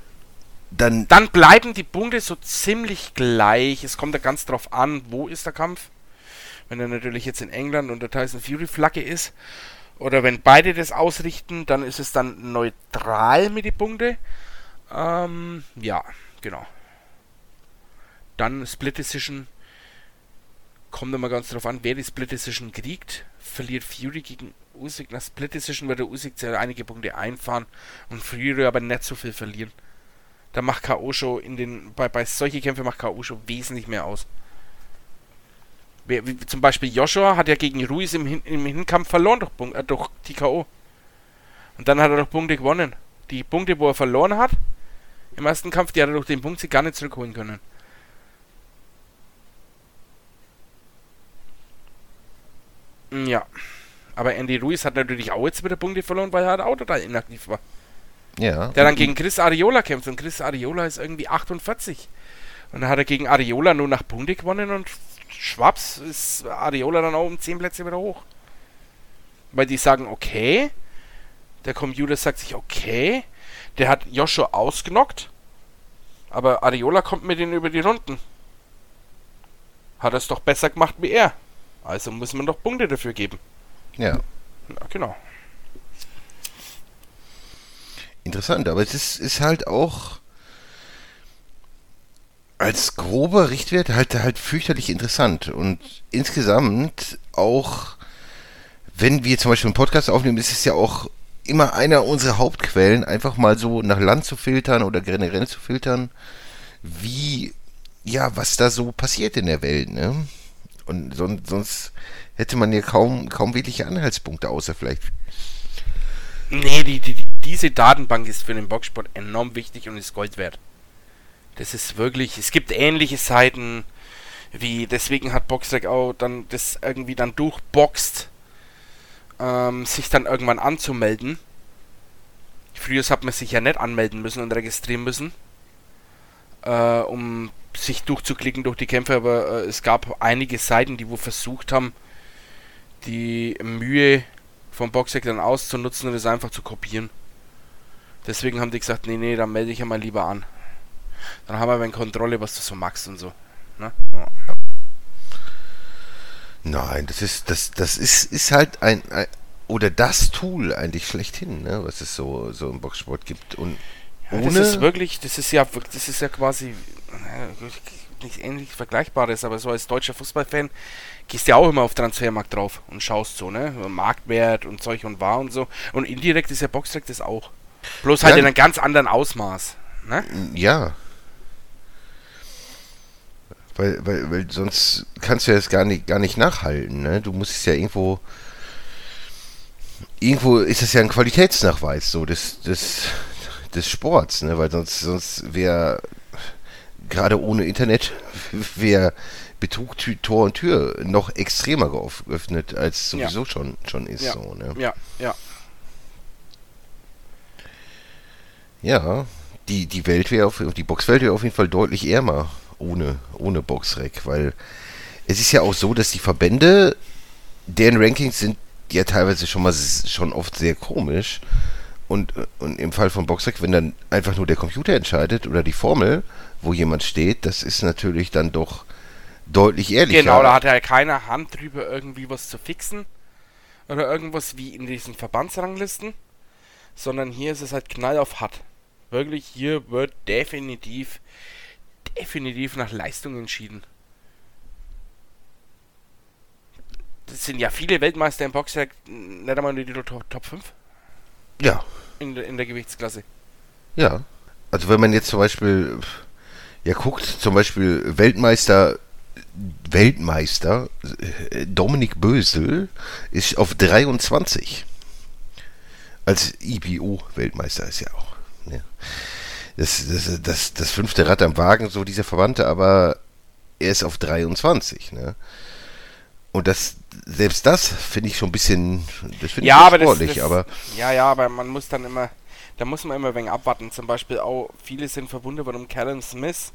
dann, 0.72 1.06
dann 1.10 1.28
bleiben 1.30 1.74
die 1.74 1.84
Punkte 1.84 2.22
so 2.22 2.36
ziemlich 2.36 3.14
gleich. 3.14 3.84
Es 3.84 3.98
kommt 3.98 4.16
da 4.16 4.20
ganz 4.20 4.46
drauf 4.46 4.72
an, 4.72 5.02
wo 5.10 5.28
ist 5.28 5.46
der 5.46 5.52
Kampf. 5.52 5.90
Wenn 6.70 6.80
er 6.80 6.88
natürlich 6.88 7.26
jetzt 7.26 7.42
in 7.42 7.50
England 7.50 7.92
unter 7.92 8.10
Tyson 8.10 8.40
Fury 8.40 8.68
Flagge 8.68 9.02
ist, 9.02 9.34
oder 10.00 10.24
wenn 10.24 10.42
beide 10.42 10.74
das 10.74 10.94
ausrichten, 10.94 11.66
dann 11.66 11.84
ist 11.84 12.00
es 12.00 12.12
dann 12.12 12.54
neutral 12.54 13.50
mit 13.50 13.66
den 13.66 13.78
Punkten. 13.78 14.18
Ähm, 14.92 15.64
ja, 15.76 16.04
genau. 16.42 16.66
Dann 18.38 18.66
Split 18.66 18.98
Decision 18.98 19.48
kommt 20.92 21.14
immer 21.14 21.30
ganz 21.30 21.50
drauf 21.50 21.66
an, 21.66 21.80
wer 21.82 21.96
die 21.96 22.04
Split 22.04 22.32
Decision 22.32 22.72
kriegt. 22.72 23.26
Verliert 23.40 23.84
Fury 23.84 24.22
gegen 24.22 24.54
Usyk 24.76 25.12
nach 25.12 25.22
Split 25.22 25.54
Decision, 25.54 25.90
wird 25.90 26.00
der 26.00 26.08
Usyk 26.08 26.34
sehr 26.36 26.60
einige 26.60 26.86
Punkte 26.86 27.16
einfahren 27.16 27.66
und 28.10 28.22
Fury 28.22 28.66
aber 28.66 28.80
nicht 28.80 29.04
so 29.04 29.16
viel 29.16 29.34
verlieren. 29.34 29.72
Da 30.54 30.62
macht 30.62 30.84
K.O. 30.84 31.14
schon 31.14 31.42
in 31.42 31.56
den, 31.56 31.94
bei, 31.94 32.10
bei 32.10 32.26
solchen 32.26 32.62
Kämpfen 32.62 32.84
macht 32.84 33.00
K.O. 33.00 33.24
schon 33.24 33.42
wesentlich 33.48 33.88
mehr 33.88 34.06
aus. 34.06 34.28
Wie, 36.06 36.26
wie, 36.26 36.38
zum 36.38 36.60
Beispiel 36.62 36.94
Joshua 36.94 37.38
hat 37.38 37.48
ja 37.48 37.56
gegen 37.56 37.86
Ruiz 37.86 38.14
im, 38.14 38.26
Hin 38.26 38.42
im 38.44 38.66
Hinkampf 38.66 39.08
verloren 39.08 39.40
durch, 39.40 39.74
äh, 39.74 39.84
durch 39.84 40.10
die 40.28 40.34
K.O. 40.34 40.66
Und 41.78 41.88
dann 41.88 42.02
hat 42.02 42.12
er 42.12 42.18
doch 42.18 42.30
Punkte 42.30 42.58
gewonnen. 42.58 42.96
Die 43.30 43.44
Punkte, 43.44 43.80
wo 43.80 43.88
er 43.88 43.94
verloren 43.94 44.38
hat, 44.38 44.52
im 45.38 45.46
ersten 45.46 45.72
Kampf, 45.72 45.94
die 45.94 46.02
hat 46.02 46.10
er 46.10 46.14
durch 46.14 46.26
den 46.26 46.42
Punkt 46.42 46.60
sie 46.60 46.68
gar 46.68 46.82
nicht 46.82 46.96
zurückholen 46.96 47.34
können. 47.34 47.60
Ja. 53.12 53.46
Aber 54.16 54.36
Andy 54.36 54.58
Ruiz 54.58 54.86
hat 54.86 54.96
natürlich 54.96 55.32
auch 55.32 55.46
jetzt 55.46 55.64
wieder 55.64 55.76
Punkte 55.76 56.04
verloren, 56.04 56.34
weil 56.34 56.44
er 56.44 56.52
halt 56.52 56.62
auch 56.62 56.76
total 56.76 57.02
inaktiv 57.02 57.48
war. 57.48 57.60
Ja. 58.38 58.70
Der 58.70 58.84
dann 58.84 58.96
gegen 58.96 59.16
Chris 59.16 59.40
Ariola 59.40 59.82
kämpft 59.82 60.08
und 60.08 60.16
Chris 60.16 60.42
Ariola 60.42 60.86
ist 60.86 60.98
irgendwie 60.98 61.28
48. 61.28 62.08
Und 62.72 62.82
dann 62.82 62.90
hat 62.90 62.98
er 62.98 63.06
gegen 63.06 63.28
Ariola 63.28 63.74
nur 63.74 63.88
nach 63.88 64.08
Punkte 64.08 64.36
gewonnen 64.36 64.72
und 64.72 64.88
schwaps 65.30 65.98
ist 65.98 66.46
Ariola 66.46 67.02
dann 67.02 67.16
auch 67.16 67.26
um 67.26 67.40
10 67.40 67.60
Plätze 67.60 67.86
wieder 67.86 67.98
hoch. 67.98 68.24
Weil 69.52 69.66
die 69.66 69.78
sagen, 69.78 70.08
okay. 70.08 70.72
Der 71.66 71.74
Computer 71.74 72.16
sagt 72.16 72.40
sich, 72.40 72.56
okay. 72.56 73.24
Der 73.78 73.90
hat 73.90 74.06
Joshua 74.10 74.50
ausgenockt. 74.52 75.30
Aber 76.30 76.64
Ariola 76.64 77.02
kommt 77.02 77.26
mit 77.26 77.40
ihnen 77.40 77.54
über 77.54 77.70
die 77.70 77.82
Runden. 77.82 78.18
Hat 80.00 80.14
es 80.14 80.28
doch 80.28 80.40
besser 80.40 80.70
gemacht 80.70 80.96
wie 80.98 81.12
er. 81.12 81.34
Also 81.84 82.12
muss 82.12 82.34
man 82.34 82.46
doch 82.46 82.62
Punkte 82.62 82.88
dafür 82.88 83.14
geben. 83.14 83.40
Ja. 83.98 84.20
Ja, 84.70 84.88
genau. 84.90 85.16
Interessant, 88.24 88.68
aber 88.68 88.82
es 88.84 88.94
ist, 88.94 89.20
ist 89.20 89.42
halt 89.42 89.68
auch 89.68 90.20
als 92.60 92.96
grober 92.96 93.50
Richtwert 93.50 93.90
halt 93.90 94.14
halt 94.14 94.38
fürchterlich 94.38 94.92
interessant 94.92 95.50
und 95.50 95.80
insgesamt 96.12 97.18
auch, 97.32 97.96
wenn 98.94 99.24
wir 99.24 99.40
zum 99.40 99.52
Beispiel 99.52 99.70
einen 99.70 99.74
Podcast 99.74 100.12
aufnehmen, 100.12 100.38
ist 100.38 100.52
es 100.52 100.64
ja 100.64 100.74
auch 100.74 101.10
immer 101.44 101.74
einer 101.74 102.06
unserer 102.06 102.38
Hauptquellen, 102.38 103.04
einfach 103.04 103.38
mal 103.38 103.58
so 103.58 103.82
nach 103.82 104.00
Land 104.00 104.26
zu 104.26 104.36
filtern 104.36 104.84
oder 104.84 105.02
generell 105.02 105.48
zu 105.48 105.60
filtern, 105.60 106.12
wie, 106.84 107.54
ja, 108.04 108.36
was 108.36 108.58
da 108.58 108.70
so 108.70 108.92
passiert 108.92 109.38
in 109.38 109.48
der 109.48 109.64
Welt, 109.64 109.90
ne? 109.90 110.28
Und 110.92 111.16
son 111.16 111.42
sonst 111.46 111.94
hätte 112.36 112.58
man 112.58 112.72
ja 112.74 112.82
kaum, 112.82 113.30
kaum 113.30 113.54
wirkliche 113.54 113.88
Anhaltspunkte, 113.88 114.50
außer 114.50 114.76
vielleicht 114.76 115.04
Nee, 116.52 116.84
die, 116.84 117.00
die, 117.00 117.16
diese 117.46 117.72
Datenbank 117.72 118.28
ist 118.28 118.44
für 118.44 118.54
den 118.54 118.68
Boxsport 118.68 119.10
enorm 119.14 119.56
wichtig 119.56 119.88
und 119.88 119.96
ist 119.96 120.14
Gold 120.14 120.38
wert. 120.38 120.60
Das 121.56 121.74
ist 121.74 121.96
wirklich, 121.96 122.38
es 122.38 122.52
gibt 122.52 122.74
ähnliche 122.74 123.18
Seiten, 123.18 123.86
wie, 124.52 124.86
deswegen 124.86 125.32
hat 125.32 125.48
Boxrec 125.48 125.86
auch 125.86 126.12
dann 126.12 126.46
das 126.50 126.78
irgendwie 126.82 127.16
dann 127.16 127.38
durchboxt, 127.38 128.30
ähm, 129.40 129.86
sich 129.86 130.10
dann 130.10 130.26
irgendwann 130.26 130.60
anzumelden. 130.60 131.40
Früher 132.74 133.04
hat 133.04 133.24
man 133.24 133.32
sich 133.32 133.54
ja 133.54 133.62
nicht 133.62 133.78
anmelden 133.78 134.22
müssen 134.22 134.44
und 134.44 134.52
registrieren 134.52 135.06
müssen, 135.06 135.32
äh, 136.64 137.00
um 137.02 137.52
sich 137.76 138.04
durchzuklicken 138.04 138.64
durch 138.64 138.78
die 138.78 138.88
Kämpfe, 138.88 139.16
aber 139.16 139.64
äh, 139.64 139.66
es 139.66 139.82
gab 139.82 140.22
einige 140.22 140.58
Seiten, 140.58 140.98
die 140.98 141.10
wo 141.10 141.18
versucht 141.18 141.72
haben, 141.72 141.94
die 143.06 143.58
Mühe 143.64 144.24
vom 144.72 144.92
Boxrec 144.92 145.24
dann 145.24 145.40
auszunutzen 145.40 146.10
und 146.10 146.16
es 146.16 146.26
einfach 146.26 146.50
zu 146.50 146.62
kopieren. 146.62 147.10
Deswegen 148.28 148.60
haben 148.60 148.72
die 148.72 148.80
gesagt, 148.80 149.08
nee, 149.08 149.18
nee, 149.18 149.36
dann 149.36 149.52
melde 149.52 149.72
ich 149.72 149.80
ja 149.80 149.86
mal 149.86 150.00
lieber 150.00 150.26
an. 150.26 150.46
Dann 151.48 151.60
haben 151.60 151.70
wir 151.70 151.76
eine 151.76 151.92
Kontrolle, 151.92 152.40
was 152.40 152.56
du 152.56 152.62
so 152.62 152.76
magst 152.76 153.08
und 153.08 153.18
so. 153.18 153.32
Ne? 153.78 153.92
Ja. 154.14 154.28
Nein, 156.64 157.08
das 157.08 157.22
ist, 157.22 157.50
das, 157.50 157.72
das 157.72 157.98
ist, 157.98 158.26
ist 158.26 158.52
halt 158.52 158.84
ein, 158.84 159.02
ein 159.12 159.28
oder 159.68 159.90
das 159.90 160.32
Tool 160.32 160.76
eigentlich 160.76 161.08
schlechthin, 161.08 161.64
ne, 161.64 161.84
was 161.84 162.02
es 162.02 162.14
so, 162.14 162.52
so 162.52 162.70
im 162.70 162.82
Boxsport 162.82 163.26
gibt. 163.26 163.56
Und 163.56 163.78
ohne. 164.32 164.46
Das 164.46 164.56
ist 164.56 164.82
wirklich, 164.82 165.20
das 165.20 165.38
ist 165.38 165.52
ja, 165.52 165.66
das 165.94 166.08
ist 166.08 166.22
ja 166.22 166.30
quasi 166.30 166.74
nichts 168.24 168.38
ähnlich 168.40 168.70
Vergleichbares, 168.70 169.44
aber 169.44 169.60
so 169.60 169.70
als 169.70 169.88
deutscher 169.88 170.14
Fußballfan 170.14 170.70
gehst 171.28 171.48
du 171.48 171.52
ja 171.52 171.56
auch 171.56 171.70
immer 171.70 171.82
auf 171.82 171.94
Transfermarkt 171.96 172.54
drauf 172.54 172.82
und 172.88 173.02
schaust 173.02 173.38
so, 173.38 173.52
ne? 173.52 173.72
Marktwert 173.88 174.66
und 174.66 174.84
Zeug 174.84 175.04
und 175.06 175.20
War 175.20 175.40
und 175.40 175.52
so. 175.52 175.68
Und 175.94 176.06
indirekt 176.06 176.52
ist 176.52 176.62
ja 176.62 176.68
Boxtrack 176.68 177.06
das 177.06 177.22
auch. 177.22 177.50
Bloß 178.04 178.24
halt 178.24 178.36
Ja. 178.36 178.40
in 178.40 178.46
einem 178.46 178.54
ganz 178.54 178.78
anderen 178.78 179.08
Ausmaß. 179.08 179.76
Ne? 180.08 180.24
Ja. 180.54 180.94
Weil, 183.76 184.06
weil, 184.06 184.30
weil 184.30 184.52
sonst 184.52 185.06
kannst 185.22 185.48
du 185.48 185.52
ja 185.52 185.58
das 185.58 185.70
gar 185.70 185.86
nicht, 185.86 186.06
gar 186.06 186.20
nicht 186.20 186.38
nachhalten, 186.38 187.02
ne? 187.02 187.22
Du 187.22 187.32
musst 187.32 187.52
es 187.52 187.66
ja 187.66 187.74
irgendwo. 187.74 188.20
Irgendwo 190.20 190.60
ist 190.60 190.82
es 190.84 190.94
ja 190.94 191.02
ein 191.02 191.10
Qualitätsnachweis 191.10 192.12
so 192.12 192.26
des, 192.26 192.62
des, 192.62 193.06
des 193.76 193.88
Sports, 193.90 194.42
ne? 194.42 194.58
Weil 194.58 194.72
sonst, 194.72 195.00
sonst 195.00 195.54
wäre 195.54 196.02
gerade 197.10 197.40
ohne 197.42 197.66
Internet 197.66 198.12
wäre 198.76 199.14
Betrug 199.60 199.96
Tor 200.24 200.46
und 200.46 200.56
Tür 200.56 200.96
noch 201.04 201.36
extremer 201.36 201.90
geöffnet, 201.90 202.76
als 202.76 203.12
Ja. 203.12 203.20
sowieso 203.20 203.46
schon, 203.46 203.78
schon 203.88 204.08
ist 204.08 204.24
Ja. 204.24 204.34
so, 204.34 204.56
ne? 204.56 204.74
Ja, 204.78 204.94
ja. 205.20 205.36
Ja, 208.82 209.28
die, 209.68 209.86
die 209.86 210.08
Welt 210.08 210.32
wäre 210.32 210.48
auf, 210.48 210.62
die 210.76 210.84
Boxwelt 210.84 211.22
wäre 211.22 211.34
auf 211.34 211.44
jeden 211.44 211.56
Fall 211.56 211.68
deutlich 211.68 212.08
ärmer 212.08 212.50
ohne, 212.80 213.20
ohne 213.34 213.62
Boxrec, 213.62 214.26
weil 214.26 214.54
es 215.28 215.40
ist 215.40 215.52
ja 215.52 215.62
auch 215.62 215.74
so, 215.76 215.94
dass 215.94 216.10
die 216.12 216.20
Verbände, 216.20 216.98
deren 217.68 218.02
Rankings 218.02 218.40
sind 218.40 218.58
ja 218.92 219.04
teilweise 219.04 219.46
schon 219.46 219.62
mal 219.62 219.74
schon 219.74 220.34
oft 220.34 220.58
sehr 220.58 220.74
komisch. 220.76 221.42
Und, 222.12 222.36
äh, 222.36 222.46
und 222.60 222.78
im 222.78 222.92
Fall 222.92 223.10
von 223.10 223.26
Boxrec, 223.26 223.62
wenn 223.62 223.72
dann 223.72 223.94
einfach 224.10 224.36
nur 224.36 224.46
der 224.46 224.58
Computer 224.58 224.94
entscheidet 224.94 225.48
oder 225.48 225.64
die 225.64 225.72
Formel, 225.72 226.24
wo 226.62 226.74
jemand 226.74 227.04
steht, 227.04 227.46
das 227.46 227.64
ist 227.64 227.84
natürlich 227.84 228.32
dann 228.32 228.52
doch 228.52 228.84
deutlich 229.46 229.94
ehrlicher. 229.94 230.20
Genau, 230.20 230.44
da 230.44 230.56
hat 230.56 230.66
ja 230.66 230.78
keine 230.82 231.28
Hand 231.28 231.58
drüber, 231.58 231.88
irgendwie 231.88 232.30
was 232.30 232.50
zu 232.50 232.58
fixen. 232.58 233.06
Oder 233.88 234.12
irgendwas 234.12 234.58
wie 234.58 234.76
in 234.76 234.88
diesen 234.88 235.16
Verbandsranglisten. 235.16 236.14
Sondern 236.96 237.32
hier 237.32 237.54
ist 237.54 237.62
es 237.62 237.72
halt 237.72 237.88
knall 237.88 238.18
auf 238.18 238.42
hart. 238.42 238.60
Wirklich, 239.10 239.46
hier 239.46 239.90
wird 239.90 240.14
definitiv, 240.28 241.22
definitiv 242.20 242.76
nach 242.76 242.92
Leistung 242.92 243.38
entschieden. 243.38 243.86
Das 247.28 247.46
sind 247.46 247.58
ja 247.58 247.70
viele 247.70 248.02
Weltmeister 248.02 248.44
im 248.44 248.52
Boxwerk, 248.52 248.90
nicht 249.08 249.58
einmal 249.58 249.78
in 249.78 249.86
die 249.86 249.94
Top, 249.94 250.30
Top 250.30 250.46
5 250.46 250.74
ja, 251.62 251.84
in, 252.22 252.36
der- 252.36 252.46
in 252.46 252.58
der 252.58 252.66
Gewichtsklasse. 252.66 253.24
Ja. 253.96 254.22
Also 254.72 254.88
wenn 254.88 255.02
man 255.02 255.12
jetzt 255.14 255.28
zum 255.28 255.40
Beispiel 255.40 255.98
ja 256.84 256.94
guckt, 256.94 257.26
zum 257.26 257.54
Beispiel 257.54 258.04
Weltmeister 258.18 258.98
Weltmeister 259.90 260.90
äh, 261.52 261.66
Dominik 261.66 262.20
Bösel 262.22 262.88
ist 263.32 263.58
auf 263.58 263.76
23. 263.76 264.86
Als 266.26 266.54
IBO-Weltmeister 266.62 267.88
ist 267.88 268.00
ja 268.02 268.14
auch. 268.14 268.36
Ne? 268.66 268.84
Das, 269.78 270.08
das, 270.08 270.42
das, 270.42 270.74
das 270.74 270.92
fünfte 270.92 271.28
Rad 271.28 271.42
am 271.42 271.58
Wagen, 271.58 271.90
so 271.90 272.04
dieser 272.04 272.24
Verwandte, 272.24 272.68
aber 272.68 273.18
er 273.80 273.92
ist 273.92 274.04
auf 274.04 274.18
23. 274.18 275.12
Ne? 275.14 275.36
Und 276.52 276.68
das, 276.68 276.96
selbst 277.26 277.66
das 277.66 277.88
finde 277.88 278.30
ich 278.30 278.38
schon 278.38 278.50
ein 278.50 278.52
bisschen, 278.52 279.08
das 279.40 279.52
finde 279.54 279.68
Ja, 279.70 279.80
ich 279.80 279.86
aber 279.86 279.98
schon 279.98 280.00
das, 280.00 280.10
sportlich, 280.10 280.36
das, 280.36 280.44
aber 280.44 280.66
ja, 280.98 281.12
ja, 281.12 281.26
aber 281.32 281.48
man 281.50 281.68
muss 281.68 281.88
dann 281.88 282.04
immer, 282.06 282.30
da 282.78 282.86
muss 282.86 283.04
man 283.06 283.16
immer 283.18 283.30
ein 283.30 283.36
wenig 283.36 283.52
abwarten. 283.52 283.92
Zum 283.92 284.06
Beispiel 284.08 284.40
auch, 284.40 284.70
viele 284.84 285.08
sind 285.08 285.30
verwundert, 285.30 285.66
warum 285.66 285.88
Callum 285.88 286.22
Smith 286.22 286.74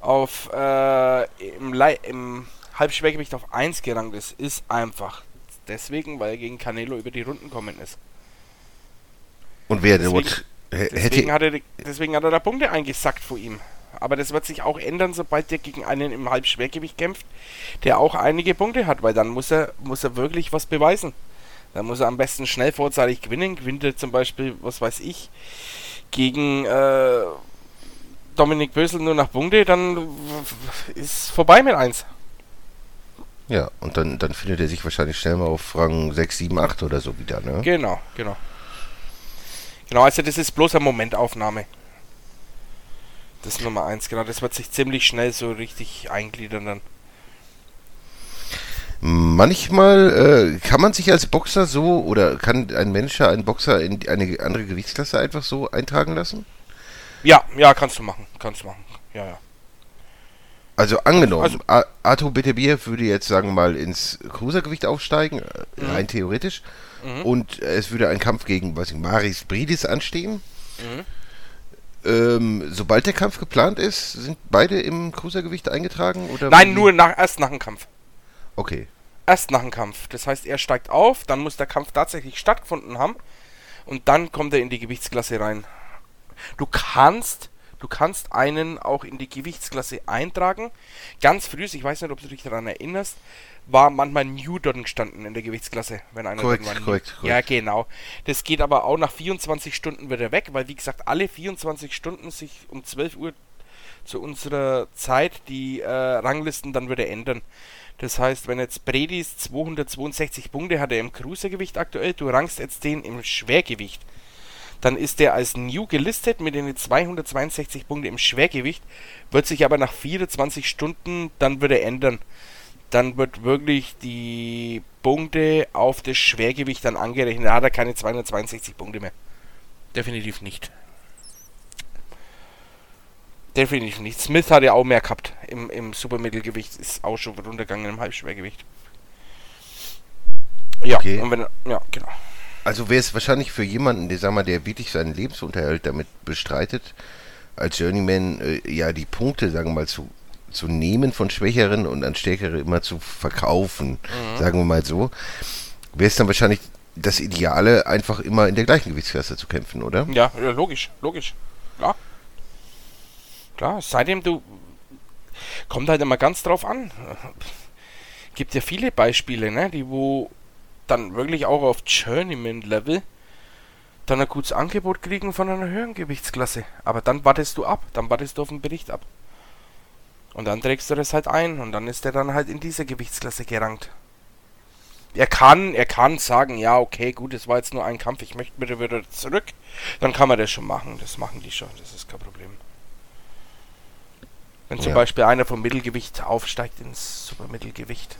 auf 0.00 0.50
äh, 0.52 1.24
im, 1.58 1.74
im 2.04 2.46
Halbschwergewicht 2.74 3.34
auf 3.34 3.52
1 3.52 3.82
gerankt 3.82 4.14
ist, 4.16 4.32
ist 4.38 4.64
einfach 4.68 5.22
deswegen, 5.68 6.18
weil 6.20 6.30
er 6.30 6.36
gegen 6.36 6.58
Canelo 6.58 6.96
über 6.96 7.10
die 7.10 7.22
Runden 7.22 7.50
kommen 7.50 7.78
ist. 7.80 7.98
und 9.68 9.82
wer 9.82 9.98
deswegen- 9.98 10.28
Deswegen 10.72 11.30
hätte 11.30 11.32
hat, 11.32 11.42
er, 11.42 11.60
deswegen 11.78 12.16
hat 12.16 12.24
er 12.24 12.30
da 12.30 12.38
Punkte 12.40 12.70
eingesackt 12.70 13.22
vor 13.22 13.38
ihm. 13.38 13.60
Aber 14.00 14.16
das 14.16 14.32
wird 14.32 14.44
sich 14.44 14.62
auch 14.62 14.78
ändern, 14.78 15.14
sobald 15.14 15.50
er 15.52 15.58
gegen 15.58 15.84
einen 15.84 16.12
im 16.12 16.30
Halbschwergewicht 16.30 16.98
kämpft, 16.98 17.26
der 17.84 17.98
auch 17.98 18.14
einige 18.14 18.54
Punkte 18.54 18.86
hat, 18.86 19.02
weil 19.02 19.14
dann 19.14 19.28
muss 19.28 19.50
er, 19.50 19.72
muss 19.82 20.04
er 20.04 20.16
wirklich 20.16 20.52
was 20.52 20.66
beweisen. 20.66 21.12
Dann 21.74 21.86
muss 21.86 22.00
er 22.00 22.06
am 22.06 22.16
besten 22.16 22.46
schnell 22.46 22.72
vorzeitig 22.72 23.20
gewinnen. 23.20 23.56
Gewinnt 23.56 23.84
er 23.84 23.96
zum 23.96 24.10
Beispiel, 24.10 24.54
was 24.62 24.80
weiß 24.80 25.00
ich, 25.00 25.30
gegen 26.10 26.64
äh, 26.64 27.20
Dominik 28.36 28.72
Bösel 28.72 29.00
nur 29.00 29.14
nach 29.14 29.30
Punkte, 29.30 29.64
dann 29.64 30.08
ist 30.94 31.30
vorbei 31.30 31.62
mit 31.62 31.74
eins. 31.74 32.04
Ja, 33.48 33.70
und 33.80 33.96
dann, 33.96 34.18
dann 34.18 34.34
findet 34.34 34.60
er 34.60 34.68
sich 34.68 34.82
wahrscheinlich 34.82 35.18
schnell 35.18 35.36
mal 35.36 35.46
auf 35.46 35.76
Rang 35.76 36.12
6, 36.12 36.38
7, 36.38 36.58
8 36.58 36.82
oder 36.82 37.00
so 37.00 37.18
wieder, 37.18 37.40
ne? 37.40 37.60
Genau, 37.62 38.00
genau. 38.16 38.36
Genau, 39.88 40.02
also 40.02 40.22
das 40.22 40.36
ist 40.36 40.50
bloß 40.50 40.74
eine 40.74 40.84
Momentaufnahme. 40.84 41.64
Das 43.46 43.54
ist 43.58 43.62
Nummer 43.62 43.84
eins, 43.86 44.08
genau. 44.08 44.24
Das 44.24 44.42
wird 44.42 44.54
sich 44.54 44.72
ziemlich 44.72 45.06
schnell 45.06 45.32
so 45.32 45.52
richtig 45.52 46.10
eingliedern 46.10 46.66
dann. 46.66 46.80
Manchmal 49.00 50.56
äh, 50.56 50.66
kann 50.66 50.80
man 50.80 50.92
sich 50.92 51.12
als 51.12 51.26
Boxer 51.26 51.66
so 51.66 52.02
oder 52.04 52.36
kann 52.36 52.74
ein 52.74 52.90
Mensch 52.90 53.20
einen 53.20 53.44
Boxer 53.44 53.80
in 53.80 54.00
eine 54.08 54.40
andere 54.40 54.64
Gewichtsklasse 54.64 55.20
einfach 55.20 55.44
so 55.44 55.70
eintragen 55.70 56.16
lassen? 56.16 56.44
Ja, 57.22 57.44
ja, 57.56 57.72
kannst 57.72 57.98
du 58.00 58.02
machen. 58.02 58.26
Kannst 58.40 58.62
du 58.62 58.66
machen. 58.66 58.84
Ja, 59.14 59.26
ja. 59.26 59.38
Also 60.74 60.98
angenommen, 61.04 61.44
Also- 61.66 61.84
Arthur 62.02 62.32
Beterbiev 62.32 62.86
würde 62.88 63.04
jetzt 63.04 63.28
sagen 63.28 63.48
wir 63.48 63.54
mal 63.54 63.76
ins 63.76 64.18
Cruisergewicht 64.28 64.84
aufsteigen, 64.86 65.38
äh, 65.38 65.44
Mhm. 65.84 65.90
rein 65.90 66.08
theoretisch, 66.08 66.62
und 67.22 67.62
äh, 67.62 67.76
es 67.76 67.92
würde 67.92 68.08
ein 68.08 68.18
Kampf 68.18 68.44
gegen 68.44 68.76
was 68.76 68.90
ich, 68.90 68.96
Maris 68.96 69.44
Bridis 69.44 69.84
anstehen. 69.84 70.42
Mhm. 70.78 71.04
Ähm, 72.06 72.68
sobald 72.70 73.06
der 73.06 73.12
Kampf 73.12 73.38
geplant 73.38 73.78
ist, 73.78 74.12
sind 74.12 74.38
beide 74.50 74.80
im 74.80 75.10
Cruisergewicht 75.10 75.68
eingetragen 75.68 76.30
oder? 76.30 76.50
Nein, 76.50 76.72
nur 76.72 76.92
nach, 76.92 77.18
erst 77.18 77.40
nach 77.40 77.48
dem 77.48 77.58
Kampf. 77.58 77.88
Okay. 78.54 78.86
Erst 79.26 79.50
nach 79.50 79.60
dem 79.60 79.72
Kampf. 79.72 80.06
Das 80.08 80.26
heißt, 80.26 80.46
er 80.46 80.58
steigt 80.58 80.88
auf, 80.88 81.24
dann 81.24 81.40
muss 81.40 81.56
der 81.56 81.66
Kampf 81.66 81.90
tatsächlich 81.90 82.38
stattgefunden 82.38 82.98
haben 82.98 83.16
und 83.86 84.08
dann 84.08 84.30
kommt 84.30 84.54
er 84.54 84.60
in 84.60 84.70
die 84.70 84.78
Gewichtsklasse 84.78 85.40
rein. 85.40 85.64
Du 86.58 86.66
kannst, 86.66 87.50
Du 87.78 87.88
kannst 87.88 88.32
einen 88.32 88.78
auch 88.78 89.04
in 89.04 89.18
die 89.18 89.28
Gewichtsklasse 89.28 90.00
eintragen. 90.06 90.70
Ganz 91.20 91.46
früh, 91.46 91.64
ich 91.64 91.82
weiß 91.82 92.02
nicht, 92.02 92.10
ob 92.10 92.20
du 92.20 92.28
dich 92.28 92.42
daran 92.42 92.66
erinnerst, 92.66 93.16
war 93.66 93.90
manchmal 93.90 94.24
New 94.24 94.58
dort 94.58 94.76
gestanden 94.76 95.26
in 95.26 95.34
der 95.34 95.42
Gewichtsklasse, 95.42 96.00
wenn 96.12 96.26
einer 96.26 96.40
Korrekt, 96.40 96.64
korrekt, 96.64 96.84
korrekt. 96.84 97.14
Ja, 97.22 97.40
genau. 97.40 97.86
Das 98.24 98.44
geht 98.44 98.60
aber 98.60 98.84
auch 98.84 98.96
nach 98.96 99.10
24 99.10 99.74
Stunden 99.74 100.10
wieder 100.10 100.32
weg, 100.32 100.48
weil 100.52 100.68
wie 100.68 100.74
gesagt, 100.74 101.06
alle 101.08 101.28
24 101.28 101.94
Stunden 101.94 102.30
sich 102.30 102.52
um 102.68 102.84
12 102.84 103.16
Uhr 103.16 103.32
zu 104.04 104.22
unserer 104.22 104.86
Zeit 104.94 105.42
die 105.48 105.80
äh, 105.80 105.90
Ranglisten 105.90 106.72
dann 106.72 106.88
wieder 106.88 107.08
ändern. 107.08 107.42
Das 107.98 108.18
heißt, 108.18 108.46
wenn 108.46 108.58
jetzt 108.58 108.84
Bredis 108.84 109.36
262 109.38 110.52
Punkte 110.52 110.80
hat 110.80 110.92
er 110.92 111.00
im 111.00 111.12
Cruisergewicht 111.12 111.78
aktuell, 111.78 112.12
du 112.12 112.28
rangst 112.28 112.58
jetzt 112.58 112.84
den 112.84 113.02
im 113.02 113.22
Schwergewicht, 113.24 114.02
dann 114.80 114.96
ist 114.96 115.20
der 115.20 115.34
als 115.34 115.56
New 115.56 115.86
gelistet 115.86 116.40
mit 116.40 116.54
den 116.54 116.74
262 116.76 117.88
Punkte 117.88 118.08
im 118.08 118.18
Schwergewicht, 118.18 118.82
wird 119.30 119.46
sich 119.46 119.64
aber 119.64 119.78
nach 119.78 119.92
24 119.92 120.68
Stunden 120.68 121.30
dann 121.38 121.62
wieder 121.62 121.80
ändern. 121.82 122.18
Dann 122.90 123.16
wird 123.16 123.42
wirklich 123.42 123.96
die 124.02 124.82
Punkte 125.02 125.66
auf 125.72 126.02
das 126.02 126.16
Schwergewicht 126.16 126.84
dann 126.84 126.96
angerechnet. 126.96 127.46
Da 127.46 127.54
hat 127.54 127.64
er 127.64 127.70
keine 127.70 127.94
262 127.94 128.76
Punkte 128.76 129.00
mehr. 129.00 129.12
Definitiv 129.94 130.40
nicht. 130.42 130.70
Definitiv 133.56 134.00
nicht. 134.00 134.20
Smith 134.20 134.50
hat 134.50 134.62
ja 134.62 134.74
auch 134.74 134.84
mehr 134.84 135.00
gehabt 135.00 135.32
im, 135.48 135.70
im 135.70 135.94
Supermittelgewicht, 135.94 136.76
ist 136.76 137.02
auch 137.02 137.16
schon 137.16 137.38
runtergegangen 137.38 137.86
im 137.86 138.00
Halbschwergewicht. 138.00 138.64
Ja, 140.84 140.98
Okay. 140.98 141.20
und 141.20 141.30
wenn, 141.30 141.46
ja, 141.66 141.80
genau. 141.90 142.08
Also 142.66 142.88
wäre 142.88 142.98
es 142.98 143.14
wahrscheinlich 143.14 143.52
für 143.52 143.62
jemanden, 143.62 144.08
der, 144.08 144.18
sag 144.18 144.32
mal, 144.32 144.42
der 144.42 144.66
wirklich 144.66 144.90
seinen 144.90 145.14
Lebensunterhalt 145.14 145.86
damit 145.86 146.08
bestreitet, 146.24 146.82
als 147.54 147.78
Journeyman 147.78 148.40
äh, 148.40 148.68
ja 148.68 148.92
die 148.92 149.04
Punkte, 149.04 149.52
sagen 149.52 149.70
wir 149.70 149.74
mal, 149.74 149.86
zu, 149.86 150.10
zu 150.50 150.66
nehmen 150.66 151.12
von 151.12 151.30
Schwächeren 151.30 151.86
und 151.86 152.02
an 152.02 152.16
Stärkere 152.16 152.58
immer 152.58 152.82
zu 152.82 152.98
verkaufen, 152.98 153.98
sagen 154.36 154.58
wir 154.58 154.64
mal 154.64 154.84
so, 154.84 155.12
wäre 155.94 156.08
es 156.08 156.16
dann 156.16 156.26
wahrscheinlich 156.26 156.58
das 156.96 157.20
Ideale, 157.20 157.86
einfach 157.86 158.18
immer 158.18 158.48
in 158.48 158.56
der 158.56 158.64
gleichen 158.64 158.90
Gewichtsklasse 158.90 159.36
zu 159.36 159.46
kämpfen, 159.46 159.84
oder? 159.84 160.04
Ja, 160.10 160.32
ja, 160.36 160.50
logisch, 160.50 160.90
logisch. 161.02 161.34
Klar. 161.78 161.94
Klar, 163.56 163.80
seitdem 163.80 164.24
du. 164.24 164.42
Kommt 165.68 165.88
halt 165.88 166.02
immer 166.02 166.16
ganz 166.16 166.42
drauf 166.42 166.64
an. 166.64 166.90
Gibt 168.34 168.54
ja 168.54 168.60
viele 168.60 168.90
Beispiele, 168.90 169.52
ne, 169.52 169.70
die 169.70 169.86
wo 169.86 170.30
dann 170.86 171.14
wirklich 171.14 171.46
auch 171.46 171.62
auf 171.62 171.78
Journeyman-Level 171.86 173.02
dann 174.06 174.20
ein 174.20 174.28
gutes 174.28 174.52
Angebot 174.52 175.02
kriegen 175.02 175.32
von 175.32 175.48
einer 175.48 175.66
höheren 175.66 175.94
Gewichtsklasse. 175.94 176.64
Aber 176.84 177.00
dann 177.00 177.24
wartest 177.24 177.58
du 177.58 177.66
ab, 177.66 177.82
dann 177.92 178.08
wartest 178.08 178.38
du 178.38 178.42
auf 178.42 178.48
den 178.48 178.60
Bericht 178.60 178.90
ab. 178.90 179.00
Und 180.32 180.44
dann 180.44 180.60
trägst 180.60 180.88
du 180.90 180.94
das 180.94 181.12
halt 181.12 181.26
ein 181.28 181.60
und 181.60 181.72
dann 181.72 181.88
ist 181.88 182.04
er 182.04 182.12
dann 182.12 182.34
halt 182.34 182.48
in 182.48 182.60
dieser 182.60 182.84
Gewichtsklasse 182.84 183.44
gerankt. 183.44 183.90
Er 185.14 185.26
kann, 185.26 185.74
er 185.74 185.86
kann 185.86 186.18
sagen, 186.18 186.58
ja, 186.58 186.78
okay, 186.78 187.12
gut, 187.12 187.32
es 187.32 187.48
war 187.48 187.56
jetzt 187.56 187.72
nur 187.72 187.84
ein 187.84 187.96
Kampf, 187.96 188.20
ich 188.20 188.34
möchte 188.34 188.52
bitte 188.58 188.78
wieder 188.78 189.08
zurück. 189.08 189.44
Dann 190.00 190.12
kann 190.12 190.28
man 190.28 190.38
das 190.38 190.50
schon 190.50 190.66
machen. 190.66 190.98
Das 191.00 191.16
machen 191.16 191.40
die 191.42 191.50
schon, 191.50 191.70
das 191.78 191.94
ist 191.94 192.08
kein 192.08 192.20
Problem. 192.20 192.50
Wenn 194.68 194.78
zum 194.78 194.90
Ja. 194.90 194.94
Beispiel 194.94 195.24
einer 195.24 195.46
vom 195.46 195.62
Mittelgewicht 195.62 196.22
aufsteigt 196.22 196.80
ins 196.80 197.26
Supermittelgewicht 197.28 198.16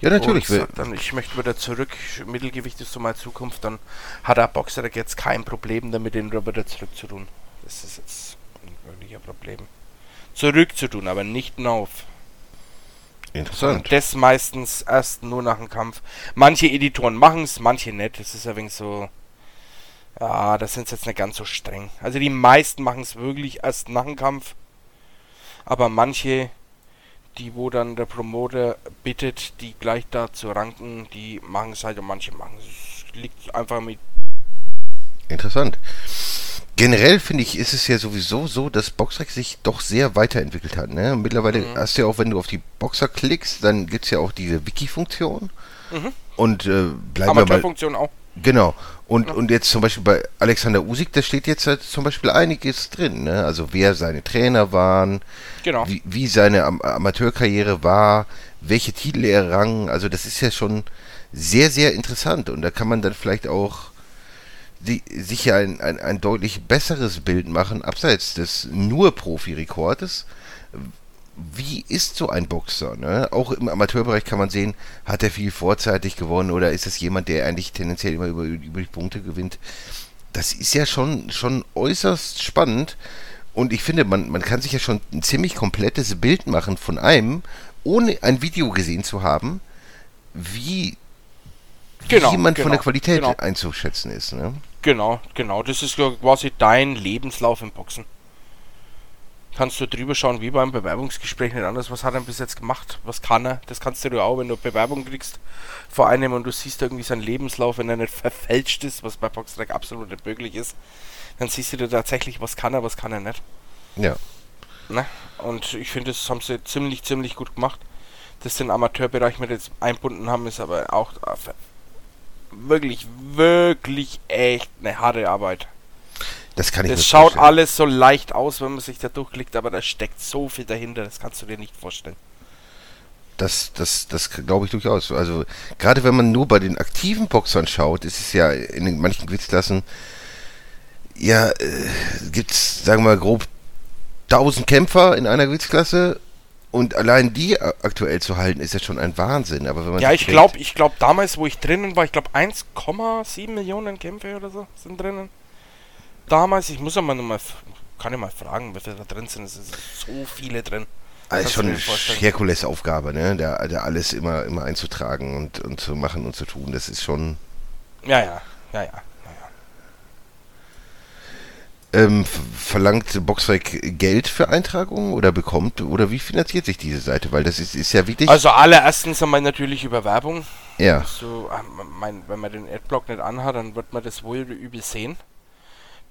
Ja, 0.00 0.10
natürlich. 0.10 0.48
und 0.48 0.56
sagt 0.56 0.78
dann, 0.78 0.94
ich 0.94 1.12
möchte 1.12 1.36
wieder 1.36 1.56
zurück, 1.56 1.90
Mittelgewicht 2.26 2.80
ist 2.80 2.92
so 2.92 3.00
meine 3.00 3.16
Zukunft, 3.16 3.64
dann 3.64 3.78
hat 4.24 4.38
der 4.38 4.48
Boxer 4.48 4.84
jetzt 4.94 5.16
kein 5.16 5.44
Problem 5.44 5.92
damit, 5.92 6.14
den 6.14 6.32
wieder 6.32 6.66
zurückzutun. 6.66 7.28
Das 7.64 7.84
ist 7.84 7.98
jetzt 7.98 8.36
ein 9.12 9.20
Problem. 9.20 9.58
Zurückzutun, 10.34 11.06
aber 11.06 11.24
nicht 11.24 11.58
auf. 11.66 11.90
Interessant. 13.32 13.76
Und 13.76 13.92
das 13.92 14.14
meistens 14.14 14.82
erst 14.82 15.22
nur 15.22 15.42
nach 15.42 15.58
dem 15.58 15.68
Kampf. 15.68 16.02
Manche 16.34 16.66
Editoren 16.66 17.14
machen 17.14 17.44
es, 17.44 17.60
manche 17.60 17.92
nicht. 17.92 18.18
Das 18.18 18.34
ist 18.34 18.46
ein 18.46 18.56
wenig 18.56 18.72
so. 18.72 19.08
Ja, 20.18 20.58
das 20.58 20.74
sind 20.74 20.90
jetzt 20.90 21.06
nicht 21.06 21.16
ganz 21.16 21.36
so 21.36 21.44
streng. 21.44 21.90
Also 22.00 22.18
die 22.18 22.30
meisten 22.30 22.82
machen 22.82 23.02
es 23.02 23.16
wirklich 23.16 23.62
erst 23.62 23.88
nach 23.88 24.04
dem 24.04 24.16
Kampf. 24.16 24.54
Aber 25.64 25.88
manche, 25.88 26.50
die 27.38 27.54
wo 27.54 27.70
dann 27.70 27.96
der 27.96 28.06
Promoter 28.06 28.76
bittet, 29.04 29.60
die 29.60 29.74
gleich 29.78 30.04
da 30.10 30.32
zu 30.32 30.50
ranken, 30.50 31.08
die 31.14 31.40
machen 31.46 31.72
es 31.72 31.84
halt 31.84 31.98
und 31.98 32.06
manche 32.06 32.32
machen 32.32 32.56
es. 32.58 33.04
Es 33.08 33.14
liegt 33.14 33.54
einfach 33.54 33.80
mit. 33.80 33.98
Interessant. 35.28 35.78
Generell 36.76 37.20
finde 37.20 37.42
ich, 37.42 37.58
ist 37.58 37.72
es 37.74 37.86
ja 37.88 37.98
sowieso 37.98 38.46
so, 38.46 38.70
dass 38.70 38.90
Boxrec 38.90 39.30
sich 39.30 39.58
doch 39.62 39.80
sehr 39.80 40.16
weiterentwickelt 40.16 40.76
hat. 40.76 40.90
Ne? 40.90 41.14
Mittlerweile 41.14 41.60
Mhm. 41.60 41.76
hast 41.76 41.96
du 41.98 42.02
ja 42.02 42.08
auch, 42.08 42.18
wenn 42.18 42.30
du 42.30 42.38
auf 42.38 42.46
die 42.46 42.60
Boxer 42.78 43.06
klickst, 43.08 43.62
dann 43.62 43.86
gibt 43.86 44.06
es 44.06 44.10
ja 44.10 44.18
auch 44.18 44.32
diese 44.32 44.66
Wiki-Funktion. 44.66 45.50
Mhm. 45.90 46.12
Und 46.36 46.64
äh, 46.64 46.68
bleiben 46.68 46.94
wir 47.14 47.26
mal. 47.26 47.30
Amateurfunktion 47.42 47.94
auch. 47.94 48.08
Genau. 48.42 48.74
Und, 49.06 49.28
Ja. 49.28 49.34
und 49.34 49.50
jetzt 49.50 49.68
zum 49.70 49.80
Beispiel 49.80 50.04
bei 50.04 50.22
Alexander 50.38 50.82
Usik, 50.82 51.12
da 51.12 51.20
steht 51.20 51.46
jetzt 51.48 51.66
halt 51.66 51.82
zum 51.82 52.04
Beispiel 52.04 52.30
einiges 52.30 52.90
drin. 52.90 53.24
Ne? 53.24 53.44
Also 53.44 53.72
wer 53.72 53.94
seine 53.94 54.22
Trainer 54.22 54.70
waren, 54.72 55.20
Genau. 55.64 55.86
wie, 55.88 56.00
wie 56.04 56.28
seine 56.28 56.64
Am 56.64 56.80
Amateurkarriere 56.80 57.82
war, 57.82 58.26
welche 58.60 58.92
Titel 58.92 59.24
er 59.24 59.50
rang. 59.50 59.90
Also 59.90 60.08
das 60.08 60.26
ist 60.26 60.40
ja 60.40 60.50
schon 60.52 60.84
sehr, 61.32 61.70
sehr 61.70 61.92
interessant. 61.94 62.50
Und 62.50 62.62
da 62.62 62.70
kann 62.70 62.86
man 62.88 63.02
dann 63.02 63.14
vielleicht 63.14 63.48
auch 63.48 63.90
die, 64.78 65.02
sich 65.10 65.52
ein, 65.52 65.80
ein, 65.80 65.98
ein 65.98 66.20
deutlich 66.20 66.62
besseres 66.62 67.20
Bild 67.20 67.48
machen, 67.48 67.82
abseits 67.82 68.34
des 68.34 68.68
nur 68.70 69.14
Profi-Rekordes. 69.14 70.24
Wie 71.54 71.84
ist 71.88 72.16
so 72.16 72.28
ein 72.28 72.46
Boxer? 72.46 72.96
Ne? 72.96 73.28
Auch 73.32 73.52
im 73.52 73.68
Amateurbereich 73.68 74.24
kann 74.24 74.38
man 74.38 74.50
sehen, 74.50 74.74
hat 75.04 75.22
er 75.22 75.30
viel 75.30 75.50
vorzeitig 75.50 76.16
gewonnen 76.16 76.50
oder 76.50 76.72
ist 76.72 76.86
es 76.86 77.00
jemand, 77.00 77.28
der 77.28 77.46
eigentlich 77.46 77.72
tendenziell 77.72 78.14
immer 78.14 78.26
über, 78.26 78.44
über 78.44 78.80
die 78.80 78.86
Punkte 78.86 79.20
gewinnt? 79.20 79.58
Das 80.32 80.52
ist 80.52 80.74
ja 80.74 80.86
schon, 80.86 81.30
schon 81.30 81.64
äußerst 81.74 82.42
spannend. 82.42 82.96
Und 83.52 83.72
ich 83.72 83.82
finde, 83.82 84.04
man, 84.04 84.30
man 84.30 84.42
kann 84.42 84.62
sich 84.62 84.72
ja 84.72 84.78
schon 84.78 85.00
ein 85.12 85.22
ziemlich 85.22 85.54
komplettes 85.54 86.20
Bild 86.20 86.46
machen 86.46 86.76
von 86.76 86.98
einem, 86.98 87.42
ohne 87.82 88.18
ein 88.22 88.42
Video 88.42 88.70
gesehen 88.70 89.02
zu 89.02 89.22
haben, 89.22 89.60
wie, 90.34 90.96
Genau, 92.08 92.28
wie 92.28 92.32
jemand 92.32 92.58
von 92.58 92.64
genau, 92.64 92.74
der 92.76 92.82
Qualität 92.82 93.20
genau. 93.20 93.34
einzuschätzen 93.36 94.10
ist. 94.10 94.32
Ne? 94.32 94.54
Genau, 94.82 95.20
genau. 95.34 95.62
Das 95.62 95.82
ist 95.82 95.98
ja 95.98 96.10
quasi 96.20 96.52
dein 96.58 96.94
Lebenslauf 96.94 97.62
im 97.62 97.70
Boxen. 97.70 98.04
Kannst 99.56 99.80
du 99.80 99.86
drüber 99.86 100.14
schauen, 100.14 100.40
wie 100.40 100.50
beim 100.50 100.70
Bewerbungsgespräch 100.70 101.52
nicht 101.52 101.64
anders. 101.64 101.90
Was 101.90 102.04
hat 102.04 102.14
er 102.14 102.20
bis 102.20 102.38
jetzt 102.38 102.56
gemacht? 102.56 103.00
Was 103.04 103.20
kann 103.20 103.44
er? 103.44 103.60
Das 103.66 103.80
kannst 103.80 104.04
du 104.04 104.22
auch, 104.22 104.38
wenn 104.38 104.48
du 104.48 104.56
Bewerbung 104.56 105.04
kriegst 105.04 105.40
vor 105.88 106.08
einem 106.08 106.32
und 106.32 106.44
du 106.44 106.52
siehst 106.52 106.80
irgendwie 106.82 107.02
seinen 107.02 107.22
Lebenslauf, 107.22 107.78
wenn 107.78 107.88
er 107.88 107.96
nicht 107.96 108.14
verfälscht 108.14 108.84
ist, 108.84 109.02
was 109.02 109.16
bei 109.16 109.28
Boxtrack 109.28 109.70
absolut 109.70 110.10
nicht 110.10 110.24
möglich 110.24 110.54
ist, 110.54 110.76
dann 111.38 111.48
siehst 111.48 111.72
du 111.72 111.76
dir 111.76 111.90
tatsächlich, 111.90 112.40
was 112.40 112.56
kann 112.56 112.74
er, 112.74 112.82
was 112.82 112.96
kann 112.96 113.12
er 113.12 113.20
nicht. 113.20 113.42
Ja. 113.96 114.16
Ne? 114.88 115.04
Und 115.38 115.74
ich 115.74 115.90
finde, 115.90 116.10
das 116.12 116.30
haben 116.30 116.40
sie 116.40 116.62
ziemlich, 116.64 117.02
ziemlich 117.02 117.34
gut 117.34 117.54
gemacht. 117.54 117.80
Dass 118.42 118.56
sie 118.56 118.64
den 118.64 118.70
Amateurbereich 118.70 119.38
mit 119.38 119.50
jetzt 119.50 119.70
einbunden 119.80 120.30
haben, 120.30 120.46
ist 120.46 120.60
aber 120.60 120.94
auch 120.94 121.12
äh, 121.26 121.52
wirklich, 122.50 123.06
wirklich 123.20 124.20
echt 124.28 124.70
eine 124.80 124.98
harte 124.98 125.28
Arbeit. 125.28 125.68
Das 126.60 126.72
kann 126.72 126.84
ich 126.84 126.92
Das 126.92 127.06
schaut 127.06 127.32
vorstellen. 127.32 127.44
alles 127.46 127.74
so 127.74 127.86
leicht 127.86 128.34
aus, 128.34 128.60
wenn 128.60 128.72
man 128.72 128.80
sich 128.80 128.98
da 128.98 129.08
durchklickt, 129.08 129.56
aber 129.56 129.70
da 129.70 129.80
steckt 129.80 130.20
so 130.20 130.50
viel 130.50 130.66
dahinter, 130.66 131.04
das 131.04 131.18
kannst 131.18 131.40
du 131.40 131.46
dir 131.46 131.56
nicht 131.56 131.74
vorstellen. 131.74 132.16
Das, 133.38 133.72
das, 133.72 134.08
das 134.08 134.28
glaube 134.28 134.66
ich 134.66 134.70
durchaus. 134.70 135.10
Also 135.10 135.46
gerade 135.78 136.04
wenn 136.04 136.14
man 136.14 136.32
nur 136.32 136.46
bei 136.46 136.58
den 136.58 136.76
aktiven 136.76 137.28
Boxern 137.28 137.66
schaut, 137.66 138.04
ist 138.04 138.20
es 138.20 138.34
ja 138.34 138.52
in 138.52 138.84
den 138.84 139.00
manchen 139.00 139.24
Gewichtsklassen, 139.24 139.82
ja, 141.16 141.48
äh, 141.48 141.54
gibt 142.30 142.50
es, 142.50 142.84
sagen 142.84 143.04
wir 143.04 143.12
mal 143.12 143.18
grob, 143.18 143.46
1000 144.30 144.66
Kämpfer 144.66 145.16
in 145.16 145.26
einer 145.26 145.46
Gewichtsklasse 145.46 146.20
und 146.72 146.94
allein 146.94 147.32
die 147.32 147.58
aktuell 147.58 148.20
zu 148.20 148.36
halten, 148.36 148.60
ist 148.60 148.74
ja 148.74 148.80
schon 148.80 148.98
ein 148.98 149.16
Wahnsinn. 149.16 149.66
Aber 149.66 149.86
wenn 149.86 149.94
man 149.94 150.02
Ja, 150.02 150.12
ich 150.12 150.26
glaube, 150.26 150.58
ich 150.58 150.74
glaube 150.74 150.96
damals, 150.98 151.38
wo 151.38 151.46
ich 151.46 151.58
drinnen 151.58 151.96
war, 151.96 152.04
ich 152.04 152.12
glaube 152.12 152.28
1,7 152.34 153.48
Millionen 153.48 153.98
Kämpfe 153.98 154.36
oder 154.36 154.50
so 154.50 154.66
sind 154.76 155.00
drinnen. 155.00 155.30
Damals, 156.30 156.70
ich 156.70 156.78
muss 156.78 156.94
ja 156.94 157.02
mal 157.02 157.14
nochmal, 157.14 157.40
kann 157.98 158.12
ich 158.12 158.18
mal 158.18 158.30
fragen, 158.30 158.72
wie 158.74 158.80
viele 158.80 158.94
da 158.94 159.04
drin 159.04 159.26
sind. 159.26 159.44
Es 159.44 159.54
sind 159.54 159.66
so 159.66 160.24
viele 160.24 160.62
drin. 160.62 160.86
Ah, 161.28 161.38
ist 161.38 161.52
schon 161.52 161.66
eine. 161.66 161.76
Herkulesaufgabe, 161.76 163.12
ne? 163.12 163.36
Da, 163.36 163.66
da 163.66 163.80
alles 163.80 164.12
immer, 164.12 164.44
immer 164.44 164.64
einzutragen 164.64 165.36
und, 165.36 165.58
und 165.58 165.80
zu 165.80 165.96
machen 165.96 166.24
und 166.26 166.36
zu 166.36 166.44
tun. 166.44 166.70
Das 166.70 166.88
ist 166.88 167.02
schon. 167.02 167.36
Ja, 168.06 168.20
ja, 168.20 168.42
ja, 168.72 168.82
ja. 168.84 168.92
Ähm, 171.92 172.24
verlangt 172.24 173.26
Boxrec 173.26 173.98
Geld 173.98 174.28
für 174.28 174.48
Eintragungen 174.48 175.12
oder 175.12 175.32
bekommt 175.32 175.80
oder 175.80 176.12
wie 176.12 176.20
finanziert 176.20 176.64
sich 176.66 176.78
diese 176.78 177.00
Seite? 177.00 177.32
Weil 177.32 177.42
das 177.42 177.58
ist, 177.58 177.74
ist 177.74 177.92
ja 177.92 178.06
wirklich. 178.06 178.28
Also 178.28 178.50
allererstens 178.50 179.20
einmal 179.20 179.40
natürlich 179.40 179.82
über 179.82 180.04
Werbung. 180.04 180.46
ja. 180.78 181.04
So, 181.04 181.50
ähm, 181.52 181.88
mein, 181.98 182.22
wenn 182.28 182.38
man 182.38 182.52
den 182.52 182.68
Adblock 182.68 183.08
nicht 183.08 183.20
anhat, 183.20 183.56
dann 183.56 183.74
wird 183.74 183.92
man 183.92 184.04
das 184.04 184.22
wohl 184.22 184.38
übel 184.38 184.82
sehen. 184.82 185.16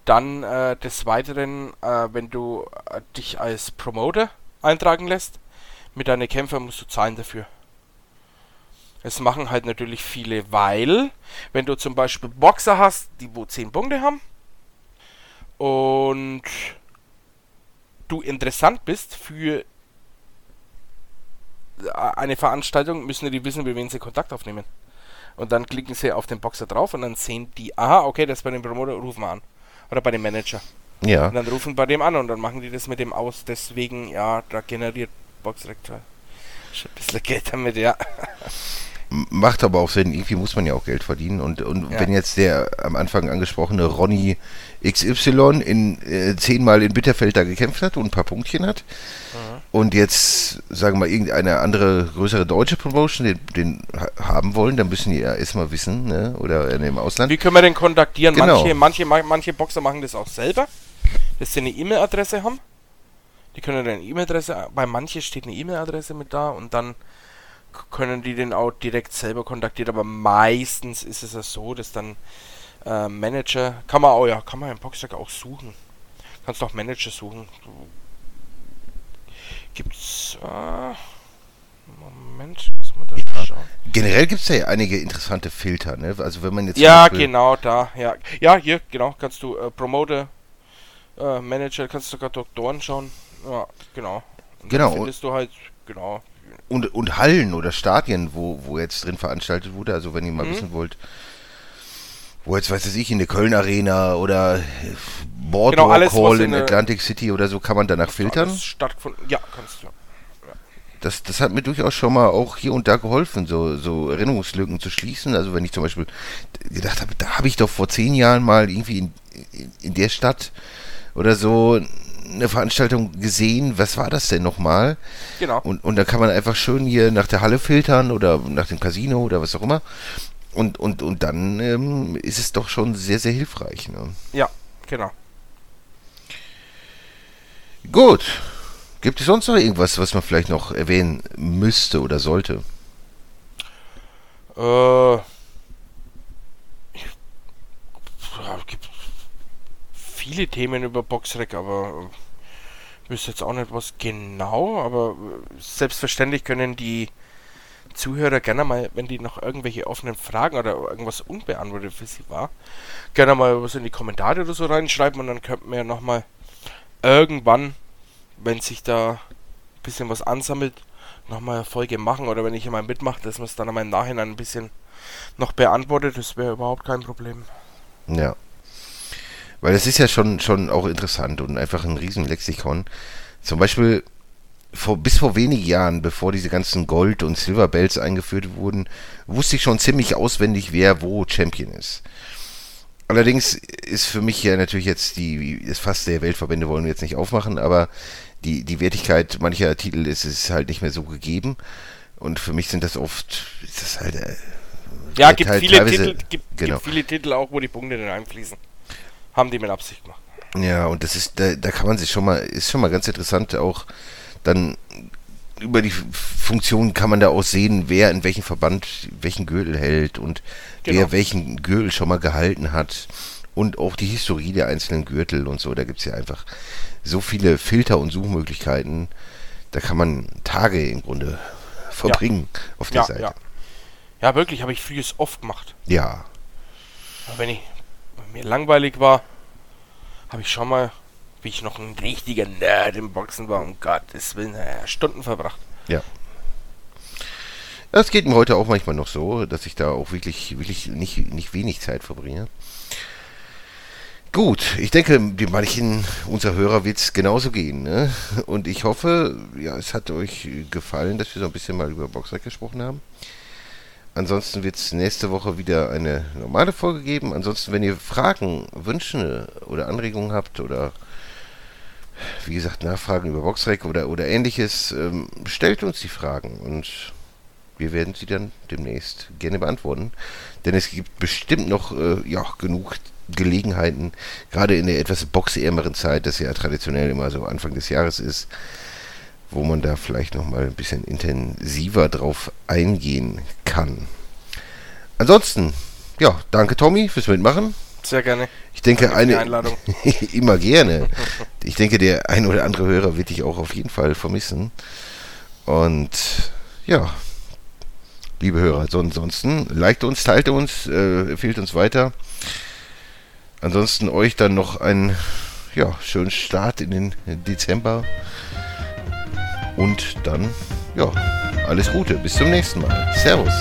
Dann 0.06 0.44
äh, 0.44 0.76
des 0.78 1.06
Weiteren, 1.06 1.74
äh, 1.82 2.08
wenn 2.12 2.30
du 2.30 2.66
äh, 2.90 3.02
dich 3.16 3.40
als 3.40 3.72
Promoter 3.72 4.30
eintragen 4.62 5.08
lässt, 5.08 5.40
mit 5.96 6.08
deinen 6.08 6.28
Kämpfern 6.28 6.64
musst 6.64 6.82
du 6.82 6.86
zahlen 6.86 7.16
dafür. 7.16 7.46
Es 9.02 9.20
machen 9.20 9.50
halt 9.50 9.66
natürlich 9.66 10.04
viele, 10.04 10.52
weil, 10.52 11.12
wenn 11.54 11.66
du 11.66 11.76
zum 11.76 11.96
Beispiel 11.96 12.30
Boxer 12.30 12.78
hast, 12.78 13.10
die 13.20 13.34
wo 13.34 13.46
10 13.46 13.72
Punkte 13.72 14.02
haben 14.02 14.20
und 15.58 16.44
du 18.10 18.22
interessant 18.22 18.84
bist 18.84 19.16
für 19.16 19.64
eine 21.94 22.36
Veranstaltung, 22.36 23.06
müssen 23.06 23.32
die 23.32 23.46
wissen, 23.46 23.64
mit 23.64 23.76
wem 23.76 23.90
sie 23.90 24.00
Kontakt 24.00 24.34
aufnehmen. 24.34 24.66
Und 25.38 25.54
dann 25.54 25.66
klicken 25.66 25.96
sie 25.96 26.12
auf 26.12 26.28
den 26.28 26.42
Boxer 26.42 26.66
drauf 26.66 26.94
und 26.94 27.02
dann 27.02 27.16
sehen 27.16 27.52
die, 27.58 27.78
aha, 27.78 28.02
okay, 28.02 28.26
das 28.26 28.40
ist 28.40 28.44
bei 28.44 28.52
dem 28.52 28.62
Promoter, 28.62 28.94
rufen 28.94 29.22
wir 29.22 29.30
an. 29.30 29.42
Oder 29.92 30.02
bei 30.02 30.12
dem 30.12 30.22
Manager. 30.22 30.62
Ja. 31.02 31.28
Und 31.28 31.36
dann 31.36 31.48
rufen 31.48 31.76
bei 31.76 31.86
dem 31.86 32.02
an 32.02 32.16
und 32.16 32.28
dann 32.28 32.40
machen 32.40 32.62
die 32.62 32.70
das 32.70 32.88
mit 32.88 33.00
dem 33.00 33.14
aus. 33.14 33.44
Deswegen, 33.46 34.10
ja, 34.10 34.44
da 34.50 34.62
generiert 34.62 35.10
Boxrec 35.44 35.78
schon 36.74 36.92
ein 36.92 36.96
bisschen 36.96 37.24
Geld 37.24 37.54
damit, 37.54 37.76
ja. 37.78 37.96
Macht 39.10 39.64
aber 39.64 39.80
auch 39.80 39.90
Sinn, 39.90 40.14
irgendwie 40.14 40.36
muss 40.36 40.56
man 40.56 40.68
ja 40.68 40.76
auch 40.76 40.86
Geld 40.86 41.04
verdienen. 41.04 41.42
Und, 41.42 41.64
und 41.64 41.90
Ja. 41.92 42.00
wenn 42.00 42.14
jetzt 42.14 42.38
der 42.38 42.70
am 42.84 42.96
Anfang 42.96 43.28
angesprochene 43.28 43.86
Ronny 43.86 44.38
XY 44.86 45.62
in 45.66 46.00
äh, 46.04 46.36
zehnmal 46.36 46.84
in 46.84 46.94
Bitterfeld 46.94 47.36
da 47.36 47.44
gekämpft 47.44 47.82
hat 47.82 47.98
und 47.98 48.06
ein 48.06 48.12
paar 48.12 48.24
Punktchen 48.24 48.68
hat 48.68 48.84
und 49.72 49.94
jetzt, 49.94 50.62
sagen 50.70 50.96
wir 50.96 51.02
mal, 51.02 51.10
irgendeine 51.10 51.60
andere 51.60 52.06
größere 52.16 52.46
deutsche 52.46 52.76
Promotion 52.76 53.28
den, 53.28 53.40
den 53.56 53.82
ha- 53.96 54.10
haben 54.34 54.56
wollen, 54.56 54.78
dann 54.78 54.90
müssen 54.90 55.12
die 55.12 55.20
ja 55.20 55.36
erstmal 55.36 55.70
wissen, 55.72 56.06
ne? 56.06 56.36
Oder 56.40 56.70
im 56.72 56.98
Ausland. 56.98 57.32
Wie 57.32 57.38
können 57.38 57.54
wir 57.56 57.62
den 57.62 57.74
kontaktieren? 57.76 58.34
Genau. 58.36 58.60
Manche, 58.62 58.74
manche, 58.74 59.06
ma- 59.06 59.24
manche 59.24 59.54
Boxer 59.54 59.82
machen 59.82 60.02
das 60.02 60.16
auch 60.16 60.28
selber, 60.28 60.68
dass 61.40 61.54
sie 61.54 61.60
eine 61.60 61.70
E-Mail-Adresse 61.70 62.42
haben. 62.44 62.60
Die 63.56 63.62
können 63.62 63.84
dann 63.86 63.96
eine 63.96 64.04
E-Mail-Adresse, 64.04 64.68
bei 64.74 64.86
manchen 64.86 65.22
steht 65.22 65.46
eine 65.46 65.54
E-Mail-Adresse 65.56 66.14
mit 66.14 66.34
da 66.34 66.50
und 66.50 66.74
dann 66.74 66.96
können 67.92 68.24
die 68.24 68.34
den 68.34 68.54
auch 68.54 68.72
direkt 68.72 69.14
selber 69.14 69.44
kontaktieren, 69.44 69.90
aber 69.94 70.04
meistens 70.04 71.04
ist 71.04 71.22
es 71.24 71.34
ja 71.34 71.44
so, 71.44 71.76
dass 71.76 71.92
dann 71.92 72.16
äh, 72.86 73.08
Manager, 73.08 73.84
kann 73.88 74.02
man 74.02 74.12
auch, 74.12 74.26
ja, 74.26 74.42
kann 74.42 74.60
man 74.60 74.72
im 74.72 74.78
Boxtag 74.80 75.14
auch 75.14 75.30
suchen. 75.30 75.74
Kannst 76.46 76.64
auch 76.64 76.74
Manager 76.74 77.12
suchen. 77.12 77.48
Gibt's, 79.74 80.38
äh, 80.44 80.94
Moment, 82.00 82.70
muss 82.78 82.96
man 82.96 83.08
da 83.08 83.16
Ja. 83.16 83.46
schauen. 83.46 83.58
Generell 83.92 84.28
gibt 84.28 84.42
es 84.42 84.48
ja 84.50 84.66
einige 84.68 84.98
interessante 85.00 85.50
Filter, 85.50 85.98
ne? 85.98 86.16
Also 86.18 86.44
wenn 86.44 86.54
man 86.54 86.68
jetzt 86.68 86.78
Ja, 86.78 87.08
genau, 87.08 87.56
da, 87.56 87.90
ja. 87.96 88.16
Ja, 88.40 88.56
hier, 88.58 88.80
genau, 88.92 89.16
kannst 89.18 89.42
du 89.44 89.58
äh, 89.58 89.72
Promoter, 89.72 90.28
äh, 91.18 91.40
Manager, 91.40 91.88
kannst 91.88 92.08
du 92.08 92.18
sogar 92.18 92.30
Doktoren 92.30 92.82
schauen. 92.82 93.12
Ja, 93.50 93.66
genau. 93.96 94.24
Und 94.62 94.70
Genau. 94.70 94.92
Findest 94.92 95.24
du 95.24 95.32
halt, 95.34 95.50
genau. 95.86 96.22
und, 96.68 96.94
und 96.94 97.18
Hallen 97.18 97.54
oder 97.54 97.72
Stadien, 97.72 98.34
wo, 98.34 98.60
wo 98.66 98.78
jetzt 98.78 99.06
drin 99.06 99.18
veranstaltet 99.18 99.74
wurde, 99.74 99.94
also 99.94 100.14
wenn 100.14 100.26
ihr 100.26 100.32
mal 100.32 100.46
Mhm. 100.46 100.52
wissen 100.52 100.72
wollt, 100.74 100.98
wo 102.46 102.56
jetzt, 102.56 102.72
weiß 102.72 102.96
ich, 102.96 103.12
in 103.12 103.18
der 103.18 103.28
Köln 103.28 103.54
Arena 103.54 104.16
oder 104.16 104.62
Boardwalk 105.52 105.76
Genau, 105.76 105.90
alles, 105.90 106.14
Hall 106.14 106.42
in 106.42 106.54
in 106.54 106.62
Atlantic 106.62 107.02
City 107.02 107.32
oder 107.32 107.48
so, 107.48 107.60
kann 107.60 107.76
man 107.76 107.88
danach 107.88 108.10
filtern. 108.10 108.56
Stattgefunden. 108.56 109.24
Ja, 109.28 109.40
kannst 109.56 109.84
du. 109.84 109.88
Das, 111.02 111.24
das 111.24 111.40
hat 111.40 111.54
mir 111.54 111.62
durchaus 111.62 111.94
schon 111.94 112.14
mal 112.14 112.28
auch 112.28 112.58
hier 112.58 112.74
und 112.74 112.88
da 112.90 112.98
geholfen, 112.98 113.48
so, 113.48 113.78
so 113.78 114.12
Erinnerungslücken 114.12 114.82
zu 114.82 114.90
schließen. 114.90 115.34
Also 115.34 115.54
wenn 115.54 115.64
ich 115.64 115.72
zum 115.72 115.84
Beispiel 115.84 116.06
gedacht 116.70 117.00
habe, 117.00 117.16
da 117.18 117.38
habe 117.38 117.48
ich 117.48 117.56
doch 117.56 117.70
vor 117.70 117.88
zehn 117.88 118.14
Jahren 118.14 118.44
mal 118.44 118.70
irgendwie 118.70 119.00
in, 119.00 119.14
in, 119.54 119.72
in 119.82 119.94
der 119.94 120.10
Stadt 120.10 120.52
oder 121.16 121.36
so 121.36 121.80
eine 122.32 122.50
Veranstaltung 122.50 123.14
gesehen. 123.20 123.78
Was 123.78 123.96
war 123.96 124.10
das 124.10 124.28
denn 124.28 124.44
nochmal? 124.44 124.98
Genau. 125.40 125.62
Und, 125.64 125.84
und 125.86 125.96
dann 125.96 126.06
kann 126.06 126.20
man 126.20 126.30
einfach 126.30 126.56
schön 126.56 126.86
hier 126.86 127.12
nach 127.12 127.28
der 127.28 127.40
Halle 127.40 127.60
filtern 127.60 128.12
oder 128.12 128.38
nach 128.38 128.68
dem 128.68 128.80
Casino 128.80 129.22
oder 129.22 129.42
was 129.42 129.56
auch 129.56 129.62
immer. 129.62 129.82
Und, 130.54 130.80
und, 130.80 131.02
und 131.02 131.24
dann 131.24 131.60
ähm, 131.60 132.16
ist 132.16 132.40
es 132.40 132.52
doch 132.52 132.70
schon 132.70 132.96
sehr, 132.96 133.20
sehr 133.20 133.32
hilfreich. 133.32 133.88
Ne? 133.90 134.14
Ja, 134.34 134.50
genau. 134.88 135.12
Gut. 137.92 138.24
Gibt 139.02 139.22
es 139.22 139.28
sonst 139.28 139.48
noch 139.48 139.56
irgendwas, 139.56 139.98
was 139.98 140.14
man 140.14 140.24
vielleicht 140.24 140.50
noch 140.50 140.72
erwähnen 140.72 141.24
müsste 141.38 142.02
oder 142.02 142.20
sollte? 142.20 142.64
Äh. 144.58 145.16
es 148.58 148.66
gibt 148.68 148.90
viele 149.94 150.48
Themen 150.48 150.84
über 150.84 151.02
Boxrec, 151.02 151.54
aber 151.54 152.10
ich 153.06 153.10
wüsste 153.10 153.32
jetzt 153.32 153.42
auch 153.42 153.54
nicht 153.54 153.72
was 153.72 153.94
genau, 153.98 154.82
aber 154.82 155.12
äh, 155.12 155.62
selbstverständlich 155.62 156.44
können 156.44 156.76
die 156.76 157.10
Zuhörer 157.94 158.40
gerne 158.40 158.64
mal, 158.64 158.90
wenn 158.94 159.08
die 159.08 159.20
noch 159.20 159.42
irgendwelche 159.42 159.88
offenen 159.88 160.16
Fragen 160.16 160.58
oder 160.58 160.76
irgendwas 160.76 161.22
unbeantwortet 161.22 161.94
für 161.94 162.06
sie 162.06 162.24
war, 162.30 162.50
gerne 163.14 163.36
mal 163.36 163.62
was 163.62 163.76
in 163.76 163.84
die 163.84 163.90
Kommentare 163.90 164.42
oder 164.42 164.54
so 164.54 164.66
reinschreiben 164.66 165.20
und 165.20 165.28
dann 165.28 165.42
könnten 165.42 165.70
wir 165.70 165.80
ja 165.80 165.84
nochmal 165.84 166.24
irgendwann, 167.02 167.76
wenn 168.38 168.62
sich 168.62 168.84
da 168.84 169.12
ein 169.12 169.18
bisschen 169.84 170.10
was 170.10 170.22
ansammelt, 170.22 170.74
nochmal 171.28 171.58
eine 171.58 171.66
Folge 171.66 171.98
machen 171.98 172.28
oder 172.28 172.44
wenn 172.44 172.54
ich 172.54 172.70
mal 172.70 172.84
mitmache, 172.84 173.22
dass 173.22 173.38
man 173.38 173.46
es 173.46 173.56
dann 173.56 173.68
einmal 173.70 173.84
im 173.84 173.90
Nachhinein 173.90 174.30
ein 174.30 174.36
bisschen 174.36 174.70
noch 175.38 175.52
beantwortet, 175.52 176.18
das 176.18 176.38
wäre 176.38 176.54
überhaupt 176.54 176.86
kein 176.86 177.02
Problem. 177.02 177.44
Ja. 178.08 178.36
Weil 179.62 179.74
es 179.74 179.88
ist 179.88 179.98
ja 179.98 180.08
schon, 180.08 180.40
schon 180.40 180.70
auch 180.70 180.86
interessant 180.86 181.42
und 181.42 181.58
einfach 181.58 181.84
ein 181.84 181.98
riesen 181.98 182.26
Lexikon. 182.26 182.86
Zum 183.42 183.60
Beispiel 183.60 184.04
vor, 184.74 184.98
bis 184.98 185.18
vor 185.18 185.36
wenigen 185.36 185.66
Jahren, 185.66 186.02
bevor 186.02 186.32
diese 186.32 186.50
ganzen 186.50 186.86
Gold- 186.88 187.24
und 187.24 187.38
Silverbells 187.38 187.98
eingeführt 187.98 188.56
wurden, 188.56 188.88
wusste 189.28 189.56
ich 189.56 189.64
schon 189.64 189.80
ziemlich 189.80 190.16
auswendig, 190.16 190.72
wer 190.72 191.02
wo 191.02 191.26
Champion 191.28 191.72
ist. 191.72 192.04
Allerdings 193.08 193.56
ist 193.56 194.06
für 194.06 194.22
mich 194.22 194.44
ja 194.44 194.56
natürlich 194.56 194.86
jetzt 194.86 195.18
die, 195.18 195.66
das 195.66 195.80
Fass 195.80 196.06
der 196.06 196.22
Weltverbände 196.22 196.70
wollen 196.70 196.84
wir 196.84 196.92
jetzt 196.92 197.02
nicht 197.02 197.16
aufmachen, 197.16 197.58
aber 197.58 197.90
die, 198.44 198.64
die 198.64 198.80
Wertigkeit 198.80 199.40
mancher 199.42 199.76
Titel 199.76 200.06
ist 200.06 200.26
es 200.26 200.52
halt 200.52 200.68
nicht 200.70 200.82
mehr 200.84 200.92
so 200.92 201.04
gegeben. 201.04 201.58
Und 202.18 202.40
für 202.40 202.54
mich 202.54 202.68
sind 202.68 202.84
das 202.84 202.98
oft, 202.98 203.48
ist 203.64 203.82
das 203.82 204.00
halt, 204.02 204.16
äh, 204.16 204.36
Ja, 205.18 205.32
gibt 205.32 205.50
teil- 205.50 205.60
viele 205.62 205.86
Titel, 205.86 206.16
gibt, 206.30 206.44
genau. 206.58 206.76
gibt 206.76 206.86
viele 206.86 207.04
Titel 207.04 207.34
auch, 207.34 207.52
wo 207.52 207.60
die 207.60 207.68
Punkte 207.68 207.98
nicht 207.98 208.10
einfließen. 208.10 208.58
Haben 209.34 209.50
die 209.50 209.58
mit 209.58 209.70
Absicht 209.72 210.04
gemacht. 210.04 210.22
Ja, 210.56 210.86
und 210.88 211.04
das 211.04 211.16
ist, 211.16 211.40
da, 211.40 211.56
da 211.56 211.72
kann 211.72 211.88
man 211.88 211.98
sich 211.98 212.12
schon 212.12 212.26
mal, 212.26 212.38
ist 212.40 212.70
schon 212.70 212.82
mal 212.82 212.90
ganz 212.90 213.08
interessant, 213.08 213.56
auch 213.56 213.86
dann 214.44 214.78
über 215.60 215.82
die 215.82 215.92
Funktion 215.92 216.94
kann 216.94 217.10
man 217.10 217.20
da 217.20 217.28
auch 217.30 217.44
sehen, 217.44 217.86
wer 217.88 218.12
in 218.12 218.24
welchem 218.24 218.44
Verband 218.44 218.88
welchen 219.20 219.46
Gürtel 219.46 219.78
hält 219.78 220.18
und 220.18 220.42
wer 220.86 220.94
Genau. 220.94 221.12
welchen 221.12 221.62
Gürtel 221.62 221.92
schon 221.92 222.08
mal 222.10 222.20
gehalten 222.20 222.72
hat 222.72 223.08
und 223.56 223.78
auch 223.78 223.96
die 223.98 224.06
Historie 224.08 224.54
der 224.54 224.68
einzelnen 224.68 225.04
Gürtel 225.06 225.48
und 225.48 225.60
so. 225.60 225.74
Da 225.74 225.84
gibt 225.84 226.00
es 226.00 226.06
ja 226.06 226.14
einfach 226.14 226.46
so 227.04 227.20
viele 227.20 227.58
Filter 227.58 227.98
und 227.98 228.12
Suchmöglichkeiten. 228.12 229.10
Da 229.72 229.80
kann 229.82 229.98
man 229.98 230.28
Tage 230.46 230.90
im 230.90 231.02
Grunde 231.02 231.38
verbringen 231.92 232.48
auf 232.78 232.90
der 232.90 233.02
Ja, 233.02 233.08
Seite. 233.08 233.22
ja. 233.22 233.34
Ja, 234.22 234.36
wirklich, 234.36 234.62
habe 234.62 234.72
ich 234.74 234.82
früher 234.82 235.04
oft 235.18 235.42
gemacht. 235.42 235.76
Ja. 235.86 236.26
Aber 237.28 237.38
wenn 237.38 237.50
ich 237.50 237.60
wenn 238.18 238.32
mir 238.42 238.48
langweilig 238.48 239.00
war, 239.00 239.24
habe 240.30 240.42
ich 240.42 240.50
schon 240.52 240.68
mal, 240.70 240.92
wie 241.42 241.50
ich 241.50 241.62
noch 241.62 241.80
ein 241.80 241.96
richtiger 242.00 242.46
Nerd 242.46 242.96
im 242.96 243.12
Boxen 243.12 243.48
war, 243.48 243.62
um 243.62 243.80
Gottes 243.80 244.36
Willen, 244.36 244.56
äh, 244.56 244.88
Stunden 244.88 245.24
verbracht. 245.24 245.60
Ja. 245.88 246.04
Das 247.92 248.12
geht 248.12 248.28
mir 248.28 248.36
heute 248.36 248.56
auch 248.56 248.68
manchmal 248.68 248.96
noch 248.96 249.08
so, 249.08 249.46
dass 249.46 249.66
ich 249.66 249.76
da 249.76 249.90
auch 249.90 250.12
wirklich, 250.12 250.58
wirklich 250.60 250.88
nicht, 250.88 251.34
nicht 251.34 251.54
wenig 251.54 251.80
Zeit 251.80 252.04
verbringe. 252.04 252.48
Gut, 254.32 254.78
ich 254.78 254.92
denke, 254.92 255.20
manchen 255.50 256.06
unserer 256.28 256.54
Hörer 256.54 256.86
wird 256.86 257.00
es 257.00 257.14
genauso 257.14 257.50
gehen. 257.50 257.82
Ne? 257.82 258.14
Und 258.46 258.68
ich 258.68 258.84
hoffe, 258.84 259.36
ja, 259.58 259.76
es 259.76 259.96
hat 259.96 260.12
euch 260.12 260.48
gefallen, 260.70 261.18
dass 261.18 261.34
wir 261.34 261.40
so 261.40 261.48
ein 261.48 261.52
bisschen 261.52 261.78
mal 261.78 261.90
über 261.90 262.08
Boxrec 262.08 262.44
gesprochen 262.44 262.84
haben. 262.84 263.02
Ansonsten 264.14 264.62
wird 264.64 264.76
es 264.76 264.92
nächste 264.92 265.32
Woche 265.32 265.58
wieder 265.58 265.90
eine 265.90 266.26
normale 266.40 266.74
Folge 266.74 267.02
geben. 267.02 267.34
Ansonsten, 267.34 267.72
wenn 267.72 267.82
ihr 267.82 267.96
Fragen, 267.96 268.68
Wünsche 268.74 269.48
oder 269.66 269.88
Anregungen 269.88 270.32
habt 270.32 270.60
oder 270.60 270.92
wie 272.46 272.56
gesagt 272.56 272.84
Nachfragen 272.84 273.30
über 273.30 273.42
Boxrec 273.42 273.86
oder, 273.86 274.10
oder 274.10 274.28
ähnliches, 274.28 274.92
ähm, 274.92 275.28
stellt 275.46 275.84
uns 275.84 276.00
die 276.00 276.08
Fragen 276.08 276.60
und 276.60 277.14
wir 277.78 277.94
werden 277.94 278.14
sie 278.14 278.26
dann 278.26 278.52
demnächst 278.70 279.30
gerne 279.40 279.58
beantworten. 279.58 280.12
Denn 280.66 280.76
es 280.76 280.90
gibt 280.90 281.18
bestimmt 281.20 281.68
noch 281.68 281.98
äh, 281.98 282.18
ja, 282.30 282.46
genug 282.60 282.98
Gelegenheiten, 283.30 284.12
gerade 284.52 284.76
in 284.76 284.88
der 284.88 285.00
etwas 285.00 285.26
boxärmeren 285.26 285.94
Zeit, 285.94 286.26
das 286.26 286.40
ja 286.40 286.54
traditionell 286.54 287.10
immer 287.10 287.32
so 287.32 287.46
Anfang 287.46 287.74
des 287.74 287.90
Jahres 287.90 288.20
ist, 288.20 288.48
wo 289.52 289.64
man 289.64 289.82
da 289.82 289.96
vielleicht 289.96 290.36
nochmal 290.36 290.64
ein 290.64 290.74
bisschen 290.74 291.04
intensiver 291.04 292.10
drauf 292.10 292.52
eingehen 292.68 293.42
kann. 293.66 294.08
Ansonsten, 295.18 295.74
ja, 296.20 296.40
danke 296.52 296.76
Tommy 296.76 297.08
fürs 297.08 297.28
Mitmachen. 297.28 297.74
Sehr 298.04 298.24
gerne. 298.24 298.48
Ich 298.74 298.82
denke, 298.82 299.14
eine. 299.14 299.38
Einladung. 299.38 299.78
immer 300.34 300.58
gerne. 300.58 301.08
Ich 301.64 301.76
denke, 301.76 301.98
der 301.98 302.30
ein 302.30 302.46
oder 302.46 302.64
andere 302.64 302.88
Hörer 302.88 303.18
wird 303.18 303.30
dich 303.30 303.44
auch 303.44 303.58
auf 303.58 303.76
jeden 303.76 303.90
Fall 303.90 304.16
vermissen. 304.16 304.72
Und 305.66 306.52
ja, 306.86 307.14
liebe 308.40 308.60
Hörer, 308.60 308.88
so 308.90 309.00
ansonsten, 309.00 309.68
liked 309.70 310.04
uns, 310.04 310.24
teilt 310.24 310.50
uns, 310.50 310.88
äh, 310.88 311.22
empfiehlt 311.32 311.60
uns 311.60 311.76
weiter. 311.76 312.14
Ansonsten 313.62 314.10
euch 314.10 314.36
dann 314.36 314.54
noch 314.54 314.80
einen 314.80 315.16
ja, 315.76 315.94
schönen 316.02 316.32
Start 316.32 316.82
in 316.82 316.92
den 316.92 317.16
Dezember. 317.26 318.04
Und 319.78 320.16
dann, 320.24 320.50
ja, 320.96 321.12
alles 321.68 321.92
Gute. 321.92 322.16
Bis 322.16 322.34
zum 322.36 322.50
nächsten 322.50 322.82
Mal. 322.82 323.14
Servus. 323.16 323.54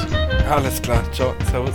Alles 0.49 0.81
klar. 0.81 1.03
Ciao. 1.13 1.35
Servus. 1.51 1.75